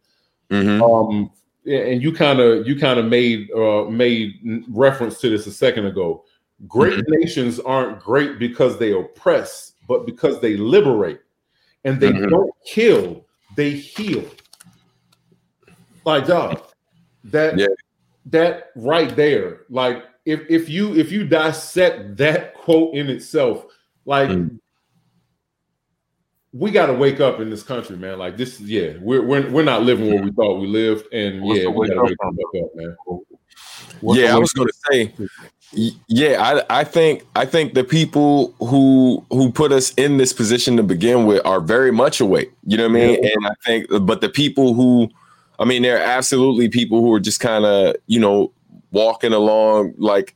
Mm-hmm. 0.51 0.83
Um, 0.83 1.31
and 1.67 2.03
you 2.03 2.13
kind 2.13 2.41
of 2.41 2.67
you 2.67 2.79
kind 2.79 2.99
of 2.99 3.07
made 3.07 3.51
uh, 3.53 3.85
made 3.85 4.65
reference 4.69 5.21
to 5.21 5.31
this 5.31 5.47
a 5.47 5.53
second 5.53 5.87
ago. 5.87 6.25
Great 6.67 6.95
mm-hmm. 6.95 7.13
nations 7.21 7.59
aren't 7.61 8.01
great 8.01 8.39
because 8.39 8.79
they 8.79 8.93
oppress, 8.93 9.73
but 9.89 10.07
because 10.07 10.41
they 10.41 10.57
liberate, 10.57 11.21
and 11.85 12.01
they 12.01 12.13
mm-hmm. 12.13 12.29
don't 12.29 12.53
kill, 12.67 13.25
they 13.57 13.71
heal 13.71 14.25
like 16.05 16.27
dog, 16.27 16.63
that 17.25 17.59
yeah. 17.59 17.67
that 18.27 18.71
right 18.77 19.15
there, 19.17 19.63
like 19.69 20.05
if 20.31 20.49
if 20.49 20.69
you 20.69 20.95
if 20.95 21.11
you 21.11 21.27
dissect 21.27 22.17
that 22.19 22.55
quote 22.55 22.95
in 22.95 23.09
itself, 23.09 23.65
like 24.05 24.31
mm. 24.31 24.59
we 26.53 26.71
got 26.71 26.87
to 26.87 26.95
wake 26.95 27.21
up 27.21 27.41
in 27.41 27.51
this 27.51 27.63
country, 27.63 27.97
man. 27.97 28.19
Like 28.19 28.37
this, 28.37 28.61
yeah, 28.61 28.93
we're 29.01 29.23
we're, 29.23 29.51
we're 29.51 29.65
not 29.65 29.83
living 29.83 30.13
where 30.13 30.23
we 30.23 30.31
thought 30.33 30.61
we 30.61 30.67
lived, 30.67 31.13
and 31.13 31.43
What's 31.43 31.61
yeah, 31.61 31.69
we 31.69 31.89
got 31.89 31.95
to 31.95 32.03
wake 32.03 32.63
up, 32.65 32.71
man. 32.77 32.97
What's 34.01 34.21
yeah, 34.21 34.35
I 34.35 34.39
was 34.39 34.53
going 34.53 34.69
to 34.69 34.75
say, 34.91 35.15
yeah, 36.09 36.63
I 36.71 36.81
I 36.81 36.85
think 36.85 37.27
I 37.35 37.45
think 37.45 37.75
the 37.75 37.85
people 37.85 38.55
who 38.61 39.25
who 39.31 39.51
put 39.51 39.73
us 39.73 39.93
in 39.95 40.17
this 40.17 40.33
position 40.33 40.77
to 40.77 40.83
begin 40.83 41.27
with 41.27 41.45
are 41.45 41.61
very 41.61 41.91
much 41.91 42.21
awake. 42.21 42.53
You 42.65 42.77
know 42.77 42.85
what 42.89 42.97
I 42.97 43.07
mean? 43.07 43.25
Yeah. 43.25 43.31
And 43.35 43.47
I 43.47 43.55
think, 43.65 43.87
but 44.03 44.21
the 44.21 44.29
people 44.29 44.75
who 44.75 45.11
I 45.61 45.67
mean, 45.67 45.83
there 45.83 45.99
are 45.99 46.03
absolutely 46.03 46.69
people 46.71 47.03
who 47.03 47.13
are 47.13 47.21
just 47.21 47.39
kind 47.39 47.67
of, 47.67 47.95
you 48.07 48.19
know, 48.19 48.51
walking 48.93 49.33
along, 49.33 49.95
like 49.97 50.35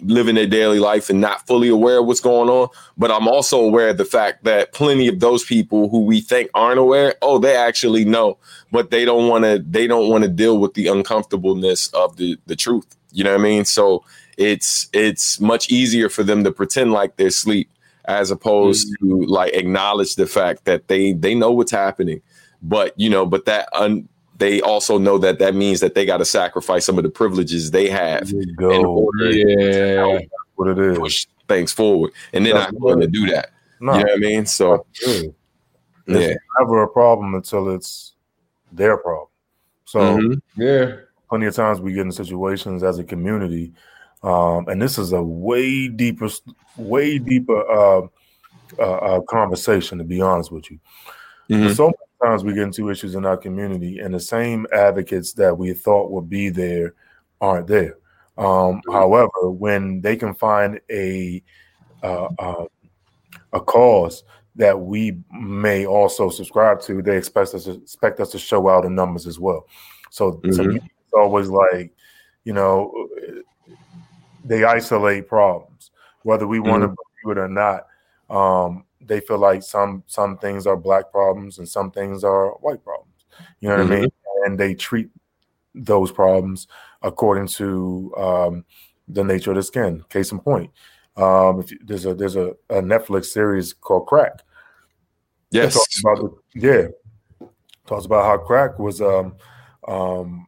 living 0.00 0.34
their 0.34 0.46
daily 0.46 0.78
life 0.78 1.08
and 1.08 1.20
not 1.20 1.46
fully 1.46 1.68
aware 1.68 2.00
of 2.00 2.06
what's 2.06 2.20
going 2.20 2.48
on. 2.48 2.68
But 2.98 3.10
I'm 3.10 3.26
also 3.26 3.60
aware 3.60 3.88
of 3.88 3.96
the 3.96 4.04
fact 4.04 4.44
that 4.44 4.72
plenty 4.72 5.08
of 5.08 5.20
those 5.20 5.44
people 5.44 5.88
who 5.88 6.04
we 6.04 6.20
think 6.20 6.50
aren't 6.54 6.78
aware, 6.78 7.14
oh, 7.22 7.38
they 7.38 7.56
actually 7.56 8.04
know, 8.04 8.38
but 8.70 8.90
they 8.90 9.04
don't 9.04 9.28
want 9.28 9.44
to. 9.44 9.58
They 9.58 9.86
don't 9.86 10.08
want 10.08 10.24
to 10.24 10.30
deal 10.30 10.58
with 10.58 10.74
the 10.74 10.88
uncomfortableness 10.88 11.88
of 11.88 12.16
the 12.16 12.38
the 12.46 12.56
truth. 12.56 12.86
You 13.12 13.24
know 13.24 13.32
what 13.32 13.40
I 13.40 13.44
mean? 13.44 13.64
So 13.64 14.04
it's 14.36 14.88
it's 14.92 15.40
much 15.40 15.70
easier 15.70 16.08
for 16.08 16.22
them 16.22 16.44
to 16.44 16.52
pretend 16.52 16.92
like 16.92 17.16
they're 17.16 17.28
asleep 17.28 17.70
as 18.06 18.30
opposed 18.30 18.88
mm-hmm. 18.88 19.22
to 19.22 19.26
like 19.26 19.52
acknowledge 19.54 20.16
the 20.16 20.26
fact 20.26 20.64
that 20.64 20.88
they 20.88 21.12
they 21.12 21.34
know 21.34 21.50
what's 21.50 21.70
happening 21.70 22.20
but 22.62 22.92
you 22.98 23.08
know 23.08 23.24
but 23.24 23.44
that 23.44 23.68
un, 23.72 24.08
they 24.36 24.60
also 24.60 24.98
know 24.98 25.18
that 25.18 25.38
that 25.38 25.54
means 25.54 25.80
that 25.80 25.94
they 25.94 26.04
got 26.04 26.18
to 26.18 26.24
sacrifice 26.24 26.84
some 26.84 26.98
of 26.98 27.04
the 27.04 27.10
privileges 27.10 27.70
they 27.70 27.88
have 27.88 28.30
in 28.30 28.54
order 28.60 29.30
yeah. 29.30 30.18
to 30.18 30.26
what 30.56 30.68
it 30.68 30.78
is. 30.78 30.98
push 30.98 31.26
things 31.48 31.72
forward. 31.72 32.12
And 32.32 32.44
they're 32.44 32.54
That's 32.54 32.72
not 32.72 32.80
going 32.80 33.00
to 33.00 33.06
do 33.06 33.26
that. 33.30 33.50
No. 33.80 33.92
You 33.92 33.98
know 33.98 34.04
what 34.04 34.12
I 34.12 34.16
mean? 34.16 34.46
So, 34.46 34.86
it's 34.96 35.28
yeah. 36.06 36.34
never 36.58 36.82
a 36.82 36.88
problem 36.88 37.34
until 37.34 37.74
it's 37.74 38.14
their 38.72 38.96
problem. 38.96 39.28
So, 39.84 40.00
mm-hmm. 40.00 40.62
yeah, 40.62 40.96
plenty 41.28 41.46
of 41.46 41.54
times 41.54 41.80
we 41.80 41.92
get 41.92 42.02
in 42.02 42.12
situations 42.12 42.82
as 42.82 42.98
a 42.98 43.04
community, 43.04 43.72
um, 44.22 44.66
and 44.68 44.80
this 44.80 44.98
is 44.98 45.12
a 45.12 45.22
way 45.22 45.88
deeper, 45.88 46.28
way 46.76 47.18
deeper 47.18 47.70
uh, 47.70 48.06
uh, 48.78 48.82
uh, 48.82 49.20
conversation. 49.22 49.98
To 49.98 50.04
be 50.04 50.20
honest 50.20 50.50
with 50.50 50.70
you, 50.70 50.80
mm-hmm. 51.48 51.72
so 51.74 51.92
times 52.24 52.44
we 52.44 52.54
get 52.54 52.64
into 52.64 52.90
issues 52.90 53.14
in 53.14 53.26
our 53.26 53.36
community, 53.36 53.98
and 53.98 54.14
the 54.14 54.20
same 54.20 54.66
advocates 54.72 55.32
that 55.34 55.56
we 55.56 55.72
thought 55.72 56.10
would 56.10 56.28
be 56.28 56.48
there 56.48 56.94
aren't 57.40 57.66
there. 57.66 57.98
Um, 58.38 58.46
mm-hmm. 58.46 58.92
However, 58.92 59.50
when 59.50 60.00
they 60.00 60.16
can 60.16 60.34
find 60.34 60.80
a 60.90 61.42
uh, 62.02 62.28
uh, 62.38 62.64
a 63.52 63.60
cause 63.60 64.24
that 64.56 64.78
we 64.78 65.18
may 65.32 65.86
also 65.86 66.30
subscribe 66.30 66.80
to, 66.82 67.02
they 67.02 67.16
expect 67.16 67.54
us 67.54 67.64
to, 67.64 67.72
expect 67.72 68.20
us 68.20 68.30
to 68.30 68.38
show 68.38 68.68
out 68.68 68.84
in 68.84 68.94
numbers 68.94 69.26
as 69.26 69.38
well. 69.38 69.66
So 70.10 70.32
mm-hmm. 70.32 70.68
me, 70.68 70.76
it's 70.76 71.12
always 71.12 71.48
like, 71.48 71.92
you 72.44 72.52
know, 72.52 73.08
they 74.44 74.64
isolate 74.64 75.28
problems, 75.28 75.90
whether 76.22 76.46
we 76.46 76.60
want 76.60 76.82
to 76.82 76.88
Mm-hmm. 76.88 76.94
believe 77.24 77.38
it 77.38 77.40
or 77.40 77.48
not. 77.48 77.86
Um, 78.30 78.84
they 79.06 79.20
feel 79.20 79.38
like 79.38 79.62
some 79.62 80.02
some 80.06 80.38
things 80.38 80.66
are 80.66 80.76
black 80.76 81.10
problems 81.10 81.58
and 81.58 81.68
some 81.68 81.90
things 81.90 82.24
are 82.24 82.50
white 82.54 82.82
problems. 82.84 83.26
You 83.60 83.68
know 83.68 83.76
what 83.78 83.92
I 83.92 84.00
mean? 84.00 84.12
And 84.44 84.58
they 84.58 84.74
treat 84.74 85.08
those 85.74 86.12
problems 86.12 86.68
according 87.02 87.48
to 87.48 88.12
um, 88.16 88.64
the 89.08 89.24
nature 89.24 89.50
of 89.50 89.56
the 89.56 89.62
skin. 89.62 90.04
Case 90.08 90.32
in 90.32 90.40
point, 90.40 90.70
um, 91.16 91.60
if 91.60 91.70
you, 91.70 91.78
there's 91.84 92.06
a 92.06 92.14
there's 92.14 92.36
a, 92.36 92.54
a 92.70 92.80
Netflix 92.80 93.26
series 93.26 93.72
called 93.72 94.06
Crack. 94.06 94.42
Yes. 95.50 95.74
talks 95.74 96.00
about 96.00 96.16
the, 96.18 96.60
yeah, 96.60 97.48
talks 97.86 98.06
about 98.06 98.24
how 98.24 98.38
crack 98.38 98.78
was 98.78 99.00
um 99.00 99.36
um 99.86 100.46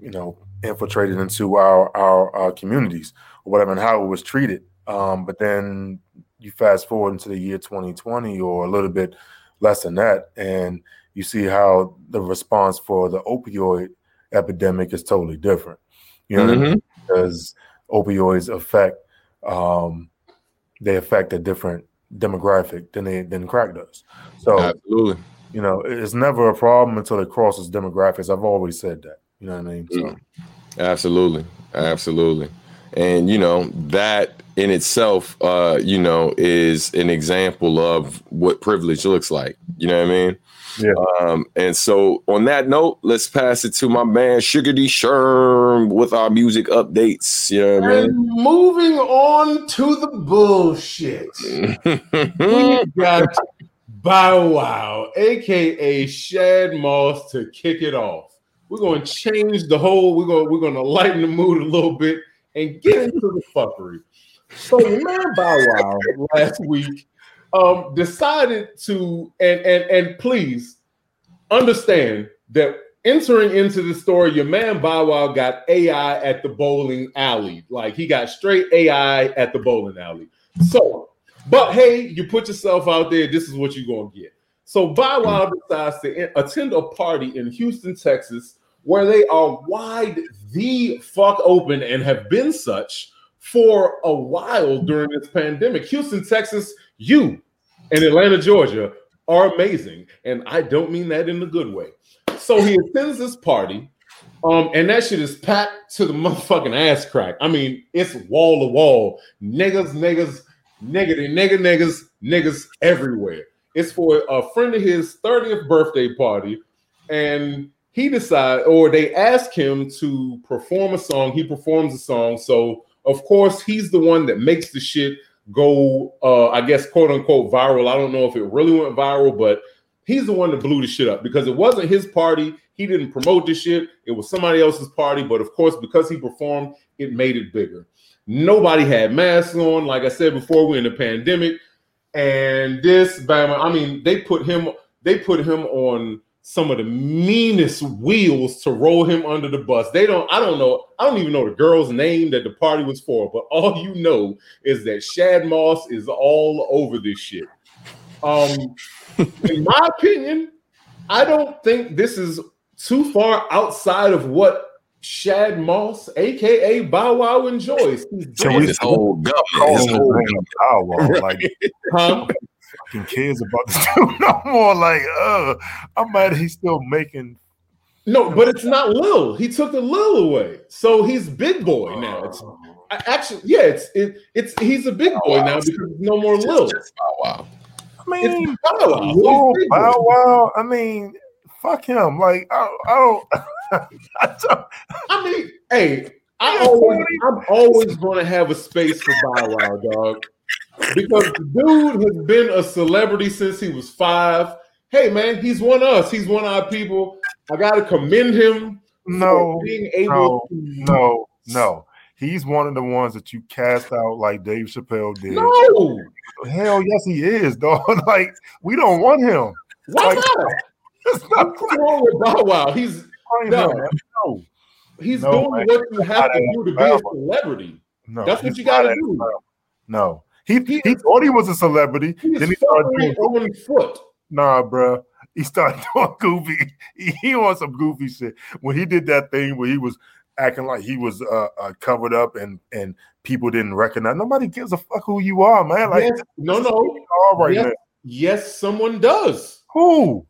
you 0.00 0.10
know 0.10 0.38
infiltrated 0.62 1.18
into 1.18 1.56
our 1.56 1.94
our, 1.96 2.34
our 2.36 2.52
communities 2.52 3.12
or 3.44 3.52
whatever 3.52 3.72
and 3.72 3.80
how 3.80 4.02
it 4.02 4.06
was 4.06 4.22
treated. 4.22 4.62
Um, 4.86 5.24
but 5.24 5.38
then 5.38 6.00
you 6.40 6.50
fast 6.50 6.88
forward 6.88 7.12
into 7.12 7.28
the 7.28 7.38
year 7.38 7.58
2020 7.58 8.40
or 8.40 8.64
a 8.64 8.70
little 8.70 8.88
bit 8.88 9.14
less 9.60 9.82
than 9.82 9.94
that, 9.96 10.30
and 10.36 10.82
you 11.14 11.22
see 11.22 11.44
how 11.44 11.96
the 12.10 12.20
response 12.20 12.78
for 12.78 13.08
the 13.08 13.20
opioid 13.22 13.88
epidemic 14.32 14.92
is 14.92 15.02
totally 15.02 15.36
different. 15.36 15.78
You 16.28 16.36
know 16.38 16.46
what 16.46 16.52
I 16.54 16.56
mean? 16.56 16.74
Mhm. 16.76 16.82
because 17.06 17.54
opioids 17.90 18.54
affect 18.54 18.96
um, 19.46 20.10
they 20.80 20.96
affect 20.96 21.32
a 21.32 21.38
different 21.38 21.84
demographic 22.18 22.92
than 22.92 23.04
they 23.04 23.22
than 23.22 23.46
crack 23.46 23.74
does. 23.74 24.04
So 24.38 24.58
Absolutely. 24.58 25.22
you 25.52 25.60
know 25.62 25.80
it's 25.82 26.14
never 26.14 26.48
a 26.48 26.54
problem 26.54 26.98
until 26.98 27.20
it 27.20 27.30
crosses 27.30 27.70
demographics. 27.70 28.30
I've 28.32 28.44
always 28.44 28.80
said 28.80 29.02
that. 29.02 29.18
You 29.40 29.46
know 29.48 29.56
what 29.56 29.66
I 29.66 29.74
mean? 29.74 29.88
So 29.90 29.98
Mm. 30.00 30.20
Absolutely. 30.78 31.44
Absolutely. 31.74 32.48
And 32.94 33.28
you 33.28 33.38
know, 33.38 33.64
that 33.88 34.42
in 34.60 34.70
itself 34.70 35.36
uh, 35.40 35.78
you 35.82 35.98
know, 35.98 36.34
is 36.36 36.92
an 36.92 37.08
example 37.08 37.78
of 37.78 38.22
what 38.30 38.60
privilege 38.60 39.04
looks 39.06 39.30
like. 39.30 39.56
You 39.78 39.88
know 39.88 39.98
what 39.98 40.10
I 40.12 40.14
mean? 40.14 40.36
Yeah. 40.78 40.92
Um, 41.20 41.46
and 41.56 41.74
so 41.74 42.22
on 42.26 42.44
that 42.44 42.68
note, 42.68 42.98
let's 43.02 43.26
pass 43.26 43.64
it 43.64 43.74
to 43.76 43.88
my 43.88 44.04
man 44.04 44.40
Sugar 44.40 44.72
D 44.72 44.86
Sherm 44.86 45.88
with 45.88 46.12
our 46.12 46.30
music 46.30 46.66
updates. 46.66 47.50
You 47.50 47.60
know 47.60 47.80
what 47.80 47.90
I 47.90 47.94
And 48.02 48.16
moving 48.16 48.98
on 48.98 49.66
to 49.66 49.96
the 49.96 50.08
bullshit. 50.08 51.28
We 52.38 52.84
got 53.02 53.28
Bow 53.88 54.48
Wow, 54.48 55.10
aka 55.16 56.06
Shad 56.06 56.74
Moss, 56.74 57.30
to 57.32 57.50
kick 57.50 57.82
it 57.82 57.94
off. 57.94 58.36
We're 58.68 58.78
going 58.78 59.02
to 59.02 59.12
change 59.12 59.64
the 59.68 59.78
whole. 59.78 60.16
We're 60.16 60.26
going. 60.26 60.50
We're 60.50 60.60
going 60.60 60.74
to 60.74 60.82
lighten 60.82 61.22
the 61.22 61.26
mood 61.26 61.62
a 61.62 61.64
little 61.64 61.96
bit 61.98 62.20
and 62.54 62.80
get 62.80 63.02
into 63.04 63.20
the 63.20 63.42
fuckery. 63.54 64.00
So, 64.54 64.80
your 64.80 65.02
man 65.02 65.34
Bow 65.34 65.56
Wow 65.58 65.98
last 66.34 66.60
week 66.66 67.08
um, 67.52 67.94
decided 67.94 68.78
to, 68.84 69.32
and 69.40 69.60
and 69.60 69.84
and 69.90 70.18
please 70.18 70.78
understand 71.50 72.28
that 72.50 72.76
entering 73.04 73.56
into 73.56 73.82
the 73.82 73.94
story, 73.94 74.32
your 74.32 74.44
man 74.44 74.80
Bow 74.80 75.06
Wow 75.06 75.28
got 75.28 75.62
AI 75.68 76.18
at 76.20 76.42
the 76.42 76.48
bowling 76.48 77.10
alley. 77.16 77.64
Like 77.68 77.94
he 77.94 78.06
got 78.06 78.28
straight 78.30 78.66
AI 78.72 79.26
at 79.26 79.52
the 79.52 79.58
bowling 79.58 79.98
alley. 79.98 80.28
So, 80.68 81.10
but 81.48 81.72
hey, 81.72 82.00
you 82.00 82.26
put 82.26 82.48
yourself 82.48 82.88
out 82.88 83.10
there. 83.10 83.26
This 83.26 83.48
is 83.48 83.54
what 83.54 83.76
you're 83.76 83.86
gonna 83.86 84.14
get. 84.14 84.34
So 84.64 84.88
Bow 84.88 85.22
Wow 85.22 85.50
decides 85.50 86.00
to 86.00 86.38
attend 86.38 86.72
a 86.72 86.82
party 86.82 87.36
in 87.36 87.50
Houston, 87.50 87.96
Texas, 87.96 88.58
where 88.82 89.04
they 89.04 89.26
are 89.26 89.60
wide 89.66 90.20
the 90.52 90.98
fuck 90.98 91.40
open 91.42 91.82
and 91.82 92.02
have 92.02 92.28
been 92.30 92.52
such 92.52 93.10
for 93.40 93.96
a 94.04 94.14
while 94.14 94.78
during 94.78 95.10
this 95.10 95.28
pandemic. 95.28 95.84
Houston, 95.86 96.24
Texas, 96.24 96.72
you 96.98 97.42
and 97.90 98.04
Atlanta, 98.04 98.38
Georgia 98.38 98.92
are 99.26 99.52
amazing, 99.54 100.06
and 100.24 100.42
I 100.46 100.62
don't 100.62 100.90
mean 100.90 101.08
that 101.08 101.28
in 101.28 101.42
a 101.42 101.46
good 101.46 101.72
way. 101.72 101.88
So 102.38 102.62
he 102.62 102.74
attends 102.74 103.18
this 103.18 103.36
party, 103.36 103.90
um, 104.44 104.70
and 104.74 104.88
that 104.90 105.04
shit 105.04 105.20
is 105.20 105.36
packed 105.36 105.94
to 105.96 106.06
the 106.06 106.12
motherfucking 106.14 106.76
ass 106.76 107.04
crack. 107.06 107.36
I 107.40 107.48
mean, 107.48 107.84
it's 107.92 108.14
wall 108.28 108.60
to 108.60 108.72
wall, 108.72 109.20
niggas, 109.42 109.92
niggas, 109.92 110.42
niggity, 110.84 111.28
nigga, 111.30 111.58
niggas, 111.58 112.02
niggas 112.22 112.66
everywhere. 112.82 113.44
It's 113.74 113.92
for 113.92 114.24
a 114.28 114.42
friend 114.52 114.74
of 114.74 114.82
his 114.82 115.18
30th 115.24 115.68
birthday 115.68 116.14
party, 116.14 116.60
and 117.08 117.70
he 117.92 118.08
decided, 118.08 118.66
or 118.66 118.90
they 118.90 119.14
ask 119.14 119.52
him 119.52 119.90
to 119.98 120.40
perform 120.46 120.94
a 120.94 120.98
song. 120.98 121.32
He 121.32 121.44
performs 121.44 121.94
a 121.94 121.98
song, 121.98 122.38
so 122.38 122.84
of 123.04 123.22
course 123.24 123.62
he's 123.62 123.90
the 123.90 124.00
one 124.00 124.26
that 124.26 124.38
makes 124.38 124.72
the 124.72 124.80
shit 124.80 125.18
go, 125.52 126.14
uh, 126.22 126.50
I 126.50 126.60
guess, 126.60 126.88
quote 126.88 127.10
unquote, 127.10 127.52
viral. 127.52 127.88
I 127.88 127.96
don't 127.96 128.12
know 128.12 128.26
if 128.26 128.36
it 128.36 128.44
really 128.44 128.78
went 128.78 128.96
viral, 128.96 129.36
but 129.36 129.62
he's 130.04 130.26
the 130.26 130.32
one 130.32 130.50
that 130.50 130.60
blew 130.60 130.80
the 130.80 130.86
shit 130.86 131.08
up 131.08 131.22
because 131.22 131.46
it 131.46 131.56
wasn't 131.56 131.88
his 131.88 132.06
party. 132.06 132.54
He 132.74 132.86
didn't 132.86 133.12
promote 133.12 133.46
the 133.46 133.54
shit. 133.54 133.90
It 134.06 134.12
was 134.12 134.30
somebody 134.30 134.62
else's 134.62 134.88
party. 134.90 135.22
But 135.22 135.40
of 135.40 135.52
course, 135.52 135.76
because 135.76 136.08
he 136.08 136.16
performed, 136.16 136.74
it 136.98 137.12
made 137.12 137.36
it 137.36 137.52
bigger. 137.52 137.86
Nobody 138.26 138.84
had 138.84 139.12
masks 139.12 139.54
on. 139.54 139.86
Like 139.86 140.02
I 140.02 140.08
said 140.08 140.34
before, 140.34 140.68
we're 140.68 140.78
in 140.78 140.86
a 140.86 140.90
pandemic. 140.90 141.56
And 142.14 142.82
this 142.82 143.20
Bama, 143.20 143.58
I 143.58 143.72
mean, 143.72 144.02
they 144.02 144.22
put 144.22 144.44
him, 144.44 144.70
they 145.02 145.18
put 145.18 145.40
him 145.40 145.64
on 145.66 146.20
some 146.50 146.72
of 146.72 146.78
the 146.78 146.84
meanest 146.84 147.80
wheels 147.80 148.60
to 148.60 148.72
roll 148.72 149.04
him 149.04 149.24
under 149.24 149.48
the 149.48 149.58
bus. 149.58 149.88
They 149.92 150.04
don't, 150.04 150.28
I 150.32 150.40
don't 150.40 150.58
know, 150.58 150.86
I 150.98 151.04
don't 151.06 151.18
even 151.18 151.32
know 151.32 151.48
the 151.48 151.54
girl's 151.54 151.92
name 151.92 152.32
that 152.32 152.42
the 152.42 152.50
party 152.50 152.82
was 152.82 153.00
for, 153.00 153.30
but 153.32 153.44
all 153.52 153.80
you 153.84 153.94
know 153.94 154.36
is 154.64 154.82
that 154.84 155.00
Shad 155.04 155.46
Moss 155.46 155.88
is 155.90 156.08
all 156.08 156.66
over 156.72 156.98
this 156.98 157.20
shit. 157.20 157.44
Um, 158.24 158.74
in 159.18 159.62
my 159.62 159.88
opinion, 159.96 160.50
I 161.08 161.24
don't 161.24 161.62
think 161.62 161.96
this 161.96 162.18
is 162.18 162.40
too 162.76 163.12
far 163.12 163.46
outside 163.52 164.12
of 164.12 164.26
what 164.26 164.70
Shad 165.02 165.60
Moss, 165.60 166.08
aka 166.16 166.80
Bow 166.80 167.14
Wow, 167.14 167.46
enjoys. 167.46 168.04
He's 168.10 168.26
So 168.34 168.48
doing 168.48 168.56
we- 168.56 168.66
This 168.66 168.78
whole 168.78 169.14
government, 169.14 169.76
this 169.76 169.88
whole 169.88 170.12
random 170.12 170.44
Bow 170.58 170.82
Wow, 170.82 171.10
like 171.22 171.38
huh? 171.92 172.26
Fucking 172.90 173.06
kids 173.06 173.42
about 173.42 173.66
this 173.66 173.86
dude 173.94 174.20
no 174.20 174.42
more. 174.44 174.74
Like, 174.74 175.02
uh, 175.20 175.54
I'm 175.96 176.12
mad 176.12 176.36
he's 176.36 176.54
still 176.54 176.80
making. 176.82 177.36
No, 178.06 178.30
but 178.30 178.48
it's 178.48 178.64
not 178.64 178.90
Lil. 178.90 179.36
He 179.36 179.48
took 179.48 179.72
the 179.72 179.80
Lil 179.80 180.16
away, 180.28 180.60
so 180.68 181.04
he's 181.04 181.28
big 181.28 181.64
boy 181.64 181.98
now. 182.00 182.24
It's 182.24 182.42
I- 182.90 183.02
actually, 183.06 183.42
yeah, 183.44 183.60
it's 183.62 183.88
it, 183.94 184.16
it's 184.34 184.58
he's 184.60 184.86
a 184.86 184.92
big 184.92 185.12
boy 185.24 185.42
now 185.42 185.60
because 185.60 185.90
no 185.98 186.16
more 186.20 186.36
Lil. 186.36 186.66
Just 186.68 186.94
Bow 186.96 187.16
Wow. 187.20 187.46
I 187.98 188.10
mean, 188.10 188.48
It's 188.48 188.60
Bow 188.64 188.90
Wow. 188.90 189.12
Lil 189.12 189.52
he's 189.54 189.62
big 189.62 189.68
boy. 189.68 189.76
Bow 189.76 189.94
Wow. 189.98 190.52
I 190.56 190.62
mean, 190.62 191.14
fuck 191.60 191.84
him. 191.84 192.18
Like, 192.18 192.48
I, 192.50 192.76
I 192.86 192.94
don't. 192.94 193.28
I 193.72 194.36
don't 194.42 194.66
I 195.10 195.24
mean, 195.24 195.50
hey, 195.70 196.10
I 196.40 196.58
always. 196.66 197.04
I'm 197.22 197.44
always 197.48 197.96
going 197.96 198.18
to 198.18 198.24
have 198.24 198.50
a 198.50 198.54
space 198.54 199.00
for 199.02 199.12
Bow 199.22 199.46
Wow, 199.56 199.76
dog, 199.92 200.26
because 200.94 201.24
the 201.32 201.50
dude 201.54 202.02
has 202.14 202.24
been 202.26 202.50
a 202.50 202.62
celebrity 202.62 203.28
since 203.30 203.60
he 203.60 203.68
was 203.70 203.90
five. 203.90 204.56
Hey, 204.90 205.08
man, 205.10 205.40
he's 205.40 205.60
one 205.60 205.82
of 205.82 205.88
us. 205.88 206.10
He's 206.10 206.26
one 206.26 206.44
of 206.44 206.50
our 206.52 206.68
people. 206.68 207.18
I 207.52 207.56
got 207.56 207.72
to 207.76 207.84
commend 207.84 208.34
him 208.34 208.80
no, 209.06 209.28
for 209.58 209.62
being 209.64 209.90
able 209.94 210.46
to. 210.48 210.54
no, 210.54 211.26
no. 211.46 211.86
He's 212.16 212.44
one 212.44 212.66
of 212.66 212.74
the 212.74 212.82
ones 212.82 213.14
that 213.14 213.32
you 213.32 213.40
cast 213.48 213.92
out 213.92 214.18
like 214.18 214.44
Dave 214.44 214.66
Chappelle 214.66 215.18
did. 215.18 215.32
No, 215.32 215.98
Hell 216.50 216.82
yes, 216.82 217.04
he 217.06 217.22
is, 217.22 217.56
dog. 217.56 217.82
like, 218.06 218.34
we 218.62 218.76
don't 218.76 219.00
want 219.00 219.22
him. 219.22 219.54
why 219.88 220.04
Like, 220.08 220.16
not? 220.16 220.46
It's 221.06 221.24
not 221.30 221.58
What's 221.60 221.76
wrong 221.78 222.02
with 222.04 222.20
Bow 222.22 222.42
Wow? 222.44 222.72
He's 222.72 223.04
No. 223.46 223.70
him. 223.70 223.88
No, 224.26 224.42
he's 225.00 225.22
No, 225.22 225.30
doing 225.32 225.50
man. 225.50 225.66
what 225.66 225.86
you 225.92 226.00
have 226.02 226.30
to 226.32 226.52
do 226.54 226.64
to 226.66 226.76
be 226.76 226.82
a 226.82 226.98
celebrity. 226.98 227.80
no. 228.06 228.26
That's 228.26 228.42
what 228.42 228.56
you 228.58 228.64
gotta 228.64 228.94
do. 228.94 229.18
No, 229.88 230.22
he 230.50 230.60
He 230.64 230.80
he 230.84 230.94
thought 230.94 231.22
he 231.22 231.30
was 231.30 231.48
a 231.48 231.54
celebrity. 231.54 232.14
He's 232.20 232.38
Then 232.40 232.48
he 232.48 232.54
started 232.56 232.90
doing 232.98 233.16
on 233.16 233.52
foot. 233.54 233.98
Nah, 234.30 234.62
bro. 234.62 235.04
He 235.34 235.44
started 235.44 235.82
doing 235.94 236.14
goofy. 236.18 236.72
He, 236.96 237.12
he 237.22 237.34
on 237.34 237.56
some 237.56 237.72
goofy 237.72 238.08
shit. 238.08 238.34
When 238.60 238.76
he 238.76 238.84
did 238.86 239.06
that 239.06 239.30
thing 239.30 239.56
where 239.56 239.68
he 239.68 239.78
was 239.78 239.96
acting 240.38 240.66
like 240.66 240.82
he 240.82 240.96
was 240.96 241.20
uh, 241.22 241.48
uh, 241.60 241.72
covered 241.80 242.14
up 242.14 242.36
and 242.36 242.58
and 242.72 242.94
people 243.22 243.50
didn't 243.50 243.74
recognize. 243.74 244.16
Nobody 244.16 244.48
gives 244.48 244.72
a 244.72 244.76
fuck 244.76 245.04
who 245.04 245.20
you 245.20 245.42
are, 245.42 245.64
man. 245.64 245.90
Like, 245.90 246.04
yes, 246.04 246.20
no, 246.36 246.60
no. 246.60 246.70
who 246.70 246.94
you 246.96 247.06
are 247.30 247.36
right 247.38 247.54
yes, 247.54 247.64
now. 247.66 247.72
yes, 248.02 248.56
someone 248.56 249.00
does. 249.00 249.62
Who? 249.72 250.26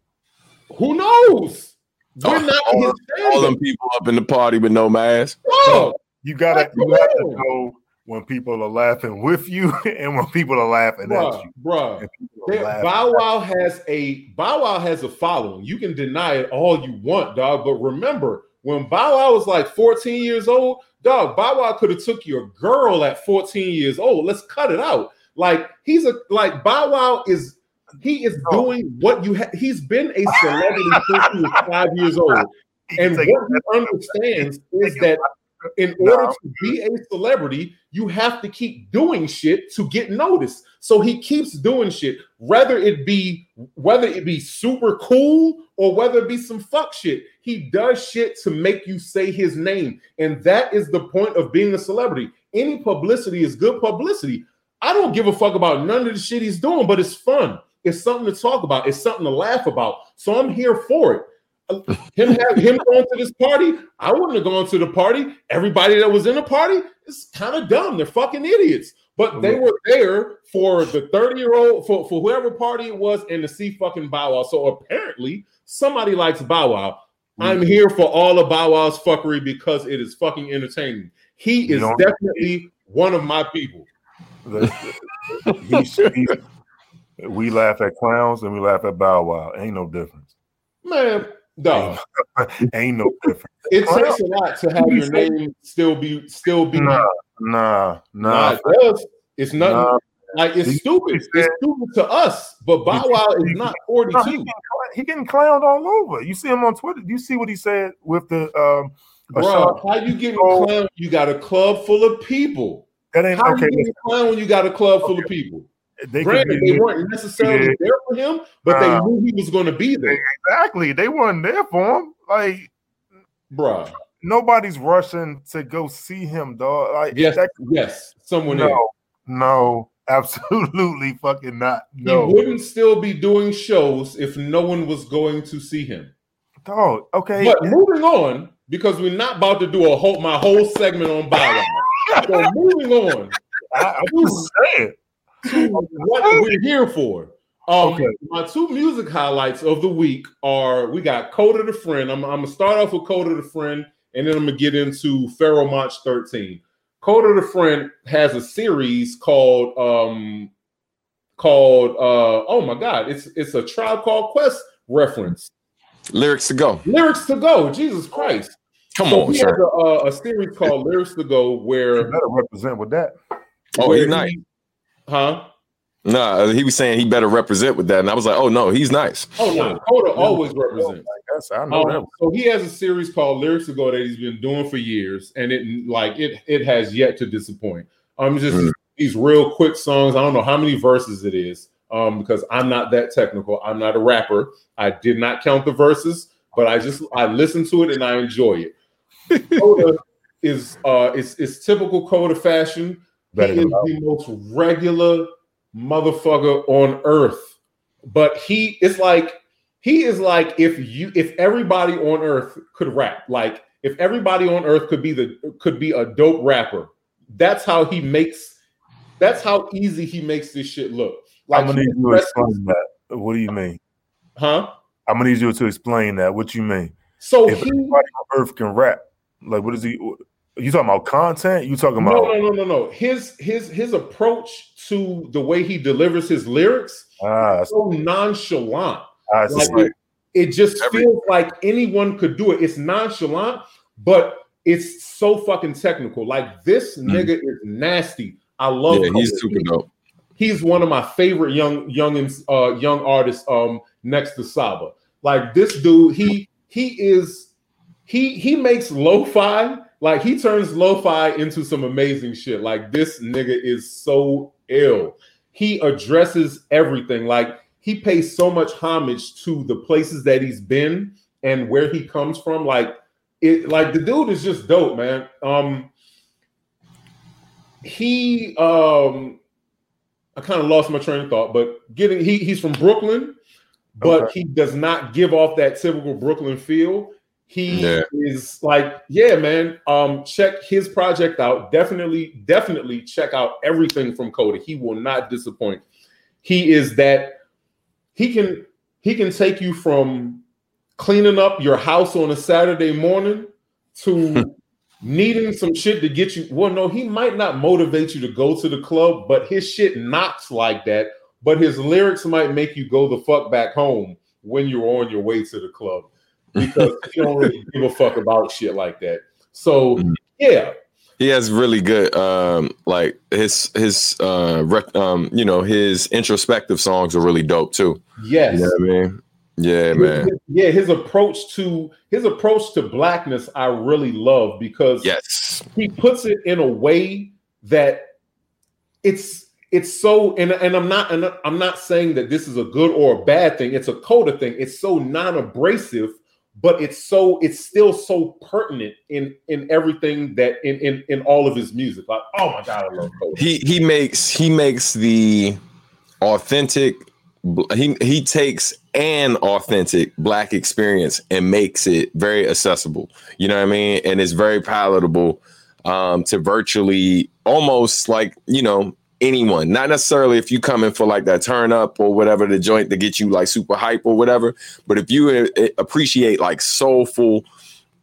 Who 0.77 0.95
knows? 0.95 1.77
We're 2.23 2.37
Oh, 2.37 2.41
not 2.41 2.63
all, 2.67 2.83
his 2.83 2.87
all 2.87 2.95
standard. 3.17 3.43
them 3.47 3.59
people 3.61 3.89
up 3.97 4.09
in 4.09 4.17
the 4.17 4.23
party 4.23 4.59
with 4.59 4.73
no 4.73 4.89
mask. 4.91 5.39
Dog, 5.67 5.95
You 6.23 6.35
gotta 6.35 6.71
you 6.77 6.93
have 6.93 7.11
to 7.11 7.17
come 7.17 7.31
know 7.37 7.80
when 8.11 8.25
people 8.25 8.61
are 8.61 8.69
laughing 8.69 9.23
with 9.23 9.49
you 9.49 9.73
and 9.85 10.17
when 10.17 10.27
people 10.31 10.59
are 10.59 10.69
laughing 10.69 11.13
at 11.13 11.45
you. 11.45 11.51
bruh. 11.65 12.01
And 12.01 12.09
people 12.19 12.43
are 12.49 12.53
There- 12.53 12.65
laughing 12.65 12.83
Bow 12.83 13.13
Wow 13.17 13.39
has 13.39 13.83
a 13.87 14.25
Bow 14.37 14.63
Wow 14.63 14.81
has 14.81 15.05
a 15.05 15.09
following. 15.09 15.65
You 15.65 15.79
can 15.79 15.95
deny 15.95 16.35
it 16.39 16.51
all 16.51 16.85
you 16.85 16.95
want, 17.05 17.37
dog. 17.37 17.65
But 17.65 17.75
remember, 17.75 18.47
when 18.63 18.89
Bow 18.89 19.17
Wow 19.17 19.35
was 19.35 19.47
like 19.47 19.69
14 19.69 20.25
years 20.25 20.49
old, 20.49 20.79
dog, 21.03 21.37
Bow 21.37 21.61
Wow 21.61 21.73
could 21.75 21.91
have 21.91 22.03
took 22.05 22.27
your 22.27 22.49
girl 22.61 23.05
at 23.05 23.25
14 23.25 23.73
years 23.73 24.01
old. 24.01 24.27
Let's 24.27 24.43
cut 24.43 24.73
it 24.73 24.81
out. 24.81 25.13
Like 25.37 25.71
he's 25.85 26.05
a 26.05 26.15
like 26.31 26.65
Bow 26.65 26.91
Wow 26.91 27.23
is 27.29 27.59
he 28.03 28.25
is 28.25 28.37
doing 28.51 28.93
what 29.01 29.25
you 29.25 29.35
have. 29.35 29.53
He's 29.53 29.81
been 29.81 30.13
a 30.17 30.25
celebrity 30.41 30.83
since 31.09 31.25
he 31.33 31.41
was 31.43 31.65
five 31.69 31.89
years 31.95 32.19
old, 32.19 32.33
and 32.99 33.17
what 33.17 33.27
he 33.29 33.79
understands 33.79 34.59
is 34.73 34.95
that 34.97 35.19
in 35.77 35.95
order 35.99 36.25
No. 36.25 36.35
to 36.43 36.53
be 36.63 36.81
a 36.81 36.89
celebrity, 37.11 37.75
you 37.91 38.09
have 38.09 38.41
to 38.43 38.49
keep 38.49 38.91
doing 38.93 39.27
shit 39.27 39.73
to 39.75 39.89
get 39.89 40.11
noticed. 40.11 40.65
So 40.81 41.01
he 41.01 41.21
keeps 41.21 41.53
doing 41.53 41.91
shit, 41.91 42.19
whether 42.39 42.79
it 42.79 43.05
be 43.05 43.49
whether 43.75 44.07
it 44.07 44.25
be 44.25 44.41
super 44.41 44.97
cool 44.97 45.59
or 45.77 45.95
whether 45.95 46.21
it 46.21 46.29
be 46.29 46.39
some 46.39 46.61
fuck 46.61 46.93
shit. 46.95 47.25
He 47.43 47.71
does 47.71 48.09
shit 48.09 48.39
to 48.43 48.51
make 48.51 48.87
you 48.87 48.99
say 48.99 49.31
his 49.31 49.57
name, 49.57 50.01
and 50.19 50.43
that 50.45 50.73
is 50.73 50.91
the 50.91 51.09
point 51.09 51.37
of 51.37 51.53
being 51.53 51.75
a 51.75 51.79
celebrity. 51.79 52.31
Any 52.55 52.79
publicity 52.79 53.43
is 53.45 53.55
good 53.57 53.81
publicity. 53.81 54.45
I 54.83 54.93
don't 54.95 55.13
give 55.13 55.27
a 55.27 55.33
fuck 55.33 55.55
about 55.55 55.85
none 55.87 56.07
of 56.07 56.15
the 56.15 56.19
shit 56.19 56.43
he's 56.43 56.59
doing, 56.59 56.87
but 56.87 56.99
it's 56.99 57.15
fun. 57.15 57.59
It's 57.85 58.01
something 58.03 58.33
to 58.33 58.39
talk 58.41 58.63
about. 58.63 58.87
It's 58.87 59.01
something 59.01 59.25
to 59.25 59.31
laugh 59.31 59.67
about. 59.67 59.97
So 60.17 60.39
I'm 60.39 60.53
here 60.53 60.77
for 60.89 61.15
it 61.15 61.23
him 62.15 62.29
have 62.29 62.57
him 62.57 62.79
going 62.87 63.05
to 63.05 63.17
this 63.17 63.33
party. 63.33 63.75
I 63.99 64.13
wouldn't 64.13 64.35
have 64.35 64.45
gone 64.45 64.69
to 64.69 64.79
the 64.79 64.87
party. 64.87 65.35
Everybody 65.51 65.99
that 65.99 66.11
was 66.11 66.27
in 66.27 66.35
the 66.35 66.43
party 66.43 66.81
is 67.07 67.29
kind 67.35 67.55
of 67.55 67.69
dumb. 67.69 67.97
They're 67.97 68.07
fucking 68.07 68.45
idiots. 68.45 68.93
But 69.17 69.43
they 69.43 69.57
were 69.57 69.79
there 69.85 70.39
for 70.51 70.87
the 70.87 71.09
30 71.13 71.39
year 71.39 71.55
old 71.55 71.87
for, 71.87 72.09
for 72.09 72.23
whoever 72.23 72.51
party 72.53 72.87
it 72.87 72.97
was 72.97 73.23
and 73.31 73.43
to 73.43 73.49
see 73.49 73.73
fucking 73.73 74.09
Bow 74.09 74.35
Wow. 74.35 74.43
So 74.45 74.67
apparently 74.67 75.45
somebody 75.67 76.15
likes 76.15 76.41
Bow 76.41 76.73
Wow. 76.73 77.01
I'm 77.39 77.59
mm-hmm. 77.59 77.67
here 77.67 77.91
for 77.91 78.07
all 78.07 78.39
of 78.39 78.49
Bow 78.49 78.71
Wow's 78.71 78.99
fuckery 78.99 79.45
because 79.45 79.87
it 79.87 80.01
is 80.01 80.15
fucking 80.15 80.53
entertaining. 80.53 81.11
He 81.37 81.71
is 81.71 81.83
definitely 81.99 82.71
one 82.87 83.15
of 83.15 83.25
my 83.25 83.45
people. 83.45 83.85
He's- 85.69 85.97
he's- 85.97 86.39
we 87.29 87.51
laugh 87.51 87.83
at 87.83 87.97
clowns 87.97 88.43
and 88.43 88.55
we 88.55 88.61
laugh 88.61 88.85
at 88.87 88.97
Bow 88.97 89.25
Wow. 89.25 89.53
Ain't 89.57 89.75
no 89.75 89.87
difference. 89.87 90.37
Man, 90.83 91.27
dog. 91.63 91.99
Ain't 92.75 92.99
no 92.99 93.11
difference. 93.27 93.47
It 93.71 93.87
takes 93.89 94.21
a 94.21 94.27
lot 94.27 94.59
to 94.61 94.71
have 94.71 94.87
your 94.89 95.11
name 95.11 95.55
still 95.63 95.95
be 95.95 96.27
still 96.29 96.67
be 96.67 96.81
Nah, 96.81 97.05
nah, 97.41 98.01
Nah, 98.13 98.31
nah. 98.31 98.51
it 98.53 98.61
does. 98.81 99.07
It's 99.37 99.53
nothing. 99.53 99.77
nah. 99.77 99.99
Like 100.35 100.57
it's 100.57 100.79
stupid. 100.81 101.17
It's 101.35 101.49
stupid 101.59 101.95
to 101.95 102.09
us, 102.09 102.55
but 102.65 102.85
Bow 102.85 103.03
Wow 103.09 103.27
is 103.39 103.57
not 103.57 103.75
No, 103.89 103.95
he, 104.05 104.13
42. 104.13 104.31
getting, 104.31 104.45
he 104.95 105.03
getting 105.03 105.27
clowned 105.27 105.63
all 105.63 105.87
over. 105.87 106.23
You 106.23 106.35
see 106.35 106.49
him 106.49 106.65
on 106.65 106.75
Twitter. 106.77 107.01
Do 107.01 107.09
you 107.09 107.19
see 107.19 107.37
what 107.37 107.49
he 107.49 107.57
said 107.57 107.93
with 108.03 108.29
the 108.29 108.45
um 108.57 108.93
Bro, 109.31 109.81
how 109.87 109.97
you 109.97 110.15
getting 110.15 110.39
Oh. 110.43 110.65
clown? 110.65 110.81
when 110.83 110.89
You 110.97 111.11
got 111.11 111.29
a 111.29 111.39
club 111.39 111.85
full 111.87 112.05
of 112.05 112.21
people. 112.23 112.89
That 113.13 113.25
ain't 113.27 113.41
How 113.41 113.53
okay. 113.55 113.67
you 113.67 113.71
getting 113.79 113.95
clown 114.07 114.29
when 114.29 114.39
you 114.39 114.47
got 114.47 114.67
a 114.67 114.71
club 114.71 115.01
full 115.03 115.19
of 115.19 115.27
people? 115.27 115.65
They 116.09 116.25
Granted, 116.25 116.61
they 116.65 116.79
weren't 116.79 117.11
necessarily 117.11 117.67
Yeah. 117.67 117.75
there 117.79 117.93
for 118.09 118.15
him, 118.17 118.41
but 118.65 118.81
they 118.81 118.99
knew 119.01 119.23
he 119.25 119.33
was 119.35 119.51
going 119.51 119.67
to 119.67 119.73
be 119.73 119.97
there, 119.97 120.19
exactly. 120.49 120.93
They 120.93 121.09
weren't 121.09 121.43
there 121.43 121.65
for 121.65 122.01
him. 122.01 122.15
Like 122.29 122.71
bro. 123.51 123.87
nobody's 124.23 124.79
rushing 124.79 125.43
to 125.51 125.63
go 125.65 125.89
see 125.89 126.25
him, 126.27 126.57
dog. 126.57 126.95
Like 126.95 127.15
Yes, 127.17 127.37
that- 127.37 127.51
yes, 127.71 128.15
someone 128.23 128.61
else. 128.61 128.71
no, 129.27 129.37
no, 129.39 129.91
absolutely 130.09 131.15
fucking 131.21 131.59
not. 131.59 131.83
He 131.97 132.05
wouldn't 132.11 132.61
still 132.61 133.01
be 133.01 133.13
doing 133.13 133.53
shows 133.53 134.17
if 134.19 134.37
no 134.37 134.61
one 134.63 134.87
was 134.87 135.05
going 135.07 135.43
to 135.45 135.61
see 135.61 135.85
him. 135.85 136.13
dog. 136.65 137.07
Okay, 137.15 137.45
But 137.45 137.65
moving 137.65 138.03
on, 138.05 138.51
because 138.69 139.01
we're 139.01 139.17
not 139.17 139.37
about 139.39 139.61
to 139.61 139.67
do 139.67 139.93
a 139.93 139.97
whole 139.97 140.21
my 140.21 140.39
whole 140.39 140.65
segment 140.65 141.11
on 141.11 141.29
Wow. 141.31 141.65
so 142.27 142.51
moving 142.55 142.93
on. 142.93 143.31
I, 143.75 143.95
I'm 143.99 144.21
just 144.25 144.51
saying. 144.77 144.93
To 145.49 145.69
what 145.69 146.43
we're 146.43 146.61
here 146.61 146.87
for. 146.87 147.31
Um, 147.69 147.93
Okay. 147.95 148.07
my 148.23 148.47
two 148.47 148.69
music 148.69 149.09
highlights 149.09 149.63
of 149.63 149.81
the 149.81 149.89
week 149.89 150.27
are 150.43 150.91
we 150.91 151.01
got 151.01 151.31
Kota 151.31 151.63
the 151.63 151.73
Friend. 151.73 152.11
I'm, 152.11 152.25
I'm 152.25 152.43
gonna 152.43 152.47
start 152.49 152.79
off 152.79 152.93
with 152.93 153.07
Kota 153.07 153.35
the 153.35 153.43
Friend, 153.43 153.87
and 154.15 154.27
then 154.27 154.37
I'm 154.37 154.45
gonna 154.47 154.57
get 154.57 154.75
into 154.75 155.29
Pharaoh 155.31 155.71
March 155.71 155.95
13. 156.03 156.61
Kota 157.01 157.41
the 157.41 157.47
Friend 157.47 157.91
has 158.07 158.35
a 158.35 158.41
series 158.41 159.17
called 159.17 159.79
um 159.79 160.51
called 161.37 161.93
uh 161.97 162.45
oh 162.49 162.61
my 162.61 162.75
god, 162.75 163.09
it's 163.09 163.27
it's 163.37 163.55
a 163.55 163.63
tribe 163.63 164.03
called 164.03 164.31
Quest 164.33 164.61
reference. 164.89 165.51
Lyrics 166.13 166.49
to 166.49 166.55
go. 166.55 166.81
Lyrics 166.87 167.27
to 167.27 167.37
go, 167.37 167.71
Jesus 167.73 168.07
Christ. 168.07 168.51
Come 168.97 169.11
So 169.11 169.23
on, 169.23 169.33
he 169.33 169.39
has 169.39 169.47
sir. 169.49 169.63
a, 169.63 169.67
a, 169.79 170.07
a 170.09 170.13
series 170.13 170.57
called 170.59 170.87
Lyrics 170.87 171.15
to 171.15 171.25
Go 171.25 171.53
You 171.53 171.59
where 171.59 172.05
better 172.11 172.29
represent 172.29 172.79
with 172.79 172.91
that. 172.91 173.11
Oh, 173.79 173.89
where 173.89 173.99
he's 173.99 174.09
nice. 174.09 174.35
Huh? 175.11 175.45
Nah, 176.05 176.47
he 176.47 176.65
was 176.65 176.75
saying 176.77 176.99
he 176.99 177.05
better 177.05 177.29
represent 177.29 177.77
with 177.77 177.89
that, 177.89 177.99
and 178.01 178.09
I 178.09 178.15
was 178.15 178.25
like, 178.25 178.37
oh 178.37 178.49
no, 178.49 178.71
he's 178.71 178.91
nice. 178.91 179.27
Oh 179.39 179.53
no, 179.53 179.79
Kota 179.87 180.13
always 180.13 180.53
represents. 180.55 181.07
That's 181.33 181.51
I 181.53 181.67
know 181.67 181.83
Um, 181.83 181.89
that. 181.89 182.07
so 182.19 182.31
he 182.31 182.45
has 182.45 182.63
a 182.63 182.69
series 182.71 183.13
called 183.13 183.41
Lyrics 183.41 183.67
to 183.67 183.75
Go 183.75 183.91
that 183.91 184.01
he's 184.01 184.17
been 184.17 184.41
doing 184.41 184.71
for 184.71 184.79
years, 184.79 185.31
and 185.37 185.53
it 185.53 185.67
like 185.87 186.19
it 186.19 186.41
it 186.47 186.65
has 186.65 186.95
yet 186.95 187.19
to 187.19 187.27
disappoint. 187.27 187.87
Um, 188.19 188.39
just 188.39 188.57
Mm. 188.57 188.73
these 188.97 189.15
real 189.15 189.51
quick 189.51 189.77
songs. 189.77 190.17
I 190.17 190.23
don't 190.23 190.33
know 190.33 190.41
how 190.43 190.57
many 190.57 190.75
verses 190.77 191.25
it 191.27 191.35
is, 191.35 191.69
um, 191.91 192.19
because 192.19 192.45
I'm 192.51 192.69
not 192.71 192.91
that 192.93 193.11
technical. 193.13 193.61
I'm 193.63 193.79
not 193.79 193.95
a 193.95 193.99
rapper. 193.99 194.53
I 194.79 194.91
did 194.91 195.19
not 195.19 195.43
count 195.45 195.67
the 195.67 195.73
verses, 195.73 196.29
but 196.57 196.67
I 196.67 196.79
just 196.79 197.03
I 197.15 197.27
listen 197.27 197.67
to 197.69 197.83
it 197.85 197.91
and 197.91 198.03
I 198.03 198.17
enjoy 198.17 198.65
it. 199.29 199.51
Kota 199.59 199.99
is 200.43 200.79
uh, 200.87 201.13
it's 201.15 201.35
it's 201.35 201.65
typical 201.67 202.09
Kota 202.09 202.35
fashion. 202.35 203.03
Better 203.35 203.55
he 203.55 203.61
is 203.61 203.67
the 203.67 204.01
most 204.03 204.29
regular 204.53 205.27
motherfucker 205.75 206.65
on 206.67 207.01
earth. 207.05 207.59
But 208.05 208.37
he 208.37 208.79
is 208.81 208.99
like 208.99 209.41
he 209.81 210.03
is 210.03 210.19
like 210.19 210.59
if 210.59 210.79
you 210.79 211.13
if 211.15 211.33
everybody 211.39 211.95
on 211.95 212.23
earth 212.23 212.59
could 212.75 212.95
rap, 212.95 213.25
like 213.29 213.65
if 213.83 213.99
everybody 213.99 214.49
on 214.49 214.65
earth 214.65 214.89
could 214.89 215.03
be 215.03 215.13
the 215.13 215.37
could 215.61 215.79
be 215.79 215.93
a 215.93 216.07
dope 216.07 216.41
rapper. 216.43 216.89
That's 217.37 217.65
how 217.65 217.85
he 217.85 218.01
makes 218.01 218.57
that's 219.19 219.43
how 219.43 219.69
easy 219.73 220.05
he 220.05 220.21
makes 220.21 220.53
this 220.53 220.67
shit 220.67 220.93
look. 220.93 221.15
I'm 221.53 221.67
gonna 221.67 221.81
need 221.81 221.95
you 221.97 222.11
to 222.11 222.17
explain 222.17 222.65
that. 222.65 222.87
What 223.19 223.35
do 223.35 223.39
you 223.41 223.51
mean? 223.51 223.79
huh? 224.37 224.73
I'm 225.09 225.19
gonna 225.19 225.31
need 225.31 225.41
you 225.41 225.53
to 225.53 225.67
explain 225.67 226.17
that. 226.17 226.35
What 226.35 226.55
you 226.55 226.63
mean? 226.63 226.95
So 227.19 227.49
If 227.49 227.63
he 227.63 227.71
everybody 227.71 228.07
on 228.07 228.41
Earth 228.41 228.55
can 228.55 228.69
rap, 228.69 229.01
like 229.43 229.63
what 229.63 229.75
is 229.75 229.83
he? 229.83 229.99
You 230.63 230.71
talking 230.71 230.89
about 230.89 231.05
content? 231.07 231.67
You 231.67 231.77
talking 231.77 231.99
about? 232.03 232.13
no, 232.15 232.33
no, 232.33 232.41
no, 232.41 232.51
no. 232.51 232.65
no. 232.65 232.91
His 232.91 233.37
his 233.39 233.69
his 233.69 233.93
approach 233.93 234.75
to 234.89 235.29
the 235.33 235.41
way 235.41 235.63
he 235.63 235.79
delivers 235.79 236.29
his 236.29 236.47
lyrics 236.47 237.07
Ah, 237.23 237.65
so 237.65 237.89
nonchalant. 237.91 239.03
ah, 239.35 239.47
Like, 239.51 239.69
it, 239.87 239.93
it 240.35 240.47
just 240.53 240.83
Every- 240.83 241.03
feels 241.05 241.23
like 241.29 241.51
anyone 241.63 242.19
could 242.19 242.37
do 242.37 242.53
it. 242.53 242.63
It's 242.63 242.77
nonchalant, 242.79 243.63
but 243.99 244.39
it's 244.65 245.05
so 245.05 245.39
fucking 245.39 245.75
technical. 245.75 246.27
Like 246.27 246.63
this 246.65 246.99
Mm. 246.99 247.11
nigga 247.13 247.37
is 247.37 247.59
nasty. 247.65 248.37
I 248.59 248.69
love. 248.69 249.03
Yeah, 249.05 249.11
he's 249.15 249.41
super 249.41 249.59
dope. 249.65 249.91
He's 250.35 250.63
one 250.63 250.83
of 250.83 250.89
my 250.89 251.03
favorite 251.03 251.55
young 251.55 251.89
young 251.91 252.17
uh, 252.49 252.75
young 252.77 253.01
artists. 253.01 253.45
Um, 253.49 253.81
next 254.03 254.35
to 254.37 254.45
Saba. 254.45 254.91
Like 255.23 255.53
this 255.55 255.83
dude, 255.83 256.15
he 256.17 256.49
he 256.69 256.89
is 257.01 257.53
he 258.05 258.39
he 258.39 258.57
makes 258.57 258.91
lo-fi. 258.91 259.77
Like 260.01 260.23
he 260.23 260.39
turns 260.39 260.75
lo-fi 260.75 261.31
into 261.31 261.65
some 261.65 261.85
amazing 261.85 262.35
shit. 262.35 262.63
Like 262.63 262.91
this 262.91 263.21
nigga 263.21 263.57
is 263.63 263.91
so 263.91 264.55
ill. 264.69 265.17
He 265.53 265.79
addresses 265.81 266.65
everything. 266.71 267.27
Like 267.27 267.61
he 267.81 268.01
pays 268.01 268.35
so 268.35 268.51
much 268.51 268.73
homage 268.73 269.43
to 269.45 269.65
the 269.65 269.77
places 269.77 270.25
that 270.25 270.43
he's 270.43 270.61
been 270.61 271.15
and 271.43 271.69
where 271.69 271.93
he 271.93 272.07
comes 272.07 272.39
from. 272.39 272.65
Like 272.65 272.97
it, 273.41 273.69
like 273.69 273.93
the 273.93 274.01
dude 274.01 274.31
is 274.31 274.43
just 274.43 274.69
dope, 274.69 274.97
man. 274.97 275.29
Um, 275.43 275.91
he, 277.83 278.57
um, 278.57 279.41
I 280.37 280.41
kind 280.41 280.61
of 280.61 280.67
lost 280.67 280.91
my 280.91 280.99
train 280.99 281.21
of 281.21 281.31
thought, 281.31 281.53
but 281.53 281.95
getting 281.95 282.25
he 282.25 282.39
he's 282.39 282.61
from 282.61 282.73
Brooklyn, 282.73 283.35
but 283.97 284.25
Okay. 284.25 284.41
he 284.41 284.45
does 284.45 284.75
not 284.75 285.13
give 285.13 285.33
off 285.35 285.57
that 285.57 285.81
typical 285.81 286.15
Brooklyn 286.15 286.57
feel. 286.57 287.11
He 287.53 287.81
Yeah. 287.81 288.03
is 288.13 288.63
like, 288.63 289.03
yeah, 289.09 289.35
man. 289.35 289.81
Um, 289.89 290.23
check 290.23 290.63
his 290.63 290.89
project 290.89 291.41
out. 291.41 291.73
Definitely, 291.73 292.41
definitely 292.45 293.03
check 293.03 293.35
out 293.35 293.55
everything 293.65 294.15
from 294.15 294.31
Kota. 294.31 294.63
He 294.65 294.77
will 294.77 294.95
not 294.95 295.31
disappoint. 295.31 295.83
He 296.43 296.71
is 296.71 296.95
that 296.95 297.41
he 298.13 298.33
can 298.33 298.67
he 299.01 299.17
can 299.17 299.33
take 299.33 299.61
you 299.61 299.75
from 299.75 300.45
cleaning 300.97 301.41
up 301.41 301.61
your 301.61 301.77
house 301.77 302.15
on 302.15 302.31
a 302.31 302.37
Saturday 302.37 302.93
morning 302.93 303.49
to 304.03 304.55
needing 305.03 305.53
some 305.53 305.75
shit 305.75 306.01
to 306.03 306.09
get 306.09 306.37
you. 306.37 306.47
Well, 306.53 306.71
no, 306.71 306.87
he 306.87 307.09
might 307.09 307.37
not 307.37 307.59
motivate 307.59 308.15
you 308.15 308.21
to 308.21 308.33
go 308.33 308.61
to 308.61 308.69
the 308.69 308.81
club, 308.81 309.27
but 309.27 309.49
his 309.49 309.69
shit 309.69 309.97
knocks 309.97 310.53
like 310.53 310.85
that. 310.85 311.09
But 311.43 311.61
his 311.61 311.81
lyrics 311.81 312.25
might 312.25 312.55
make 312.55 312.77
you 312.77 312.89
go 312.89 313.09
the 313.09 313.25
fuck 313.25 313.51
back 313.51 313.75
home 313.75 314.17
when 314.43 314.69
you're 314.69 314.87
on 314.87 315.11
your 315.11 315.23
way 315.23 315.43
to 315.43 315.59
the 315.59 315.71
club 315.71 316.05
because 316.55 316.93
he 317.15 317.21
don't 317.21 317.37
really 317.37 317.65
give 317.73 317.83
a 317.83 317.91
fuck 317.91 318.17
about 318.17 318.51
shit 318.53 318.75
like 318.75 319.01
that. 319.01 319.21
So 319.53 319.97
Mhm. 319.97 320.15
yeah, 320.39 320.73
he 321.19 321.29
has 321.29 321.51
really 321.51 321.81
good 321.81 322.15
um 322.17 322.71
like 322.87 323.21
his 323.31 323.71
his 323.75 324.17
uh 324.21 324.63
rec- 324.67 324.95
um 324.97 325.29
you 325.33 325.45
know 325.45 325.63
his 325.63 326.07
introspective 326.09 326.81
songs 326.81 327.15
are 327.17 327.21
really 327.21 327.43
dope 327.43 327.73
too. 327.73 328.01
Yes. 328.25 328.55
You 328.59 328.61
know 328.65 328.71
what 328.79 328.83
I 328.83 329.01
mean? 329.09 329.23
Yeah, 329.57 329.93
man. 329.95 330.29
His- 330.29 330.39
yeah, 330.49 330.71
his 330.71 330.89
approach 330.89 331.53
to 331.55 331.91
his 332.11 332.25
approach 332.25 332.73
to 332.75 332.83
blackness 332.83 333.49
I 333.55 333.67
really 333.67 334.13
love 334.13 334.59
because 334.61 335.05
Yes. 335.05 335.63
he 335.77 335.89
puts 335.89 336.25
it 336.25 336.39
in 336.47 336.59
a 336.59 336.67
way 336.67 337.33
that 337.65 338.07
it's 339.03 339.47
it's 339.71 340.01
so 340.01 340.35
and, 340.37 340.51
and 340.53 340.75
I'm 340.75 340.89
not 340.89 341.13
and 341.13 341.31
I'm 341.45 341.59
not 341.59 341.79
saying 341.79 342.15
that 342.15 342.31
this 342.31 342.49
is 342.49 342.57
a 342.57 342.65
good 342.65 342.91
or 342.91 343.21
a 343.21 343.25
bad 343.25 343.59
thing. 343.59 343.73
It's 343.75 343.89
a 343.89 343.95
Kota 343.95 344.37
thing. 344.37 344.55
It's 344.59 344.81
so 344.81 344.99
non-abrasive, 344.99 346.11
but 346.63 346.81
it's 346.81 347.03
so 347.03 347.39
it's 347.39 347.65
still 347.65 347.93
so 347.93 348.37
pertinent 348.51 348.95
in 349.09 349.35
in 349.49 349.71
everything 349.71 350.35
that 350.35 350.57
in 350.65 350.79
in 350.81 351.03
in 351.09 351.23
all 351.23 351.47
of 351.47 351.57
his 351.57 351.73
music. 351.73 352.07
Like, 352.09 352.23
oh 352.39 352.51
my 352.51 352.63
god, 352.63 352.85
I 352.91 352.95
love 352.95 353.11
Kota. 353.21 353.41
He 353.41 353.59
he 353.59 353.81
makes 353.81 354.29
he 354.29 354.51
makes 354.51 354.95
the 354.95 355.57
authentic 356.21 356.95
he 357.75 357.97
he 358.03 358.23
takes 358.23 358.75
an 358.95 359.37
authentic 359.37 360.15
black 360.17 360.53
experience 360.53 361.21
and 361.31 361.51
makes 361.51 361.87
it 361.87 362.11
very 362.15 362.49
accessible. 362.49 363.09
You 363.39 363.49
know 363.49 363.57
what 363.57 363.69
I 363.69 363.71
mean? 363.71 364.01
And 364.05 364.21
it's 364.21 364.33
very 364.33 364.61
palatable 364.61 365.43
um 365.87 366.25
to 366.25 366.39
virtually 366.39 367.31
almost 367.47 368.09
like, 368.09 368.37
you 368.47 368.63
know, 368.63 368.95
anyone. 369.21 369.71
Not 369.71 369.89
necessarily 369.91 370.39
if 370.39 370.51
you 370.51 370.61
come 370.61 370.83
in 370.85 370.93
for 370.93 371.07
like 371.07 371.25
that 371.25 371.43
turn 371.43 371.73
up 371.73 372.01
or 372.01 372.15
whatever 372.15 372.47
the 372.47 372.59
joint 372.59 372.91
to 372.91 372.97
get 372.97 373.21
you 373.21 373.29
like 373.29 373.49
super 373.49 373.77
hype 373.77 374.03
or 374.05 374.17
whatever, 374.17 374.55
but 374.87 374.99
if 374.99 375.11
you 375.11 375.29
uh, 375.57 375.69
appreciate 375.79 376.41
like 376.41 376.61
soulful 376.61 377.45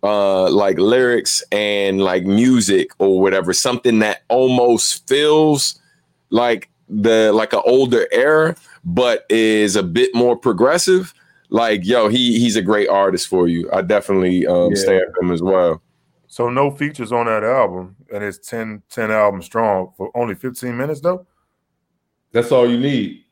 uh 0.03 0.47
like 0.51 0.77
lyrics 0.77 1.43
and 1.51 2.01
like 2.01 2.23
music 2.23 2.91
or 2.99 3.19
whatever, 3.19 3.51
something 3.53 3.99
that 3.99 4.21
almost 4.29 5.07
feels 5.07 5.79
like 6.29 6.69
the 6.87 7.31
like 7.33 7.53
an 7.53 7.61
older 7.65 8.07
era, 8.11 8.55
but 8.85 9.25
is 9.29 9.75
a 9.75 9.83
bit 9.83 10.13
more 10.15 10.37
progressive. 10.37 11.13
Like, 11.49 11.85
yo, 11.85 12.09
he 12.09 12.39
he's 12.39 12.55
a 12.55 12.61
great 12.61 12.89
artist 12.89 13.27
for 13.27 13.47
you. 13.47 13.69
I 13.73 13.81
definitely 13.81 14.45
um 14.47 14.73
Yeah. 14.75 14.99
him 15.21 15.31
as 15.31 15.41
well. 15.41 15.81
So 16.27 16.49
no 16.49 16.71
features 16.71 17.11
on 17.11 17.25
that 17.25 17.43
album, 17.43 17.95
and 18.13 18.23
it's 18.23 18.37
10, 18.47 18.83
10 18.89 19.11
albums 19.11 19.45
strong 19.45 19.91
for 19.97 20.11
only 20.15 20.35
15 20.35 20.75
minutes 20.75 21.01
though. 21.01 21.25
That's 22.31 22.51
all 22.51 22.69
you 22.69 22.79
need. 22.79 23.23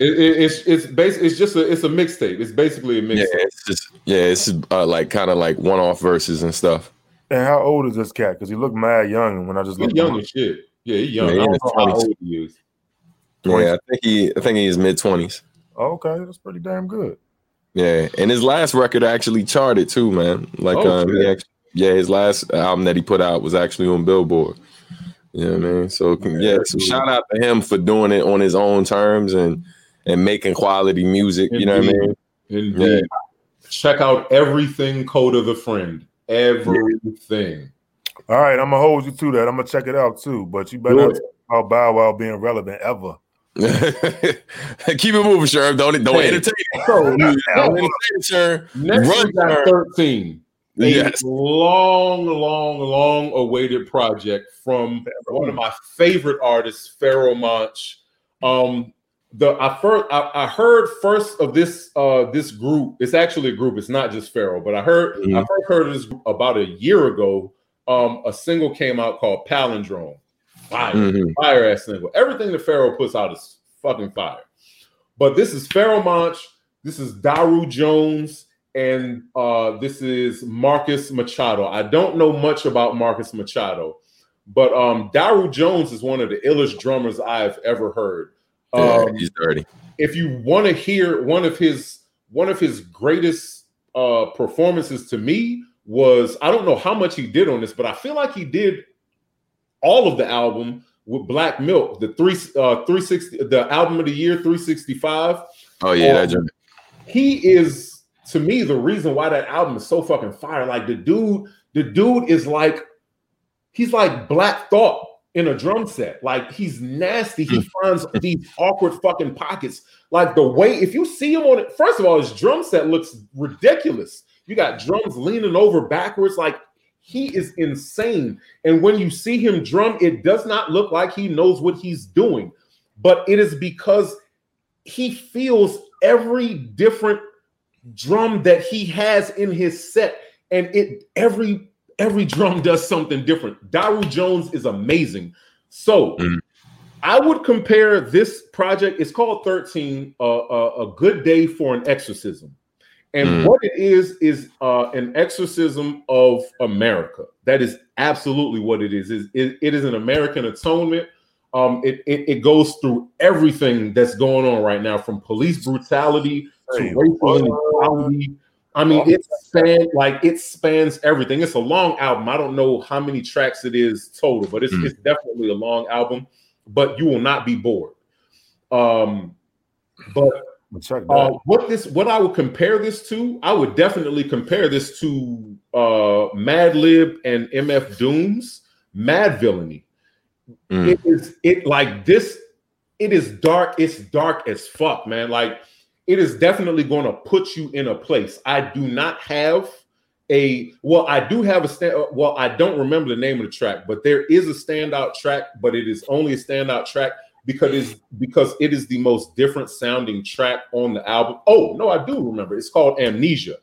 It, 0.00 0.18
it, 0.18 0.42
it's 0.42 0.66
it's 0.66 0.86
bas- 0.86 1.18
it's 1.18 1.38
just 1.38 1.54
a 1.54 1.70
it's 1.70 1.84
a 1.84 1.88
mixtape. 1.88 2.40
It's 2.40 2.50
basically 2.50 2.98
a 2.98 3.02
Yeah, 3.02 3.14
mixtape. 3.24 3.28
it's 3.34 3.64
just 3.64 3.88
yeah, 4.04 4.16
it's 4.18 4.50
uh, 4.70 4.84
like 4.86 5.08
kind 5.10 5.30
of 5.30 5.38
like 5.38 5.56
one-off 5.58 6.00
verses 6.00 6.42
and 6.42 6.52
stuff. 6.54 6.92
And 7.30 7.46
how 7.46 7.60
old 7.60 7.86
is 7.86 7.94
this 7.96 8.10
cat? 8.10 8.32
Because 8.34 8.48
he 8.48 8.56
looked 8.56 8.74
mad 8.74 9.08
young 9.10 9.46
when 9.46 9.56
I 9.56 9.62
just 9.62 9.78
He's 9.78 9.86
looked. 9.86 9.96
young 9.96 10.14
him 10.14 10.20
as 10.20 10.28
shit. 10.28 10.58
Yeah, 10.84 10.96
he's 10.96 11.10
young. 11.12 11.28
Yeah, 11.28 11.34
he 11.34 11.40
I 11.40 11.44
in 11.44 11.50
don't 11.50 11.76
know 11.76 11.84
how 11.86 11.94
old 11.94 12.14
he 12.20 12.36
is. 12.44 12.58
Yeah, 13.44 13.74
I 13.74 13.78
think 13.88 14.00
he 14.02 14.32
I 14.36 14.40
think 14.40 14.56
he 14.58 14.66
is 14.66 14.76
mid 14.78 14.98
twenties. 14.98 15.42
Oh, 15.76 15.92
okay, 15.92 16.24
that's 16.24 16.38
pretty 16.38 16.58
damn 16.60 16.88
good. 16.88 17.16
Yeah, 17.74 18.08
and 18.18 18.30
his 18.30 18.42
last 18.42 18.74
record 18.74 19.02
actually 19.04 19.44
charted 19.44 19.88
too, 19.88 20.10
man. 20.12 20.48
Like, 20.58 20.76
Oh, 20.78 20.88
um, 21.02 21.08
he 21.08 21.26
actually, 21.26 21.48
yeah, 21.74 21.92
his 21.92 22.08
last 22.08 22.50
album 22.52 22.84
that 22.86 22.96
he 22.96 23.02
put 23.02 23.20
out 23.20 23.42
was 23.42 23.54
actually 23.54 23.88
on 23.88 24.04
Billboard. 24.04 24.56
You 25.32 25.44
know 25.46 25.52
what 25.58 25.64
I 25.68 25.72
mean? 25.80 25.88
So 25.90 26.16
yeah, 26.24 26.58
so 26.64 26.78
shout 26.78 27.08
out 27.08 27.24
to 27.34 27.40
him 27.40 27.60
for 27.60 27.76
doing 27.76 28.12
it 28.12 28.22
on 28.22 28.40
his 28.40 28.54
own 28.54 28.84
terms 28.84 29.34
and 29.34 29.64
and 30.06 30.24
making 30.24 30.54
quality 30.54 31.04
music. 31.04 31.50
You 31.52 31.66
know 31.66 31.78
what 31.80 31.88
I 31.88 31.92
mean? 31.92 32.14
Indeed. 32.50 33.04
Check 33.68 34.00
out 34.00 34.30
everything 34.30 35.04
Kota 35.06 35.42
the 35.42 35.54
Friend. 35.54 36.06
Everything. 36.28 37.70
All 38.28 38.38
right, 38.40 38.52
I'm 38.58 38.70
gonna 38.70 38.78
hold 38.78 39.04
you 39.06 39.10
to 39.10 39.32
that. 39.32 39.48
I'm 39.48 39.56
gonna 39.56 39.66
check 39.66 39.86
it 39.88 39.96
out 39.96 40.20
too. 40.20 40.46
But 40.46 40.72
you 40.72 40.78
better 40.78 40.94
Do 40.94 41.02
not 41.08 41.14
talk 41.14 41.20
about 41.48 41.68
Bow 41.70 41.92
Wow 41.94 42.12
being 42.12 42.36
relevant 42.36 42.80
ever. 42.80 43.16
Keep 43.56 45.14
it 45.14 45.22
moving, 45.22 45.42
Sherm. 45.46 45.76
Don't 45.76 46.02
don't 46.04 46.14
Hey. 46.14 46.28
entertain. 46.28 46.52
So 46.86 47.16
Don't 47.16 47.20
entertain, 47.22 47.90
Sherm. 48.20 48.74
next 48.76 49.08
Run, 49.08 49.26
we 49.26 49.32
got 49.32 49.66
Sherm. 49.66 49.84
13. 49.96 50.40
A 50.80 50.86
Yes. 50.88 51.22
long, 51.22 52.26
long, 52.26 52.80
long 52.80 53.32
awaited 53.32 53.86
project 53.86 54.46
from 54.64 55.06
one 55.28 55.48
of 55.48 55.54
my 55.54 55.72
favorite 55.96 56.38
artists, 56.42 56.96
Pharoahe 57.00 57.38
Monch. 57.38 58.00
Um, 58.42 58.92
the 59.32 59.56
I 59.60 59.78
first 59.80 60.04
I, 60.12 60.30
I 60.34 60.46
heard 60.46 60.88
first 61.02 61.40
of 61.40 61.54
this 61.54 61.90
uh 61.96 62.24
this 62.30 62.50
group. 62.52 62.96
It's 63.00 63.14
actually 63.14 63.48
a 63.50 63.56
group. 63.56 63.78
It's 63.78 63.88
not 63.88 64.10
just 64.12 64.32
Pharoahe, 64.34 64.64
but 64.64 64.74
I 64.74 64.82
heard 64.82 65.16
I 65.16 65.26
Mhm. 65.26 65.46
first 65.46 65.64
heard 65.68 65.86
of 65.88 65.92
this 65.94 66.06
about 66.26 66.56
a 66.56 66.64
year 66.66 67.06
ago. 67.08 67.52
Um, 67.86 68.22
a 68.26 68.32
single 68.32 68.74
came 68.74 68.98
out 68.98 69.18
called 69.18 69.46
Palindrome. 69.46 70.16
Fire, 70.70 70.94
Mhm. 70.94 71.34
fire 71.40 71.64
ass 71.70 71.84
single. 71.84 72.10
Everything 72.14 72.50
that 72.52 72.64
Pharoahe 72.64 72.96
puts 72.96 73.14
out 73.14 73.32
is 73.32 73.56
fucking 73.82 74.10
fire. 74.12 74.40
But 75.18 75.36
this 75.36 75.52
is 75.52 75.68
Pharoahe 75.68 76.04
Monch. 76.04 76.38
This 76.82 76.98
is 76.98 77.12
Daru 77.14 77.66
Jones, 77.66 78.46
and 78.74 79.22
uh, 79.36 79.76
this 79.78 80.02
is 80.02 80.42
Marcus 80.44 81.10
Machado. 81.10 81.66
I 81.66 81.82
don't 81.82 82.16
know 82.16 82.32
much 82.32 82.64
about 82.66 82.96
Marcus 82.96 83.32
Machado, 83.34 83.98
but 84.46 84.72
um, 84.74 85.10
Daru 85.12 85.50
Jones 85.50 85.92
is 85.92 86.02
one 86.02 86.20
of 86.20 86.30
the 86.30 86.40
illest 86.46 86.78
drummers 86.80 87.20
I've 87.20 87.58
ever 87.64 87.92
heard. 87.92 88.32
Yeah, 88.74 89.04
Um, 89.08 89.16
he's 89.16 89.30
dirty. 89.30 89.64
if 89.98 90.16
you 90.16 90.38
want 90.44 90.66
to 90.66 90.72
hear 90.72 91.22
one 91.22 91.44
of 91.44 91.56
his 91.58 92.00
one 92.30 92.48
of 92.48 92.58
his 92.58 92.80
greatest 92.80 93.66
uh 93.94 94.26
performances 94.34 95.08
to 95.10 95.18
me 95.18 95.62
was 95.86 96.36
I 96.42 96.50
don't 96.50 96.64
know 96.64 96.74
how 96.76 96.94
much 96.94 97.14
he 97.14 97.26
did 97.28 97.48
on 97.48 97.60
this, 97.60 97.72
but 97.72 97.86
I 97.86 97.92
feel 97.94 98.14
like 98.16 98.32
he 98.34 98.44
did 98.44 98.80
all 99.82 100.10
of 100.10 100.18
the 100.18 100.26
album 100.28 100.84
with 101.06 101.28
Black 101.28 101.60
Milk, 101.60 102.00
the 102.00 102.08
three 102.14 102.32
uh 102.56 102.84
360 102.86 103.44
the 103.44 103.68
album 103.70 104.00
of 104.00 104.06
the 104.06 104.12
year 104.12 104.34
365. 104.36 105.42
Oh 105.82 105.92
yeah, 105.92 106.18
um. 106.22 106.48
He 107.06 107.46
is 107.52 107.93
to 108.30 108.40
me 108.40 108.62
the 108.62 108.76
reason 108.76 109.14
why 109.14 109.28
that 109.28 109.48
album 109.48 109.76
is 109.76 109.86
so 109.86 110.02
fucking 110.02 110.32
fire. 110.32 110.66
Like 110.66 110.86
the 110.86 110.94
dude, 110.94 111.48
the 111.72 111.82
dude 111.82 112.28
is 112.28 112.46
like 112.46 112.84
he's 113.72 113.92
like 113.92 114.28
Black 114.28 114.70
Thought 114.70 115.06
in 115.34 115.48
a 115.48 115.56
drum 115.56 115.86
set. 115.86 116.22
Like 116.22 116.52
he's 116.52 116.80
nasty. 116.80 117.44
He 117.44 117.58
mm. 117.58 117.68
finds 117.82 118.06
these 118.20 118.48
awkward 118.56 118.94
fucking 119.02 119.34
pockets. 119.34 119.82
Like 120.10 120.34
the 120.34 120.46
way 120.46 120.76
if 120.76 120.94
you 120.94 121.04
see 121.04 121.34
him 121.34 121.42
on 121.42 121.58
it, 121.58 121.72
first 121.76 122.00
of 122.00 122.06
all, 122.06 122.20
his 122.20 122.32
drum 122.32 122.62
set 122.62 122.88
looks 122.88 123.16
ridiculous. 123.36 124.24
You 124.46 124.54
got 124.54 124.78
drums 124.78 125.16
leaning 125.16 125.56
over 125.56 125.82
backwards, 125.82 126.36
like 126.36 126.60
he 127.00 127.34
is 127.36 127.52
insane. 127.58 128.40
And 128.64 128.82
when 128.82 128.98
you 128.98 129.10
see 129.10 129.38
him 129.38 129.62
drum, 129.62 129.98
it 130.00 130.22
does 130.22 130.46
not 130.46 130.70
look 130.70 130.92
like 130.92 131.12
he 131.12 131.28
knows 131.28 131.60
what 131.60 131.76
he's 131.76 132.06
doing, 132.06 132.52
but 132.98 133.28
it 133.28 133.38
is 133.38 133.54
because 133.54 134.16
he 134.84 135.14
feels 135.14 135.78
every 136.02 136.54
different 136.54 137.20
drum 137.94 138.42
that 138.44 138.62
he 138.62 138.84
has 138.86 139.30
in 139.30 139.50
his 139.52 139.92
set, 139.92 140.16
and 140.50 140.74
it 140.74 141.04
every 141.16 141.68
every 141.98 142.24
drum 142.24 142.62
does 142.62 142.86
something 142.86 143.24
different. 143.24 143.70
Daru 143.70 144.02
Jones 144.06 144.52
is 144.52 144.64
amazing. 144.64 145.34
So 145.68 146.16
Mm. 146.18 146.38
I 147.02 147.20
would 147.20 147.44
compare 147.44 148.00
this 148.00 148.44
project. 148.52 148.98
It's 149.00 149.10
called 149.12 149.44
13, 149.44 150.14
uh, 150.18 150.38
uh, 150.38 150.86
a 150.86 150.94
good 150.96 151.22
day 151.22 151.46
for 151.46 151.74
an 151.74 151.86
exorcism. 151.86 152.56
And 153.12 153.28
Mm. 153.28 153.46
what 153.46 153.62
it 153.62 153.72
is 153.76 154.16
is 154.22 154.48
uh, 154.60 154.90
an 154.92 155.14
exorcism 155.14 156.02
of 156.08 156.42
America. 156.60 157.24
That 157.44 157.60
is 157.62 157.76
absolutely 157.98 158.60
what 158.60 158.82
it 158.82 158.92
is. 158.94 159.10
Is 159.10 159.28
it, 159.34 159.58
it 159.60 159.74
is 159.74 159.84
an 159.84 159.94
American 159.94 160.46
atonement. 160.46 161.08
Um, 161.54 161.80
it, 161.84 162.02
it 162.06 162.28
it 162.28 162.40
goes 162.40 162.74
through 162.80 163.08
everything 163.20 163.94
that's 163.94 164.16
going 164.16 164.44
on 164.44 164.62
right 164.62 164.82
now, 164.82 164.98
from 164.98 165.20
police 165.20 165.64
brutality 165.64 166.48
to 166.72 166.82
Hey, 166.82 166.92
racial 166.94 167.36
inequality. 167.38 168.32
I 168.74 168.82
mean, 168.82 169.08
it 169.08 169.24
spans 169.42 169.86
like 169.94 170.24
it 170.24 170.40
spans 170.40 170.98
everything. 171.04 171.42
It's 171.42 171.54
a 171.54 171.60
long 171.60 171.96
album. 172.00 172.28
I 172.28 172.36
don't 172.36 172.56
know 172.56 172.80
how 172.80 172.98
many 172.98 173.22
tracks 173.22 173.64
it 173.64 173.76
is 173.76 174.08
total, 174.20 174.48
but 174.50 174.64
it's, 174.64 174.74
Mm. 174.74 174.84
it's 174.84 174.98
definitely 175.02 175.50
a 175.50 175.54
long 175.54 175.86
album. 175.88 176.26
But 176.66 176.98
you 176.98 177.04
will 177.04 177.20
not 177.20 177.46
be 177.46 177.54
bored. 177.54 177.92
Um, 178.72 179.36
but 180.12 180.32
But 180.72 180.82
check 180.82 181.06
that. 181.06 181.12
uh, 181.12 181.30
what 181.44 181.68
this 181.68 181.86
what 181.86 182.08
I 182.08 182.18
would 182.18 182.34
compare 182.34 182.78
this 182.80 183.08
to, 183.10 183.38
I 183.44 183.52
would 183.52 183.76
definitely 183.76 184.24
compare 184.24 184.68
this 184.68 184.98
to 185.00 185.56
uh 185.72 186.34
Madlib 186.34 187.18
and 187.24 187.48
MF 187.50 187.96
Doom's 187.96 188.62
Madvillainy. 188.96 189.83
Mm. 190.70 190.88
It 190.88 191.00
is 191.04 191.36
it 191.42 191.66
like 191.66 192.04
this, 192.04 192.38
it 192.98 193.12
is 193.12 193.30
dark, 193.30 193.76
it's 193.78 193.98
dark 193.98 194.48
as 194.48 194.66
fuck, 194.66 195.06
man. 195.06 195.30
Like 195.30 195.60
it 196.06 196.18
is 196.18 196.36
definitely 196.36 196.84
going 196.84 197.06
to 197.06 197.12
put 197.12 197.56
you 197.56 197.70
in 197.70 197.88
a 197.88 197.94
place. 197.94 198.40
I 198.44 198.60
do 198.60 198.80
not 198.80 199.20
have 199.20 199.70
a 200.30 200.72
well, 200.82 201.06
I 201.06 201.20
do 201.20 201.42
have 201.42 201.64
a 201.64 201.68
stand. 201.68 201.94
Well, 202.12 202.36
I 202.38 202.48
don't 202.48 202.78
remember 202.78 203.10
the 203.10 203.20
name 203.20 203.40
of 203.40 203.46
the 203.46 203.52
track, 203.52 203.86
but 203.86 204.04
there 204.04 204.24
is 204.26 204.48
a 204.48 204.52
standout 204.52 205.14
track, 205.14 205.44
but 205.60 205.74
it 205.74 205.88
is 205.88 206.04
only 206.08 206.32
a 206.32 206.36
standout 206.36 206.86
track 206.86 207.12
because 207.46 207.74
it's 207.74 208.00
because 208.18 208.54
it 208.60 208.72
is 208.72 208.86
the 208.86 208.98
most 208.98 209.36
different 209.36 209.68
sounding 209.70 210.24
track 210.24 210.60
on 210.72 210.94
the 210.94 211.08
album. 211.08 211.40
Oh 211.46 211.74
no, 211.76 211.90
I 211.90 212.04
do 212.04 212.22
remember. 212.22 212.56
It's 212.56 212.70
called 212.70 212.98
Amnesia, 213.00 213.56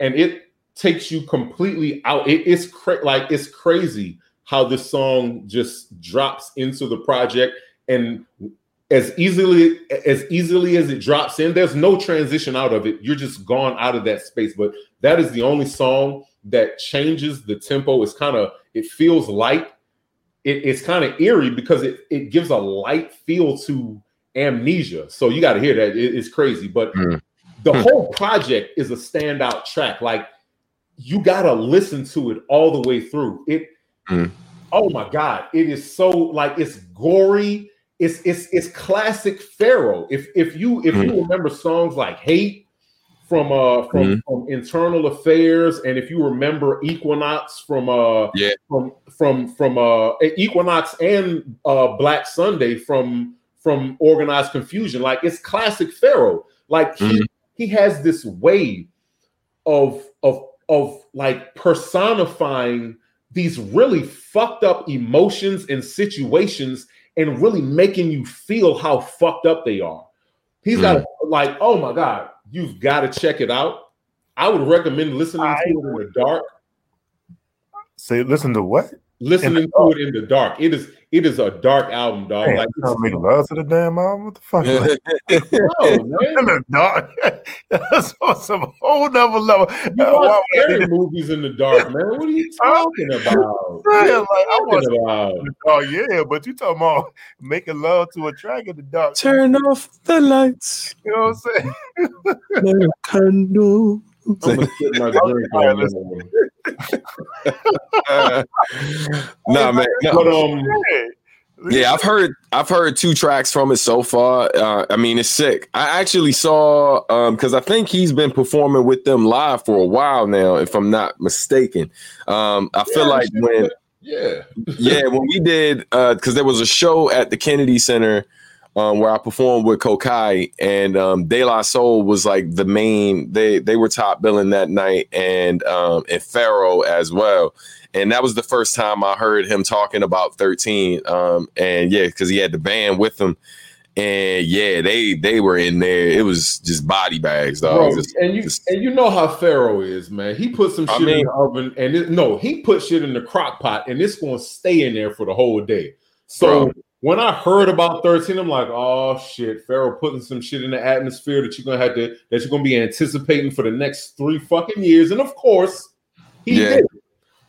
and 0.00 0.14
it 0.14 0.52
takes 0.74 1.10
you 1.10 1.22
completely 1.22 2.02
out. 2.04 2.28
It, 2.28 2.46
it's 2.46 2.66
cra- 2.66 3.04
like 3.04 3.30
it's 3.30 3.48
crazy 3.48 4.18
how 4.50 4.64
this 4.64 4.90
song 4.90 5.44
just 5.46 6.00
drops 6.00 6.50
into 6.56 6.88
the 6.88 6.96
project. 6.96 7.54
And 7.86 8.26
as 8.90 9.16
easily 9.16 9.78
as 10.04 10.24
easily 10.28 10.76
as 10.76 10.90
it 10.90 11.00
drops 11.00 11.38
in 11.38 11.54
there's 11.54 11.76
no 11.76 11.96
transition 11.96 12.56
out 12.56 12.72
of 12.72 12.84
it. 12.84 13.00
You're 13.00 13.14
just 13.14 13.46
gone 13.46 13.76
out 13.78 13.94
of 13.94 14.04
that 14.06 14.22
space. 14.22 14.54
But 14.56 14.72
that 15.02 15.20
is 15.20 15.30
the 15.30 15.42
only 15.42 15.66
song 15.66 16.24
that 16.42 16.78
changes 16.78 17.44
the 17.44 17.54
tempo. 17.60 18.02
It's 18.02 18.12
kind 18.12 18.36
of 18.36 18.50
it 18.74 18.86
feels 18.86 19.28
light. 19.28 19.68
It, 20.42 20.64
it's 20.64 20.82
kind 20.82 21.04
of 21.04 21.20
eerie 21.20 21.50
because 21.50 21.84
it, 21.84 22.00
it 22.10 22.30
gives 22.30 22.50
a 22.50 22.56
light 22.56 23.14
feel 23.14 23.56
to 23.58 24.02
amnesia. 24.34 25.08
So 25.10 25.28
you 25.28 25.40
got 25.40 25.52
to 25.52 25.60
hear 25.60 25.74
that. 25.74 25.96
It, 25.96 26.16
it's 26.16 26.28
crazy. 26.28 26.66
But 26.66 26.92
mm. 26.94 27.20
the 27.62 27.72
mm. 27.72 27.82
whole 27.82 28.08
project 28.08 28.70
is 28.76 28.90
a 28.90 28.96
standout 28.96 29.64
track. 29.64 30.00
Like 30.00 30.26
you 30.96 31.22
got 31.22 31.42
to 31.42 31.52
listen 31.52 32.04
to 32.06 32.32
it 32.32 32.42
all 32.48 32.82
the 32.82 32.88
way 32.88 33.00
through. 33.00 33.44
It 33.46 33.68
mm. 34.08 34.30
oh 34.72 34.88
my 34.90 35.08
god 35.10 35.44
it 35.52 35.68
is 35.68 35.94
so 35.94 36.10
like 36.10 36.58
it's 36.58 36.76
gory 36.94 37.70
it's 38.00 38.22
it's 38.22 38.48
it's 38.50 38.68
classic 38.68 39.40
Pharoahe. 39.40 40.06
If 40.10 40.28
if 40.34 40.56
you 40.56 40.80
if 40.84 40.94
mm. 40.94 41.04
you 41.04 41.20
remember 41.22 41.50
songs 41.50 41.94
like 41.94 42.18
Hate 42.18 42.66
from 43.28 43.52
uh 43.52 43.86
from, 43.88 44.02
mm. 44.02 44.20
from 44.26 44.46
Internal 44.48 45.06
Affairs, 45.06 45.80
and 45.80 45.98
if 45.98 46.10
you 46.10 46.24
remember 46.24 46.80
Equinox 46.82 47.62
from 47.66 47.90
uh 47.90 48.30
yeah 48.34 48.52
from 48.68 48.92
from 49.16 49.54
from 49.54 49.76
uh 49.76 50.12
Equinox 50.38 50.94
and 51.02 51.56
uh 51.66 51.88
Black 51.98 52.26
Sunday 52.26 52.76
from 52.76 53.36
from 53.62 53.98
Organized 54.00 54.52
Konfusion, 54.52 55.02
like 55.02 55.22
it's 55.22 55.38
classic 55.38 55.90
Pharoahe. 55.90 56.42
Like 56.68 56.96
he 56.96 57.20
mm. 57.20 57.26
he 57.52 57.66
has 57.66 58.02
this 58.02 58.24
way 58.24 58.88
of 59.66 60.02
of 60.22 60.42
of 60.70 61.04
like 61.12 61.54
personifying 61.54 62.96
these 63.32 63.58
really 63.58 64.02
fucked 64.02 64.64
up 64.64 64.88
emotions 64.88 65.66
and 65.68 65.84
situations 65.84 66.86
and 67.16 67.40
really 67.40 67.62
making 67.62 68.10
you 68.10 68.24
feel 68.24 68.76
how 68.76 69.00
fucked 69.00 69.46
up 69.46 69.64
they 69.64 69.80
are. 69.80 70.06
He's 70.62 70.78
mm. 70.78 70.82
got 70.82 71.04
like, 71.24 71.56
oh 71.60 71.78
my 71.78 71.92
god, 71.92 72.30
you've 72.50 72.80
got 72.80 73.00
to 73.00 73.20
check 73.20 73.40
it 73.40 73.50
out. 73.50 73.92
I 74.36 74.48
would 74.48 74.66
recommend 74.66 75.16
listening 75.16 75.46
I, 75.46 75.62
to 75.64 75.70
it 75.70 75.86
in 75.86 75.96
the 75.96 76.10
dark. 76.14 76.42
Say, 77.96 78.22
listen 78.22 78.54
to 78.54 78.62
what? 78.62 78.92
Listening 79.20 79.70
to 79.76 79.90
it 79.90 80.00
in 80.00 80.14
the 80.14 80.26
dark. 80.26 80.58
It 80.58 80.72
is 80.72 80.90
it 81.12 81.26
is 81.26 81.40
a 81.40 81.50
dark 81.50 81.92
album, 81.92 82.28
dog. 82.28 82.46
Man, 82.46 82.56
like 82.56 82.68
it's 82.76 83.00
make 83.00 83.14
love 83.14 83.48
to 83.48 83.54
the 83.56 83.64
damn 83.64 83.98
album. 83.98 84.26
What 84.26 84.34
the 84.36 84.40
fuck? 84.40 84.64
no, 85.80 86.04
man. 86.04 86.38
in 86.38 86.44
the 86.44 86.64
dark. 86.70 87.10
That's 87.68 88.14
on 88.20 88.40
some 88.40 88.72
whole 88.80 89.10
nother 89.10 89.40
level. 89.40 89.66
You 89.96 90.04
uh, 90.04 90.12
watch 90.12 90.42
scary 90.52 90.86
movies 90.86 91.30
in 91.30 91.42
the 91.42 91.48
dark, 91.48 91.92
man. 91.92 92.10
What 92.10 92.28
are 92.28 92.30
you 92.30 92.50
talking 92.52 93.12
about? 93.12 93.82
Man, 93.84 94.18
like, 94.18 94.28
I 94.30 94.58
talking 94.70 95.00
about? 95.02 95.34
Oh 95.66 95.80
yeah, 95.80 96.22
but 96.22 96.46
you 96.46 96.54
talking 96.54 96.76
about 96.76 97.12
making 97.40 97.80
love 97.80 98.08
to 98.14 98.28
a 98.28 98.32
track 98.32 98.68
in 98.68 98.76
the 98.76 98.82
dark? 98.82 99.16
Turn 99.16 99.56
off 99.56 99.88
the 100.04 100.20
lights. 100.20 100.94
You 101.04 101.12
know 101.12 101.22
what 101.22 101.36
I'm 101.56 102.62
saying? 102.62 102.76
Let 102.78 102.90
candle. 103.02 104.00
I'm 104.26 104.34
gonna 104.36 104.68
sit 104.78 104.98
my 104.98 105.10
drink 105.10 105.54
on 105.54 105.80
nah, 109.48 109.72
man. 109.72 109.86
No. 110.02 110.12
But 110.12 110.26
um, 110.28 110.62
yeah, 111.68 111.92
I've 111.92 112.02
heard 112.02 112.34
I've 112.52 112.68
heard 112.68 112.96
two 112.96 113.14
tracks 113.14 113.52
from 113.52 113.70
it 113.70 113.76
so 113.76 114.02
far. 114.02 114.50
Uh, 114.54 114.86
I 114.88 114.96
mean, 114.96 115.18
it's 115.18 115.28
sick. 115.28 115.68
I 115.74 116.00
actually 116.00 116.32
saw 116.32 117.02
um 117.10 117.34
because 117.36 117.54
I 117.54 117.60
think 117.60 117.88
he's 117.88 118.12
been 118.12 118.30
performing 118.30 118.84
with 118.84 119.04
them 119.04 119.26
live 119.26 119.64
for 119.64 119.76
a 119.76 119.84
while 119.84 120.26
now, 120.26 120.56
if 120.56 120.74
I'm 120.74 120.90
not 120.90 121.20
mistaken. 121.20 121.90
Um, 122.26 122.70
I 122.74 122.78
yeah, 122.78 122.94
feel 122.94 123.08
like 123.08 123.28
when 123.34 123.70
yeah 124.00 124.42
yeah 124.78 125.06
when 125.06 125.26
we 125.28 125.40
did 125.40 125.86
uh 125.92 126.14
because 126.14 126.34
there 126.34 126.44
was 126.44 126.60
a 126.60 126.66
show 126.66 127.10
at 127.10 127.30
the 127.30 127.36
Kennedy 127.36 127.78
Center 127.78 128.24
um, 128.76 129.00
where 129.00 129.10
I 129.10 129.18
performed 129.18 129.66
with 129.66 129.80
Kokai 129.80 130.52
and 130.60 130.96
um, 130.96 131.26
De 131.26 131.44
La 131.44 131.62
Soul 131.62 132.02
was 132.02 132.24
like 132.24 132.54
the 132.54 132.64
main. 132.64 133.32
They 133.32 133.58
they 133.58 133.76
were 133.76 133.88
top 133.88 134.22
billing 134.22 134.50
that 134.50 134.70
night, 134.70 135.08
and 135.12 135.62
um, 135.64 136.04
and 136.08 136.22
Pharoahe 136.22 136.86
as 136.86 137.12
well. 137.12 137.54
And 137.92 138.12
that 138.12 138.22
was 138.22 138.34
the 138.34 138.42
first 138.42 138.76
time 138.76 139.02
I 139.02 139.14
heard 139.14 139.46
him 139.46 139.64
talking 139.64 140.04
about 140.04 140.36
13. 140.36 141.00
Um, 141.06 141.48
and 141.56 141.90
yeah, 141.90 142.06
because 142.06 142.28
he 142.28 142.36
had 142.36 142.52
the 142.52 142.58
band 142.58 143.00
with 143.00 143.20
him. 143.20 143.36
And 143.96 144.46
yeah, 144.46 144.80
they 144.80 145.14
they 145.14 145.40
were 145.40 145.58
in 145.58 145.80
there. 145.80 146.06
It 146.06 146.22
was 146.22 146.60
just 146.60 146.86
body 146.86 147.18
bags, 147.18 147.60
dog. 147.60 147.92
Bro, 147.92 148.02
and 148.20 148.36
you 148.36 148.42
just, 148.42 148.62
and 148.70 148.80
you 148.80 148.94
know 148.94 149.10
how 149.10 149.26
Pharoahe 149.26 149.84
is, 149.84 150.12
man. 150.12 150.36
He 150.36 150.48
put 150.48 150.72
some 150.72 150.86
shit 150.86 150.94
I 150.94 151.04
mean, 151.04 151.18
in 151.18 151.26
the 151.26 151.32
oven, 151.32 151.74
and 151.76 151.96
it, 151.96 152.08
no, 152.08 152.38
he 152.38 152.60
put 152.62 152.84
shit 152.84 153.02
in 153.02 153.14
the 153.14 153.20
crock 153.20 153.58
pot, 153.58 153.88
and 153.88 154.00
it's 154.00 154.14
gonna 154.14 154.38
stay 154.38 154.82
in 154.86 154.94
there 154.94 155.12
for 155.12 155.26
the 155.26 155.34
whole 155.34 155.60
day. 155.60 155.94
So 156.28 156.66
bro 156.66 156.72
when 157.00 157.18
I 157.18 157.32
heard 157.32 157.68
about 157.68 158.02
13, 158.02 158.38
I'm 158.38 158.48
like, 158.48 158.68
oh 158.68 159.18
shit, 159.18 159.66
Pharoahe 159.66 159.98
putting 159.98 160.20
some 160.20 160.40
shit 160.40 160.62
in 160.62 160.70
the 160.70 160.84
atmosphere 160.84 161.42
that 161.42 161.58
you're 161.58 161.64
gonna 161.64 161.78
have 161.78 161.94
to 161.96 162.16
that 162.30 162.40
you're 162.40 162.50
gonna 162.50 162.62
be 162.62 162.76
anticipating 162.76 163.50
for 163.50 163.62
the 163.62 163.70
next 163.70 164.16
three 164.16 164.38
fucking 164.38 164.82
years. 164.82 165.10
And 165.10 165.20
of 165.20 165.34
course, 165.34 165.94
he 166.44 166.62
yeah. 166.62 166.68
did. 166.76 166.86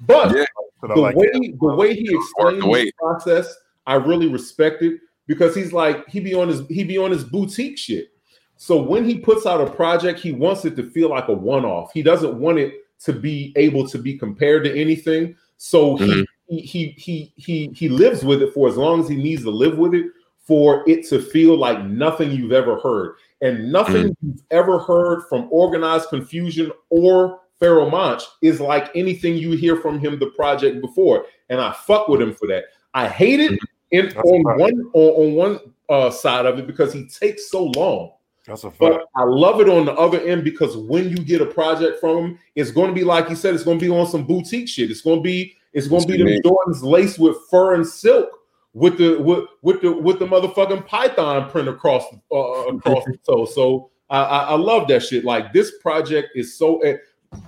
But 0.01 0.35
yeah. 0.35 0.45
the 0.81 0.95
like 0.95 1.15
way 1.15 1.27
that. 1.27 1.57
the 1.59 1.75
way 1.75 1.93
he 1.93 2.07
explained 2.09 2.61
the, 2.61 2.67
the 2.67 2.93
process, 2.97 3.53
I 3.85 3.95
really 3.95 4.27
respect 4.27 4.81
it 4.83 4.99
because 5.27 5.53
he's 5.53 5.73
like 5.73 6.07
he 6.07 6.21
be 6.21 6.33
on 6.33 6.47
his 6.47 6.65
he 6.67 6.83
be 6.85 6.97
on 6.97 7.11
his 7.11 7.25
boutique 7.25 7.77
shit. 7.77 8.07
So 8.55 8.81
when 8.81 9.05
he 9.05 9.17
puts 9.17 9.45
out 9.45 9.59
a 9.59 9.69
project, 9.69 10.19
he 10.19 10.31
wants 10.31 10.65
it 10.65 10.75
to 10.75 10.89
feel 10.91 11.09
like 11.09 11.29
a 11.29 11.33
one-off. 11.33 11.91
He 11.93 12.03
doesn't 12.03 12.35
want 12.39 12.59
it 12.59 12.75
to 13.05 13.11
be 13.11 13.53
able 13.55 13.87
to 13.87 13.97
be 13.97 14.17
compared 14.17 14.63
to 14.65 14.79
anything. 14.79 15.35
So 15.57 15.97
mm-hmm. 15.97 16.05
he 16.05 16.27
he 16.59 16.95
he 16.97 17.33
he 17.37 17.71
he 17.73 17.89
lives 17.89 18.23
with 18.23 18.41
it 18.41 18.53
for 18.53 18.67
as 18.67 18.77
long 18.77 18.99
as 18.99 19.07
he 19.07 19.15
needs 19.15 19.43
to 19.43 19.51
live 19.51 19.77
with 19.77 19.93
it 19.93 20.05
for 20.39 20.83
it 20.87 21.07
to 21.07 21.21
feel 21.21 21.55
like 21.55 21.83
nothing 21.85 22.31
you've 22.31 22.51
ever 22.51 22.79
heard 22.79 23.15
and 23.41 23.71
nothing 23.71 24.09
mm. 24.09 24.15
you've 24.21 24.41
ever 24.51 24.79
heard 24.79 25.23
from 25.29 25.47
Organized 25.51 26.09
Konfusion 26.09 26.71
or 26.89 27.39
Pharoahe 27.61 27.91
Monch 27.91 28.23
is 28.41 28.59
like 28.59 28.89
anything 28.95 29.35
you 29.35 29.51
hear 29.51 29.77
from 29.77 29.99
him 29.99 30.19
the 30.19 30.31
project 30.31 30.81
before 30.81 31.25
and 31.49 31.61
I 31.61 31.71
fuck 31.71 32.07
with 32.07 32.21
him 32.21 32.33
for 32.33 32.47
that. 32.47 32.65
I 32.93 33.07
hate 33.07 33.39
it 33.39 33.59
in 33.91 34.15
on 34.17 34.59
one 34.59 34.91
on, 34.93 34.93
on 34.93 35.33
one 35.33 35.59
uh, 35.89 36.09
side 36.09 36.45
of 36.45 36.57
it 36.59 36.67
because 36.67 36.91
he 36.91 37.07
takes 37.07 37.49
so 37.49 37.65
long. 37.75 38.13
That's 38.47 38.63
a 38.63 38.71
fact. 38.71 38.79
But 38.79 39.05
I 39.15 39.23
love 39.23 39.61
it 39.61 39.69
on 39.69 39.85
the 39.85 39.93
other 39.93 40.19
end 40.21 40.43
because 40.43 40.75
when 40.75 41.09
you 41.09 41.17
get 41.17 41.41
a 41.41 41.45
project 41.45 41.99
from 41.99 42.17
him, 42.17 42.39
it's 42.55 42.71
going 42.71 42.87
to 42.87 42.93
be 42.93 43.03
like 43.03 43.29
you 43.29 43.35
said, 43.35 43.53
it's 43.53 43.63
going 43.63 43.79
to 43.79 43.85
be 43.85 43.91
on 43.91 44.07
some 44.07 44.25
boutique 44.25 44.67
shit. 44.67 44.89
It's 44.89 45.01
going 45.01 45.19
to 45.19 45.23
be 45.23 45.55
it's 45.73 45.87
gonna 45.87 46.05
be 46.05 46.17
the 46.17 46.41
Jordans 46.41 46.83
laced 46.83 47.19
with 47.19 47.37
fur 47.49 47.75
and 47.75 47.87
silk 47.87 48.29
with 48.73 48.97
the 48.97 49.21
with 49.21 49.45
with 49.61 49.81
the 49.81 49.91
with 49.91 50.19
the 50.19 50.25
motherfucking 50.25 50.87
python 50.87 51.49
print 51.49 51.67
across 51.67 52.03
uh, 52.31 52.37
across 52.37 53.03
the 53.05 53.17
toe. 53.25 53.45
So 53.45 53.91
I, 54.09 54.21
I, 54.21 54.39
I 54.43 54.55
love 54.55 54.87
that 54.89 55.03
shit. 55.03 55.25
Like 55.25 55.53
this 55.53 55.77
project 55.81 56.29
is 56.35 56.57
so. 56.57 56.83
Uh, 56.83 56.97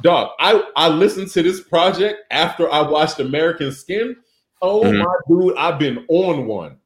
dog, 0.02 0.32
I 0.40 0.64
I 0.76 0.90
listened 0.90 1.30
to 1.32 1.44
this 1.44 1.62
project 1.62 2.22
after 2.32 2.72
I 2.72 2.82
watched 2.82 3.20
American 3.20 3.72
Skin. 3.72 4.16
Oh 4.62 4.84
mm-hmm. 4.84 5.00
my 5.00 5.16
dude, 5.28 5.58
I've 5.58 5.80
been 5.80 6.06
on 6.08 6.46
one. 6.46 6.78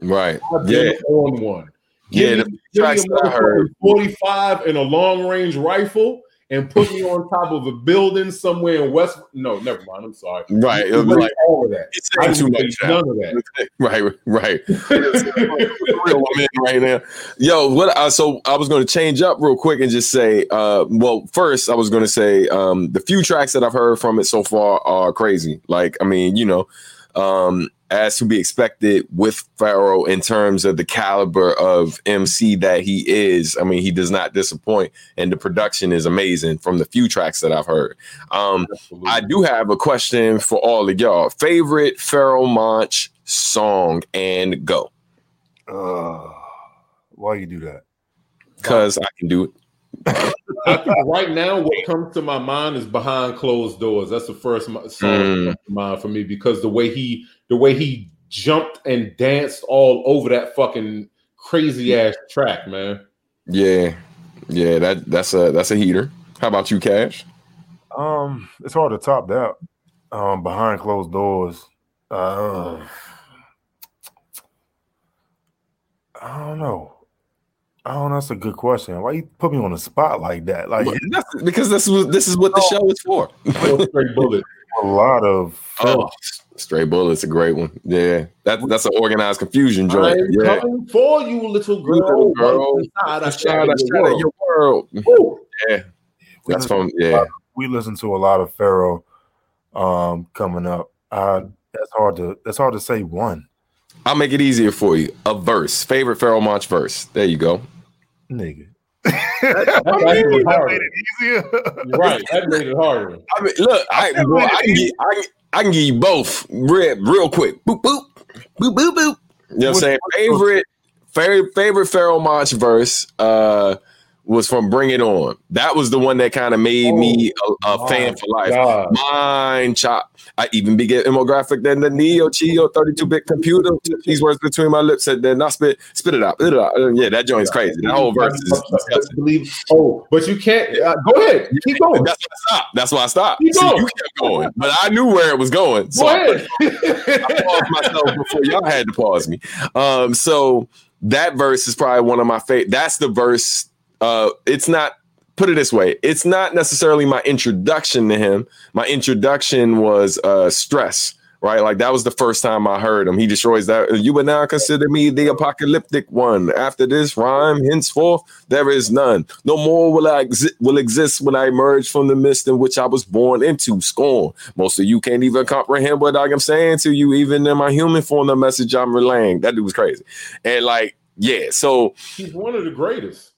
Right. 0.00 0.40
I've 0.52 0.66
been 0.66 0.92
yeah. 0.92 0.98
on 1.08 1.40
one. 1.40 1.68
Give 2.10 2.38
yeah, 2.38 2.44
me, 2.44 2.58
the 2.74 3.62
me 3.62 3.74
45 3.80 4.66
and 4.66 4.76
a 4.76 4.82
long 4.82 5.26
range 5.26 5.56
rifle 5.56 6.20
and 6.52 6.68
put 6.68 6.92
me 6.92 7.02
on 7.02 7.26
top 7.30 7.50
of 7.50 7.66
a 7.66 7.72
building 7.72 8.30
somewhere 8.30 8.84
in 8.84 8.92
West. 8.92 9.18
No, 9.32 9.58
never 9.60 9.82
mind. 9.84 10.04
I'm 10.04 10.12
sorry. 10.12 10.44
Right. 10.50 10.86
It 10.86 10.94
was 10.94 11.06
like 11.06 11.32
all 11.48 11.64
of 11.64 11.70
that. 11.70 11.88
It's 11.92 12.10
saying 12.14 12.34
too 12.34 12.48
much. 12.48 12.76
None 12.82 13.08
of 13.08 13.16
that. 13.16 13.42
Right. 13.78 14.02
Right. 14.26 14.60
real 14.90 16.22
woman 16.22 16.46
right 16.64 16.82
now. 16.82 17.00
Yo, 17.38 17.72
what? 17.72 17.96
Uh, 17.96 18.10
so 18.10 18.42
I 18.44 18.56
was 18.56 18.68
going 18.68 18.84
to 18.84 18.92
change 18.92 19.22
up 19.22 19.38
real 19.40 19.56
quick 19.56 19.80
and 19.80 19.90
just 19.90 20.10
say, 20.10 20.46
uh, 20.50 20.84
well, 20.88 21.26
first 21.32 21.70
I 21.70 21.74
was 21.74 21.88
going 21.88 22.02
to 22.02 22.08
say, 22.08 22.46
um, 22.48 22.92
the 22.92 23.00
few 23.00 23.22
tracks 23.22 23.54
that 23.54 23.64
I've 23.64 23.72
heard 23.72 23.98
from 23.98 24.20
it 24.20 24.24
so 24.24 24.44
far 24.44 24.80
are 24.86 25.12
crazy. 25.12 25.60
Like, 25.68 25.96
I 26.02 26.04
mean, 26.04 26.36
you 26.36 26.44
know, 26.44 26.68
um, 27.14 27.70
as 27.92 28.16
to 28.16 28.24
be 28.24 28.38
expected 28.38 29.06
with 29.14 29.44
Pharoahe 29.58 30.08
in 30.08 30.22
terms 30.22 30.64
of 30.64 30.78
the 30.78 30.84
caliber 30.84 31.52
of 31.52 32.00
MC 32.06 32.56
that 32.56 32.80
he 32.80 33.06
is. 33.08 33.56
I 33.60 33.64
mean, 33.64 33.82
he 33.82 33.90
does 33.90 34.10
not 34.10 34.32
disappoint, 34.32 34.92
and 35.18 35.30
the 35.30 35.36
production 35.36 35.92
is 35.92 36.06
amazing 36.06 36.58
from 36.58 36.78
the 36.78 36.86
few 36.86 37.06
tracks 37.06 37.40
that 37.40 37.52
I've 37.52 37.66
heard. 37.66 37.96
Um, 38.30 38.66
I 39.06 39.20
do 39.20 39.42
have 39.42 39.68
a 39.68 39.76
question 39.76 40.38
for 40.38 40.58
all 40.60 40.88
of 40.88 40.98
y'all. 40.98 41.28
Favorite 41.28 42.00
Pharoah 42.00 42.48
Monch 42.48 43.12
song 43.24 44.02
and 44.14 44.64
go. 44.64 44.90
Uh, 45.68 46.30
why 47.10 47.34
you 47.34 47.46
do 47.46 47.60
that? 47.60 47.82
Because 48.56 48.96
I 48.96 49.06
can 49.18 49.28
do 49.28 49.44
it. 49.44 49.50
right 51.06 51.30
now, 51.30 51.60
what 51.60 51.86
comes 51.86 52.14
to 52.14 52.22
my 52.22 52.38
mind 52.38 52.76
is 52.76 52.86
behind 52.86 53.36
closed 53.36 53.78
doors. 53.80 54.10
That's 54.10 54.26
the 54.26 54.34
first 54.34 54.66
song 54.66 54.88
mm. 54.90 55.54
mind 55.68 56.00
for 56.00 56.08
me 56.08 56.24
because 56.24 56.62
the 56.62 56.68
way 56.68 56.92
he 56.92 57.26
the 57.48 57.56
way 57.56 57.74
he 57.74 58.10
jumped 58.28 58.80
and 58.86 59.16
danced 59.16 59.64
all 59.68 60.02
over 60.06 60.28
that 60.30 60.54
fucking 60.54 61.08
crazy 61.36 61.94
ass 61.94 62.14
track, 62.30 62.66
man. 62.66 63.04
Yeah, 63.46 63.94
yeah, 64.48 64.78
that 64.78 65.06
that's 65.06 65.34
a 65.34 65.52
that's 65.52 65.70
a 65.70 65.76
heater. 65.76 66.10
How 66.40 66.48
about 66.48 66.70
you, 66.70 66.80
Cash? 66.80 67.24
Um, 67.96 68.48
it's 68.64 68.74
hard 68.74 68.92
to 68.92 68.98
top 68.98 69.28
that. 69.28 69.54
Um, 70.10 70.42
behind 70.42 70.80
closed 70.80 71.12
doors. 71.12 71.64
Uh, 72.10 72.86
I 76.20 76.38
don't 76.38 76.58
know. 76.58 77.01
I 77.84 77.94
don't 77.94 78.10
know. 78.10 78.16
That's 78.16 78.30
a 78.30 78.36
good 78.36 78.56
question. 78.56 79.00
Why 79.00 79.12
you 79.12 79.28
put 79.38 79.52
me 79.52 79.58
on 79.58 79.72
the 79.72 79.78
spot 79.78 80.20
like 80.20 80.44
that? 80.46 80.70
Like 80.70 80.86
that's, 81.10 81.42
because 81.42 81.68
this 81.68 81.88
was 81.88 82.06
this 82.08 82.28
is 82.28 82.36
what 82.36 82.54
the 82.54 82.60
show 82.70 82.88
is 82.88 83.00
for. 83.00 83.28
Straight 83.88 84.14
bullet. 84.14 84.44
a 84.82 84.86
lot 84.86 85.24
of 85.24 85.58
Oh, 85.80 86.08
Stray 86.56 86.84
Bullet's 86.84 87.24
a 87.24 87.26
great 87.26 87.56
one. 87.56 87.72
Yeah, 87.84 88.26
that's 88.44 88.64
that's 88.66 88.84
an 88.84 88.92
Organized 89.00 89.40
Konfusion 89.40 89.90
joint. 89.90 90.20
I'm 90.20 90.30
Yeah, 90.30 90.60
coming 90.60 90.86
for 90.86 91.22
you, 91.22 91.48
little 91.48 91.82
girl. 91.82 91.98
Little 91.98 92.32
girl. 92.34 92.74
Once 92.74 92.86
inside, 92.86 93.22
I 93.24 93.30
Shout 93.30 93.40
shattered 93.40 93.78
your 93.80 94.32
world. 94.46 94.88
your 94.92 95.02
world. 95.04 95.06
Woo. 95.06 95.40
Yeah, 95.68 95.82
we 96.46 96.54
that's 96.54 96.64
listen, 96.70 96.90
from 96.90 96.90
yeah. 96.98 97.24
we 97.56 97.66
listen 97.66 97.96
to 97.96 98.14
a 98.14 98.18
lot 98.18 98.40
of 98.40 98.56
Pharoahe 98.56 99.02
um 99.74 100.26
coming 100.34 100.66
up. 100.66 100.92
Uh 101.10 101.42
that's 101.72 101.90
hard 101.92 102.16
to 102.16 102.38
that's 102.44 102.58
hard 102.58 102.74
to 102.74 102.80
say 102.80 103.02
one. 103.02 103.48
I'll 104.04 104.16
make 104.16 104.32
it 104.32 104.40
easier 104.40 104.72
for 104.72 104.96
you. 104.96 105.14
A 105.26 105.34
verse, 105.34 105.84
favorite 105.84 106.18
Pharoahe 106.18 106.42
Monch 106.42 106.66
verse. 106.66 107.04
There 107.06 107.24
you 107.24 107.36
go. 107.36 107.62
Nigga. 108.30 108.66
That's 109.04 109.14
That 109.42 109.86
actually 110.06 110.44
harder. 110.44 110.66
made 110.66 110.80
it 110.80 110.92
easier. 111.20 111.44
You're 111.86 111.98
right. 111.98 112.22
That 112.32 112.48
made 112.48 112.66
it 112.68 112.76
harder. 112.76 113.18
I 113.36 113.42
mean, 113.42 113.52
look, 113.58 113.86
I, 113.90 114.12
bro, 114.24 114.38
I 114.40 114.48
can 114.64 114.74
get, 114.74 114.92
I, 115.00 115.14
can- 115.14 115.24
I 115.54 115.62
can 115.62 115.72
give 115.72 115.82
you 115.82 116.00
both 116.00 116.46
real, 116.50 116.96
real 117.00 117.28
quick. 117.28 117.62
Boop 117.64 117.82
boop, 117.82 118.02
boop 118.60 118.74
boop 118.74 118.94
boop. 118.94 119.16
You 119.50 119.58
know 119.58 119.66
what 119.68 119.68
I'm 119.68 119.74
saying? 119.74 119.98
Favorite, 120.14 120.64
favorite, 121.08 121.54
favorite 121.54 121.88
Pharoahe 121.88 122.22
Monch 122.22 122.52
verse. 122.52 123.06
Uh, 123.18 123.76
was 124.24 124.48
from 124.48 124.70
Bring 124.70 124.90
It 124.90 125.00
On. 125.02 125.36
That 125.50 125.74
was 125.74 125.90
the 125.90 125.98
one 125.98 126.16
that 126.18 126.32
kind 126.32 126.54
of 126.54 126.60
made 126.60 126.94
me 126.94 127.30
a, 127.30 127.50
a 127.50 127.56
Oh, 127.64 127.86
fan 127.88 128.16
for 128.16 128.26
life. 128.28 128.50
God. 128.50 128.88
Mine 129.10 129.74
chop. 129.74 130.16
I 130.38 130.48
even 130.52 130.76
be 130.76 130.86
getting 130.86 131.12
more 131.12 131.24
graphic 131.26 131.62
than 131.64 131.80
the 131.80 131.90
Neo 131.90 132.30
Geo 132.30 132.68
32 132.68 133.04
bit 133.06 133.26
computer. 133.26 133.70
These 134.04 134.22
words 134.22 134.38
between 134.38 134.70
my 134.70 134.80
lips 134.80 135.08
and 135.08 135.22
then 135.24 135.42
I 135.42 135.48
spit 135.48 135.78
spit 135.94 136.14
it 136.14 136.22
out. 136.22 136.36
Spit 136.36 136.52
it 136.52 136.58
out. 136.58 136.76
Uh, 136.78 136.92
Yeah, 136.92 137.08
that 137.08 137.26
joint's 137.26 137.50
crazy. 137.50 137.74
That 137.82 137.92
whole 137.94 138.12
verse 138.12 138.34
is. 138.34 139.08
Believe. 139.16 139.54
Oh, 139.72 140.06
but 140.10 140.26
you 140.28 140.36
can't. 140.36 140.78
Uh, 140.80 140.94
go 141.12 141.20
ahead. 141.24 141.50
Keep 141.66 141.78
going. 141.80 142.04
That's 142.04 142.18
why 142.24 142.32
I 142.32 142.46
stopped. 142.46 142.74
That's 142.74 142.92
why 142.92 143.02
I 143.02 143.06
stopped. 143.06 143.40
Keep 143.42 143.54
See, 143.54 143.60
going. 143.60 143.76
you 143.78 143.84
kept 143.86 144.16
going, 144.20 144.48
but 144.56 144.70
I 144.82 144.88
knew 144.90 145.06
where 145.06 145.30
it 145.30 145.38
was 145.38 145.50
going. 145.50 145.90
So 145.90 146.02
Go 146.04 146.08
I, 146.08 146.16
ahead. 146.16 146.46
I 146.60 147.42
paused 147.42 147.70
myself 147.70 148.16
before 148.16 148.44
y'all 148.44 148.64
had 148.64 148.86
to 148.86 148.92
pause 148.92 149.28
me. 149.28 149.40
Um, 149.74 150.14
so 150.14 150.68
that 151.02 151.34
verse 151.34 151.66
is 151.66 151.74
probably 151.74 152.08
one 152.08 152.20
of 152.20 152.26
my 152.28 152.38
favorite. 152.38 152.70
That's 152.70 152.98
the 152.98 153.08
verse. 153.08 153.68
Uh, 154.02 154.30
it's 154.46 154.68
not. 154.68 154.94
Put 155.36 155.48
it 155.48 155.54
this 155.54 155.72
way: 155.72 155.96
it's 156.02 156.26
not 156.26 156.54
necessarily 156.54 157.06
my 157.06 157.22
introduction 157.22 158.08
to 158.10 158.18
him. 158.18 158.46
My 158.74 158.84
introduction 158.86 159.78
was 159.78 160.18
uh, 160.24 160.50
stress. 160.50 161.14
Right, 161.40 161.60
like 161.60 161.78
that 161.78 161.92
was 161.92 162.04
the 162.04 162.12
first 162.12 162.40
time 162.40 162.68
I 162.68 162.78
heard 162.78 163.08
him. 163.08 163.18
He 163.18 163.26
destroys 163.26 163.66
that. 163.66 163.98
You 163.98 164.12
would 164.12 164.26
now 164.26 164.46
consider 164.46 164.88
me 164.88 165.10
the 165.10 165.26
apocalyptic 165.26 166.08
one. 166.12 166.52
After 166.52 166.86
this 166.86 167.16
rhyme, 167.16 167.64
henceforth 167.64 168.22
there 168.46 168.70
is 168.70 168.92
none. 168.92 169.26
No 169.44 169.56
more 169.56 169.92
will 169.92 170.06
I 170.06 170.24
exi- 170.24 170.52
will 170.60 170.78
exist 170.78 171.20
when 171.20 171.34
I 171.34 171.46
emerge 171.46 171.90
from 171.90 172.06
the 172.06 172.14
mist 172.14 172.46
in 172.46 172.60
which 172.60 172.78
I 172.78 172.86
was 172.86 173.04
born 173.04 173.42
into. 173.42 173.80
Scorn. 173.80 174.32
Most 174.54 174.78
of 174.78 174.84
you 174.84 175.00
can't 175.00 175.24
even 175.24 175.44
comprehend 175.44 176.00
what 176.00 176.14
I 176.14 176.26
am 176.26 176.38
saying 176.38 176.78
to 176.80 176.92
you, 176.92 177.12
even 177.12 177.44
in 177.44 177.56
my 177.56 177.72
human 177.72 178.02
form. 178.02 178.28
The 178.28 178.36
message 178.36 178.72
I'm 178.72 178.94
relaying. 178.94 179.40
That 179.40 179.56
dude 179.56 179.64
was 179.64 179.72
crazy, 179.72 180.04
and 180.44 180.64
like 180.64 180.96
yeah. 181.16 181.46
So 181.50 181.94
He's 182.14 182.32
one 182.32 182.54
of 182.54 182.64
the 182.64 182.70
greatest. 182.70 183.31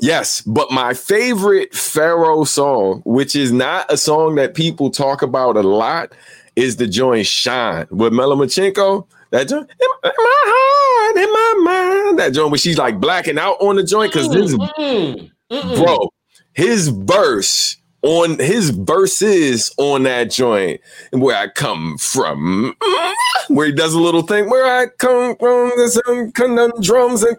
Yes, 0.00 0.40
but 0.42 0.70
my 0.70 0.94
favorite 0.94 1.72
Pharoahe 1.72 2.46
song, 2.46 3.02
which 3.04 3.36
is 3.36 3.52
not 3.52 3.90
a 3.92 3.96
song 3.96 4.34
that 4.36 4.54
people 4.54 4.90
talk 4.90 5.22
about 5.22 5.56
a 5.56 5.62
lot, 5.62 6.12
is 6.56 6.76
the 6.76 6.86
joint 6.86 7.26
Shine 7.26 7.86
with 7.90 8.12
Mela 8.12 8.36
Machinko. 8.36 9.06
That 9.30 9.48
joint, 9.48 9.68
in 9.68 9.88
my 10.02 10.12
heart, 10.14 11.16
in 11.16 11.32
my 11.32 11.72
mind. 11.72 12.18
That 12.18 12.32
joint 12.32 12.50
where 12.50 12.58
she's 12.58 12.78
like 12.78 13.00
blacking 13.00 13.38
out 13.38 13.56
on 13.60 13.76
the 13.76 13.82
joint 13.82 14.12
because 14.12 14.28
this 14.30 14.54
Mm, 14.54 15.30
mm-mm. 15.50 15.76
bro, 15.76 16.12
his 16.52 16.88
verse 16.88 17.76
on 18.02 18.38
his 18.38 18.70
verses 18.70 19.74
on 19.78 20.02
that 20.02 20.30
joint, 20.30 20.80
and 21.10 21.22
where 21.22 21.36
I 21.36 21.48
come 21.48 21.96
from, 21.98 22.76
where 23.48 23.66
he 23.66 23.72
does 23.72 23.94
a 23.94 24.00
little 24.00 24.22
thing, 24.22 24.50
where 24.50 24.66
I 24.66 24.86
come 24.98 25.36
from, 25.36 25.72
there's 25.76 25.98
some 26.04 26.30
conundrums 26.32 27.22
and 27.22 27.36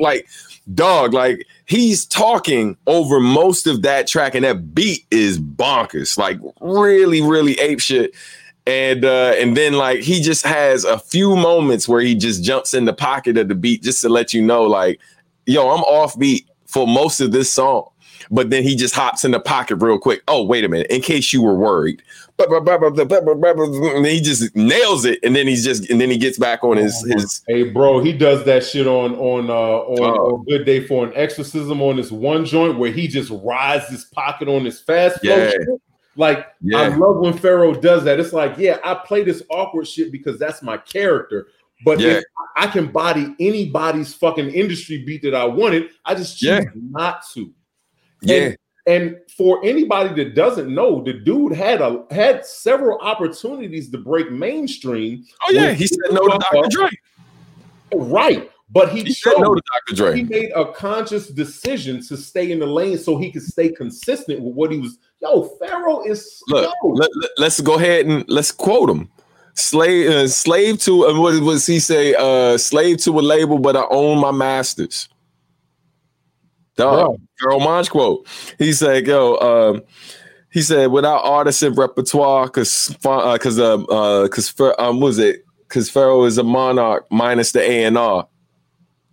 like 0.00 0.26
dog, 0.74 1.12
like 1.12 1.46
he's 1.66 2.06
talking 2.06 2.76
over 2.86 3.20
most 3.20 3.66
of 3.66 3.82
that 3.82 4.06
track, 4.06 4.34
and 4.34 4.44
that 4.44 4.74
beat 4.74 5.04
is 5.10 5.38
bonkers, 5.38 6.16
like 6.16 6.38
really, 6.60 7.20
really 7.20 7.54
ape 7.60 7.80
shit. 7.80 8.14
And 8.66 9.04
uh, 9.04 9.34
and 9.38 9.56
then 9.56 9.74
like 9.74 10.00
he 10.00 10.20
just 10.20 10.44
has 10.44 10.84
a 10.84 10.98
few 10.98 11.36
moments 11.36 11.88
where 11.88 12.00
he 12.00 12.14
just 12.14 12.42
jumps 12.42 12.74
in 12.74 12.84
the 12.84 12.92
pocket 12.92 13.36
of 13.36 13.48
the 13.48 13.54
beat 13.54 13.82
just 13.82 14.02
to 14.02 14.08
let 14.08 14.32
you 14.32 14.42
know, 14.42 14.64
like, 14.64 15.00
yo, 15.44 15.68
I'm 15.68 15.82
off 15.82 16.18
beat 16.18 16.48
for 16.66 16.86
most 16.86 17.20
of 17.20 17.30
this 17.30 17.52
song. 17.52 17.88
But 18.28 18.50
then 18.50 18.64
he 18.64 18.74
just 18.74 18.94
hops 18.94 19.24
in 19.24 19.30
the 19.30 19.38
pocket 19.38 19.76
real 19.76 19.98
quick. 19.98 20.22
Oh, 20.26 20.42
wait 20.42 20.64
a 20.64 20.68
minute, 20.68 20.88
in 20.88 21.00
case 21.00 21.32
you 21.32 21.42
were 21.42 21.54
worried. 21.54 22.02
And 22.38 24.04
then 24.04 24.04
he 24.04 24.20
just 24.20 24.54
nails 24.54 25.04
it, 25.04 25.18
and 25.22 25.34
then 25.34 25.46
he's 25.46 25.64
just 25.64 25.88
and 25.90 26.00
then 26.00 26.10
he 26.10 26.18
gets 26.18 26.38
back 26.38 26.62
on 26.64 26.76
his 26.76 26.94
his 27.08 27.42
Hey, 27.48 27.64
bro, 27.64 28.00
he 28.00 28.12
does 28.12 28.44
that 28.44 28.64
shit 28.64 28.86
on 28.86 29.14
on 29.16 29.48
uh 29.48 29.52
on, 29.52 29.98
Oh. 30.00 30.34
on 30.36 30.44
Good 30.44 30.64
Day 30.64 30.80
for 30.86 31.06
an 31.06 31.12
Exorcism 31.14 31.80
on 31.80 31.96
this 31.96 32.10
one 32.10 32.44
joint 32.44 32.78
where 32.78 32.90
he 32.90 33.08
just 33.08 33.30
rides 33.42 33.88
his 33.88 34.04
pocket 34.06 34.48
on 34.48 34.64
his 34.64 34.80
fast 34.80 35.20
flow. 35.20 35.36
Yeah. 35.36 35.52
Like 36.16 36.46
I 36.74 36.88
love 36.88 37.18
when 37.18 37.34
Pharoahe 37.34 37.80
does 37.80 38.04
that. 38.04 38.18
It's 38.18 38.32
like, 38.32 38.56
yeah, 38.56 38.78
I 38.84 38.94
play 38.94 39.22
this 39.22 39.42
awkward 39.50 39.86
shit 39.86 40.10
because 40.12 40.38
that's 40.38 40.62
my 40.62 40.76
character. 40.78 41.48
But 41.84 42.00
Yeah. 42.00 42.20
I 42.56 42.68
can 42.68 42.90
body 42.90 43.34
anybody's 43.38 44.14
fucking 44.14 44.48
industry 44.48 45.04
beat 45.04 45.22
that 45.22 45.34
I 45.34 45.44
wanted, 45.44 45.90
I 46.06 46.14
just 46.14 46.38
choose 46.38 46.48
Yeah. 46.48 46.60
not 46.74 47.22
to. 47.34 47.52
Yeah. 48.22 48.34
And 48.36 48.56
for 49.36 49.64
anybody 49.64 50.14
that 50.22 50.34
doesn't 50.34 50.72
know, 50.72 51.02
the 51.02 51.12
dude 51.12 51.52
had 51.52 51.80
a 51.80 52.04
had 52.10 52.46
several 52.46 52.98
opportunities 53.00 53.90
to 53.90 53.98
break 53.98 54.30
mainstream. 54.30 55.24
Oh 55.48 55.52
yeah, 55.52 55.72
he 55.72 55.86
said 55.86 56.12
no 56.12 56.26
to 56.28 56.38
Dr. 56.38 56.68
Dre. 56.70 56.88
Right. 57.94 58.50
But 58.70 58.90
he, 58.90 59.02
He 59.02 59.12
said 59.12 59.34
no 59.38 59.54
to 59.54 59.62
Dr. 59.86 59.96
Dre. 59.96 60.16
he 60.16 60.24
made 60.24 60.50
a 60.54 60.72
conscious 60.72 61.28
decision 61.28 62.02
to 62.06 62.16
stay 62.16 62.50
in 62.50 62.58
the 62.58 62.66
lane 62.66 62.98
so 62.98 63.16
he 63.16 63.30
could 63.30 63.42
stay 63.42 63.68
consistent 63.68 64.40
with 64.40 64.54
what 64.54 64.72
he 64.72 64.78
was. 64.78 64.98
Yo, 65.22 65.50
Pharoahe 65.60 66.08
is 66.08 66.42
Look, 66.48 66.70
let, 66.82 67.10
us 67.46 67.60
go 67.60 67.74
ahead 67.76 68.06
and 68.06 68.24
let's 68.28 68.50
quote 68.50 68.90
him. 68.90 69.08
Slave, 69.54 70.10
uh, 70.10 70.28
slave 70.28 70.80
to 70.80 71.06
uh, 71.06 71.18
what 71.18 71.40
was 71.42 71.64
he 71.64 71.78
say? 71.78 72.14
Uh, 72.14 72.58
slave 72.58 72.98
to 72.98 73.18
a 73.18 73.22
label, 73.22 73.58
but 73.58 73.76
I 73.76 73.86
own 73.90 74.18
my 74.18 74.30
masters. 74.30 75.08
Dog, 76.76 77.20
Pharoahe 77.42 77.64
Monch 77.64 77.90
quote. 77.90 78.26
He 78.58 78.72
said, 78.72 79.06
"Yo, 79.06 79.36
um, 79.36 79.82
he 80.50 80.62
said 80.62 80.90
without 80.90 81.22
artists 81.24 81.62
and 81.62 81.76
repertoire, 81.76 82.46
because 82.46 82.88
because 83.02 83.58
uh, 83.58 83.82
uh, 83.84 84.22
because 84.24 84.54
um, 84.78 85.00
was 85.00 85.18
it? 85.18 85.44
Because 85.68 85.90
Pharoahe 85.90 86.26
is 86.28 86.38
a 86.38 86.42
monarch 86.44 87.06
minus 87.10 87.52
the 87.52 87.60
A 87.60 87.84
and 87.84 87.98
R. 87.98 88.28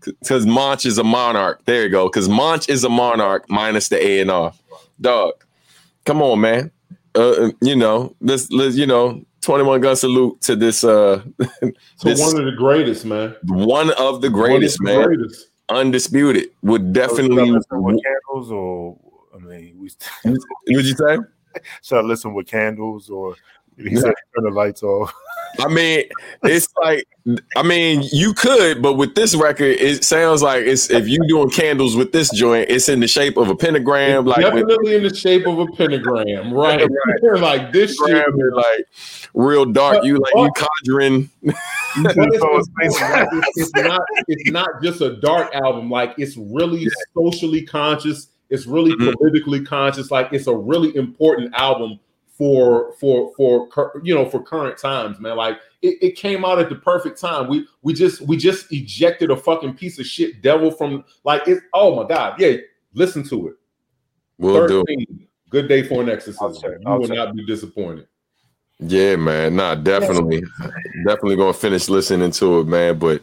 Because 0.02 0.45
Monch 0.45 0.85
is 0.85 0.98
a 0.98 1.03
monarch. 1.03 1.64
There 1.65 1.84
you 1.84 1.90
go. 1.90 2.07
Because 2.10 2.27
Monch 2.27 2.68
is 2.69 2.84
a 2.84 2.90
monarch 2.90 3.45
minus 3.49 3.88
the 3.88 4.06
A 4.06 4.19
and 4.19 4.30
R. 4.30 4.53
Dog, 4.99 5.34
come 6.06 6.22
on, 6.22 6.41
man. 6.41 6.72
Uh, 7.15 7.52
you 7.61 7.76
know, 7.76 8.14
let's, 8.22 8.52
let's 8.52 8.76
you 8.76 8.85
know, 8.85 9.23
21 9.41 9.81
gun 9.81 9.95
salute 9.95 10.40
to 10.41 10.56
this 10.56 10.84
uh 10.84 11.22
this- 12.03 12.19
one 12.19 12.38
of 12.38 12.45
the 12.45 12.53
greatest, 12.57 13.06
man. 13.06 13.35
one 13.45 13.91
of 13.91 14.22
the 14.22 14.30
One 14.30 14.41
of 14.41 14.45
greatest, 14.49 14.77
the 14.80 14.84
man. 14.84 15.03
greatest. 15.06 15.48
Undisputed. 15.73 16.51
Would 16.61 16.93
definitely 16.93 17.51
with 17.51 17.67
candles 17.69 18.51
or 18.51 18.97
I 19.33 19.37
mean 19.39 19.77
we 19.77 19.89
would 20.75 20.85
you 20.85 20.95
say? 20.95 21.17
should 21.81 21.99
I 21.99 22.01
listen 22.01 22.33
with 22.33 22.47
candles 22.47 23.09
or 23.09 23.35
he 23.77 23.95
said 23.95 24.13
turn 24.35 24.43
the 24.43 24.51
lights 24.51 24.83
off. 24.83 25.13
I 25.59 25.67
mean, 25.67 26.03
it's 26.43 26.67
like 26.81 27.07
I 27.55 27.63
mean, 27.63 28.03
you 28.11 28.34
could, 28.34 28.81
but 28.81 28.93
with 28.93 29.15
this 29.15 29.34
record, 29.35 29.77
it 29.80 30.03
sounds 30.03 30.41
like 30.41 30.63
it's 30.65 30.89
if 30.89 31.07
you 31.07 31.19
doing 31.27 31.49
candles 31.49 31.95
with 31.95 32.11
this 32.11 32.30
joint, 32.34 32.69
it's 32.69 32.89
in 32.89 32.99
the 32.99 33.07
shape 33.07 33.38
of 33.38 33.49
a 33.49 33.55
pentagram, 33.55 34.25
like 34.25 34.38
with 34.53 34.67
Definitely 34.67 34.95
in 34.95 35.03
the 35.03 35.15
shape 35.15 35.47
of 35.47 35.57
a 35.59 35.67
pentagram, 35.67 36.53
right? 36.55 36.88
like 37.39 37.71
this 37.71 37.91
shit. 37.95 38.07
pentagram 38.07 38.39
and, 38.39 38.55
like 38.55 38.88
real 39.34 39.65
dark. 39.65 40.03
You 40.03 40.17
like 40.19 40.34
you 40.35 40.51
conjuring. 40.55 41.30
But 41.43 41.55
it's, 42.17 42.43
it's, 42.81 42.99
it's- 43.01 43.43
it's 43.55 43.73
not 43.75 44.01
it's 44.27 44.51
not 44.51 44.69
just 44.81 45.01
a 45.01 45.15
dark 45.17 45.53
album 45.55 45.89
like 45.91 46.13
it's 46.17 46.35
really 46.38 46.88
socially 47.15 47.61
conscious 47.61 48.30
it's 48.49 48.65
really 48.65 48.91
Mhm. 48.93 49.13
politically 49.13 49.63
conscious 49.63 50.09
like 50.11 50.30
it's 50.34 50.47
a 50.47 50.55
really 50.55 50.95
important 50.95 51.53
album 51.53 51.99
for 52.44 52.94
for 52.99 53.32
for 53.36 54.02
you 54.03 54.14
know 54.14 54.26
for 54.30 54.41
current 54.44 54.78
times 54.78 55.20
man 55.20 55.38
like 55.38 55.57
it, 55.82 55.98
it 56.02 56.11
came 56.15 56.44
out 56.44 56.60
at 56.60 56.68
the 56.70 56.76
perfect 56.76 57.20
time 57.20 57.48
we 57.48 57.65
we 57.84 57.94
just 57.94 58.22
we 58.22 58.36
just 58.36 58.72
ejected 58.72 59.32
a 59.32 59.36
fucking 59.38 59.74
piece 59.74 59.98
of 59.99 60.06
shit 60.06 60.41
devil 60.41 60.70
from 60.72 61.03
like 61.24 61.48
it 61.48 61.64
oh 61.74 61.95
my 61.95 62.07
god 62.07 62.40
yeah 62.40 62.56
listen 62.94 63.24
to 63.24 63.48
it 63.48 63.56
We'll 64.38 64.68
do. 64.68 64.84
good 65.49 65.68
day 65.70 65.84
for 65.84 66.02
an 66.02 66.10
exorcism. 66.10 66.53
check, 66.61 66.72
You 66.82 66.88
I'll 66.88 66.99
will 66.99 67.07
check. 67.07 67.15
not 67.18 67.36
be 67.36 67.45
disappointed. 67.45 68.07
Yeah, 68.80 69.15
man. 69.15 69.56
Nah, 69.56 69.76
definitely, 69.76 70.44
definitely 71.06 71.36
gonna 71.38 71.53
finish 71.53 71.88
listening 71.88 72.32
to 72.32 72.60
it, 72.61 72.68
man. 72.68 72.98
But 72.98 73.22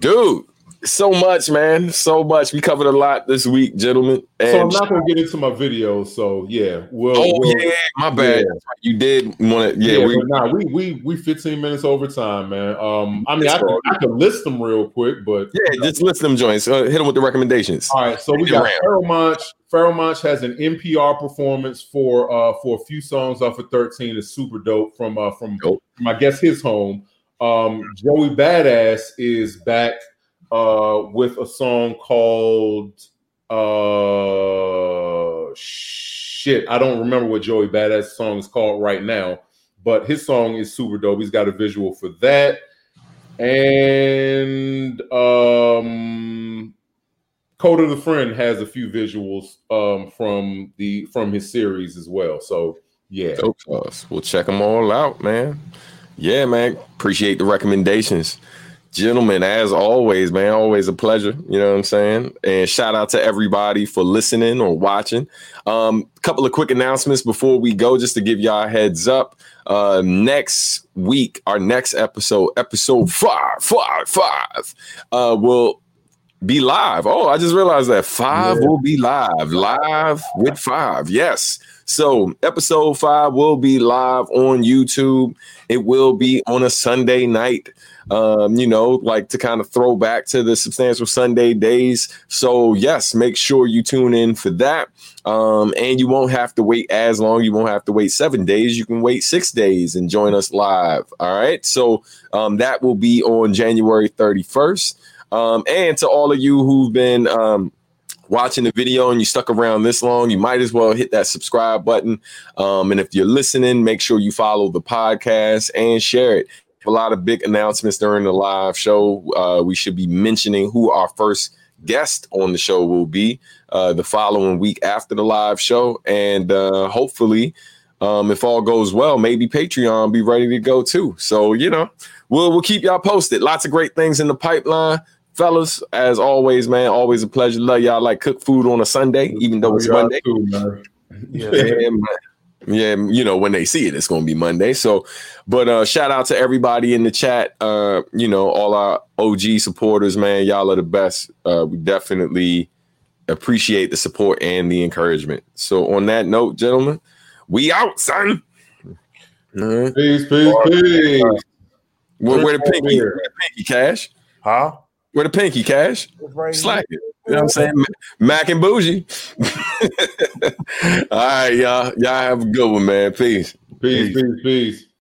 dude, 0.00 0.46
so 0.84 1.10
much, 1.10 1.50
man, 1.50 1.90
so 1.90 2.24
much. 2.24 2.52
We 2.52 2.60
covered 2.60 2.86
a 2.86 2.92
lot 2.92 3.26
this 3.26 3.46
week, 3.46 3.76
gentlemen. 3.76 4.22
And 4.38 4.50
So 4.50 4.60
I'm 4.60 4.68
not 4.68 4.88
gonna 4.88 5.04
get 5.06 5.18
into 5.18 5.36
my 5.36 5.50
video. 5.50 6.04
So 6.04 6.46
yeah, 6.48 6.86
we'll. 6.90 7.16
oh 7.16 7.38
we'll- 7.38 7.60
yeah, 7.60 7.70
my 7.96 8.10
bad. 8.10 8.40
Yeah. 8.46 8.60
You 8.82 8.96
did 8.98 9.26
want 9.38 9.74
to, 9.74 9.80
yeah. 9.80 9.98
Yeah, 9.98 10.06
we, 10.06 10.16
nah, 10.24 10.46
we 10.52 10.64
we 10.66 11.02
we 11.04 11.16
15 11.16 11.60
minutes 11.60 11.84
over 11.84 12.06
time, 12.06 12.50
man. 12.50 12.76
Um, 12.76 13.24
I 13.28 13.36
mean, 13.36 13.48
I 13.48 13.58
could, 13.58 13.80
I 13.86 13.98
could 13.98 14.10
list 14.12 14.44
them 14.44 14.62
real 14.62 14.88
quick, 14.88 15.24
but 15.26 15.50
yeah, 15.52 15.82
just 15.82 16.02
list 16.02 16.22
them 16.22 16.36
joints. 16.36 16.66
Uh, 16.66 16.84
hit 16.84 16.94
them 16.98 17.06
with 17.06 17.14
the 17.14 17.20
recommendations. 17.20 17.90
all 17.94 18.02
right. 18.02 18.20
So 18.20 18.34
we 18.34 18.48
got 18.48 18.70
Monch. 19.02 19.42
Pharoahe 19.72 20.20
has 20.22 20.42
an 20.42 20.56
NPR 20.56 21.18
performance 21.20 21.80
for 21.82 22.30
uh 22.32 22.54
for 22.62 22.80
a 22.80 22.84
few 22.86 23.00
songs 23.00 23.40
off 23.42 23.58
of 23.58 23.70
13. 23.70 24.16
It's 24.16 24.28
super 24.28 24.58
dope 24.58 24.96
from 24.96 25.16
uh 25.18 25.30
from, 25.32 25.56
Dope. 25.58 25.82
from 25.96 26.06
I 26.08 26.14
guess 26.14 26.40
his 26.40 26.60
home. 26.62 27.04
Um, 27.40 27.82
Joey 27.96 28.30
Badass 28.30 29.12
is 29.16 29.56
back 29.58 29.94
uh 30.52 31.02
with 31.12 31.38
a 31.38 31.46
song 31.46 31.94
called 31.94 32.92
uh 33.50 35.54
shit. 35.54 36.68
I 36.68 36.78
don't 36.78 37.00
remember 37.00 37.28
what 37.28 37.42
Joey 37.42 37.68
Badass 37.68 38.10
song 38.10 38.38
is 38.38 38.46
called 38.46 38.82
right 38.82 39.02
now, 39.02 39.40
but 39.84 40.06
his 40.06 40.24
song 40.24 40.56
is 40.56 40.74
super 40.74 40.98
dope. 40.98 41.20
He's 41.20 41.30
got 41.30 41.48
a 41.48 41.52
visual 41.52 41.94
for 41.94 42.10
that. 42.20 42.58
And 43.38 45.00
um 45.12 46.74
Kota 47.58 47.86
the 47.86 47.96
Friend 47.96 48.34
has 48.34 48.60
a 48.60 48.66
few 48.66 48.88
visuals 48.88 49.56
um 49.70 50.10
from 50.10 50.72
the 50.76 51.06
from 51.06 51.32
his 51.32 51.50
series 51.50 51.96
as 51.96 52.08
well. 52.08 52.40
So 52.40 52.78
yeah. 53.10 53.34
Dope 53.34 53.60
sauce. 53.60 54.06
We'll 54.08 54.20
check 54.20 54.46
them 54.46 54.62
all 54.62 54.92
out, 54.92 55.22
man. 55.22 55.60
Yeah, 56.16 56.44
man. 56.44 56.76
Appreciate 56.96 57.38
the 57.38 57.44
recommendations. 57.44 58.38
Gentlemen, 58.92 59.44
as 59.44 59.72
always, 59.72 60.32
man, 60.32 60.52
always 60.52 60.88
a 60.88 60.92
pleasure. 60.92 61.36
You 61.48 61.60
know 61.60 61.70
what 61.70 61.76
I'm 61.78 61.84
saying? 61.84 62.34
And 62.42 62.68
shout 62.68 62.96
out 62.96 63.08
to 63.10 63.22
everybody 63.22 63.86
for 63.86 64.02
listening 64.02 64.60
or 64.60 64.76
watching. 64.76 65.28
Um, 65.64 66.08
a 66.16 66.20
couple 66.20 66.44
of 66.44 66.50
quick 66.50 66.72
announcements 66.72 67.22
before 67.22 67.60
we 67.60 67.72
go, 67.72 67.96
just 67.98 68.14
to 68.14 68.20
give 68.20 68.40
y'all 68.40 68.64
a 68.64 68.68
heads 68.68 69.06
up. 69.06 69.38
Uh, 69.66 70.02
next 70.04 70.88
week, 70.96 71.40
our 71.46 71.60
next 71.60 71.94
episode, 71.94 72.50
episode 72.56 73.12
five, 73.12 73.62
five, 73.62 74.08
five, 74.08 74.74
uh, 75.12 75.36
will 75.38 75.80
be 76.44 76.58
live. 76.60 77.06
Oh, 77.06 77.28
I 77.28 77.38
just 77.38 77.54
realized 77.54 77.90
that 77.90 78.04
five 78.04 78.56
Yeah. 78.60 78.66
will 78.66 78.80
be 78.80 78.96
live, 78.96 79.52
live 79.52 80.22
with 80.36 80.58
five. 80.58 81.08
Yes. 81.10 81.60
So 81.84 82.32
episode 82.42 82.98
five 82.98 83.34
will 83.34 83.56
be 83.56 83.78
live 83.78 84.26
on 84.30 84.62
YouTube. 84.62 85.34
It 85.68 85.84
will 85.84 86.14
be 86.14 86.42
on 86.46 86.62
a 86.62 86.70
Sunday 86.70 87.26
night. 87.26 87.68
Um, 88.10 88.56
you 88.56 88.66
know, 88.66 88.90
like 89.02 89.28
to 89.28 89.38
kind 89.38 89.60
of 89.60 89.68
throw 89.68 89.96
back 89.96 90.26
to 90.26 90.42
the 90.42 90.56
substantial 90.56 91.06
Sunday 91.06 91.54
days. 91.54 92.08
So 92.28 92.74
yes, 92.74 93.14
make 93.14 93.36
sure 93.36 93.66
you 93.66 93.82
tune 93.82 94.14
in 94.14 94.34
for 94.34 94.50
that. 94.50 94.88
Um, 95.24 95.74
and 95.76 96.00
you 96.00 96.08
won't 96.08 96.30
have 96.30 96.54
to 96.56 96.62
wait 96.62 96.90
as 96.90 97.20
long. 97.20 97.44
You 97.44 97.52
won't 97.52 97.68
have 97.68 97.84
to 97.84 97.92
wait 97.92 98.08
seven 98.08 98.44
days. 98.44 98.78
You 98.78 98.86
can 98.86 99.00
wait 99.00 99.22
six 99.22 99.52
days 99.52 99.94
and 99.94 100.10
join 100.10 100.34
us 100.34 100.52
live. 100.52 101.04
All 101.20 101.38
right. 101.38 101.64
So 101.64 102.02
um, 102.32 102.56
that 102.56 102.82
will 102.82 102.94
be 102.94 103.22
on 103.22 103.54
January 103.54 104.08
31st. 104.08 104.94
Um, 105.32 105.62
and 105.68 105.96
to 105.98 106.08
all 106.08 106.32
of 106.32 106.38
you 106.38 106.64
who've 106.64 106.92
been 106.92 107.28
um, 107.28 107.70
watching 108.28 108.64
the 108.64 108.72
video 108.74 109.10
and 109.10 109.20
you 109.20 109.24
stuck 109.24 109.50
around 109.50 109.82
this 109.82 110.02
long, 110.02 110.30
you 110.30 110.38
might 110.38 110.60
as 110.60 110.72
well 110.72 110.92
hit 110.92 111.10
that 111.10 111.26
subscribe 111.26 111.84
button. 111.84 112.20
Um, 112.56 112.90
and 112.90 113.00
if 113.00 113.14
you're 113.14 113.26
listening, 113.26 113.84
make 113.84 114.00
sure 114.00 114.18
you 114.18 114.32
follow 114.32 114.68
the 114.68 114.80
podcast 114.80 115.70
and 115.74 116.02
share 116.02 116.38
it. 116.38 116.46
A 116.86 116.90
lot 116.90 117.12
of 117.12 117.24
big 117.24 117.42
announcements 117.42 117.98
during 117.98 118.24
the 118.24 118.32
live 118.32 118.76
show. 118.76 119.24
Uh, 119.36 119.62
we 119.62 119.74
should 119.74 119.94
be 119.96 120.06
mentioning 120.06 120.70
who 120.70 120.90
our 120.90 121.08
first 121.10 121.54
guest 121.84 122.26
on 122.30 122.52
the 122.52 122.58
show 122.58 122.84
will 122.84 123.06
be 123.06 123.38
uh, 123.70 123.92
the 123.92 124.04
following 124.04 124.58
week 124.58 124.78
after 124.82 125.14
the 125.14 125.24
live 125.24 125.60
show. 125.60 126.00
And 126.06 126.50
uh, 126.50 126.88
hopefully, 126.88 127.54
um, 128.00 128.30
if 128.30 128.44
all 128.44 128.62
goes 128.62 128.94
well, 128.94 129.18
maybe 129.18 129.46
Patreon 129.46 130.12
be 130.12 130.22
ready 130.22 130.48
to 130.48 130.58
go 130.58 130.82
too. 130.82 131.14
So, 131.18 131.52
you 131.52 131.68
know, 131.68 131.90
we'll, 132.30 132.50
we'll 132.50 132.62
keep 132.62 132.82
y'all 132.82 132.98
posted. 132.98 133.42
Lots 133.42 133.64
of 133.64 133.70
great 133.70 133.94
things 133.94 134.20
in 134.20 134.28
the 134.28 134.34
pipeline 134.34 135.00
fellas, 135.34 135.82
as 135.92 136.18
always, 136.18 136.68
man, 136.68 136.88
always 136.88 137.22
a 137.22 137.26
pleasure. 137.26 137.60
Love 137.60 137.80
y'all 137.80 138.00
like 138.00 138.20
cook 138.20 138.42
food 138.42 138.66
on 138.66 138.80
a 138.80 138.84
Sunday, 138.84 139.34
even 139.40 139.60
though 139.60 139.76
it's 139.76 139.86
Y'all 139.86 140.02
Monday. 140.02 140.20
too, 140.20 140.46
man. 140.48 140.82
Yeah. 141.30 141.50
Yeah, 141.52 141.90
man. 141.90 142.00
Yeah, 142.66 142.94
you 142.96 143.24
know, 143.24 143.36
when 143.36 143.52
they 143.52 143.64
see 143.64 143.86
it, 143.86 143.94
it's 143.94 144.06
gonna 144.06 144.24
be 144.24 144.34
Monday. 144.34 144.72
So, 144.72 145.06
but 145.46 145.68
uh 145.68 145.84
shout 145.84 146.10
out 146.10 146.26
to 146.26 146.36
everybody 146.36 146.94
in 146.94 147.04
the 147.04 147.10
chat. 147.10 147.56
Uh, 147.60 148.02
you 148.12 148.28
know, 148.28 148.50
all 148.50 148.74
our 148.74 149.02
OG 149.18 149.60
supporters, 149.60 150.16
man. 150.16 150.44
Y'all 150.44 150.70
are 150.70 150.76
the 150.76 150.82
best. 150.82 151.30
Uh, 151.44 151.66
we 151.68 151.78
definitely 151.78 152.70
appreciate 153.28 153.90
the 153.90 153.96
support 153.96 154.42
and 154.42 154.70
the 154.70 154.84
encouragement. 154.84 155.42
So, 155.54 155.94
on 155.94 156.06
that 156.06 156.26
note, 156.26 156.56
gentlemen, 156.56 157.00
we 157.48 157.72
out, 157.72 157.98
son. 157.98 158.42
Right. 159.54 159.94
Peace, 159.94 160.28
peace, 160.28 160.54
peace. 160.64 161.22
Where, 162.18 162.44
where 162.44 162.58
the 162.58 162.70
pinky? 162.70 163.00
Where 163.00 163.14
the 163.24 163.30
pinky 163.40 163.64
cash? 163.64 164.10
Huh? 164.42 164.76
Where 165.12 165.24
the 165.24 165.30
pinky 165.30 165.64
cash? 165.64 166.08
Right 166.20 166.54
Slack 166.54 166.84
it. 166.88 167.00
You 167.30 167.36
know 167.36 167.42
what 167.42 167.56
I'm 167.56 167.74
saying? 167.74 167.84
Mac 168.18 168.48
and 168.48 168.60
bougie. 168.60 169.06
All 171.12 171.18
right, 171.18 171.50
y'all. 171.50 171.92
Y'all 171.96 172.12
have 172.12 172.42
a 172.42 172.44
good 172.44 172.72
one, 172.72 172.86
man. 172.86 173.12
Peace. 173.12 173.56
Peace, 173.80 174.12
peace, 174.12 174.40
peace. 174.42 174.86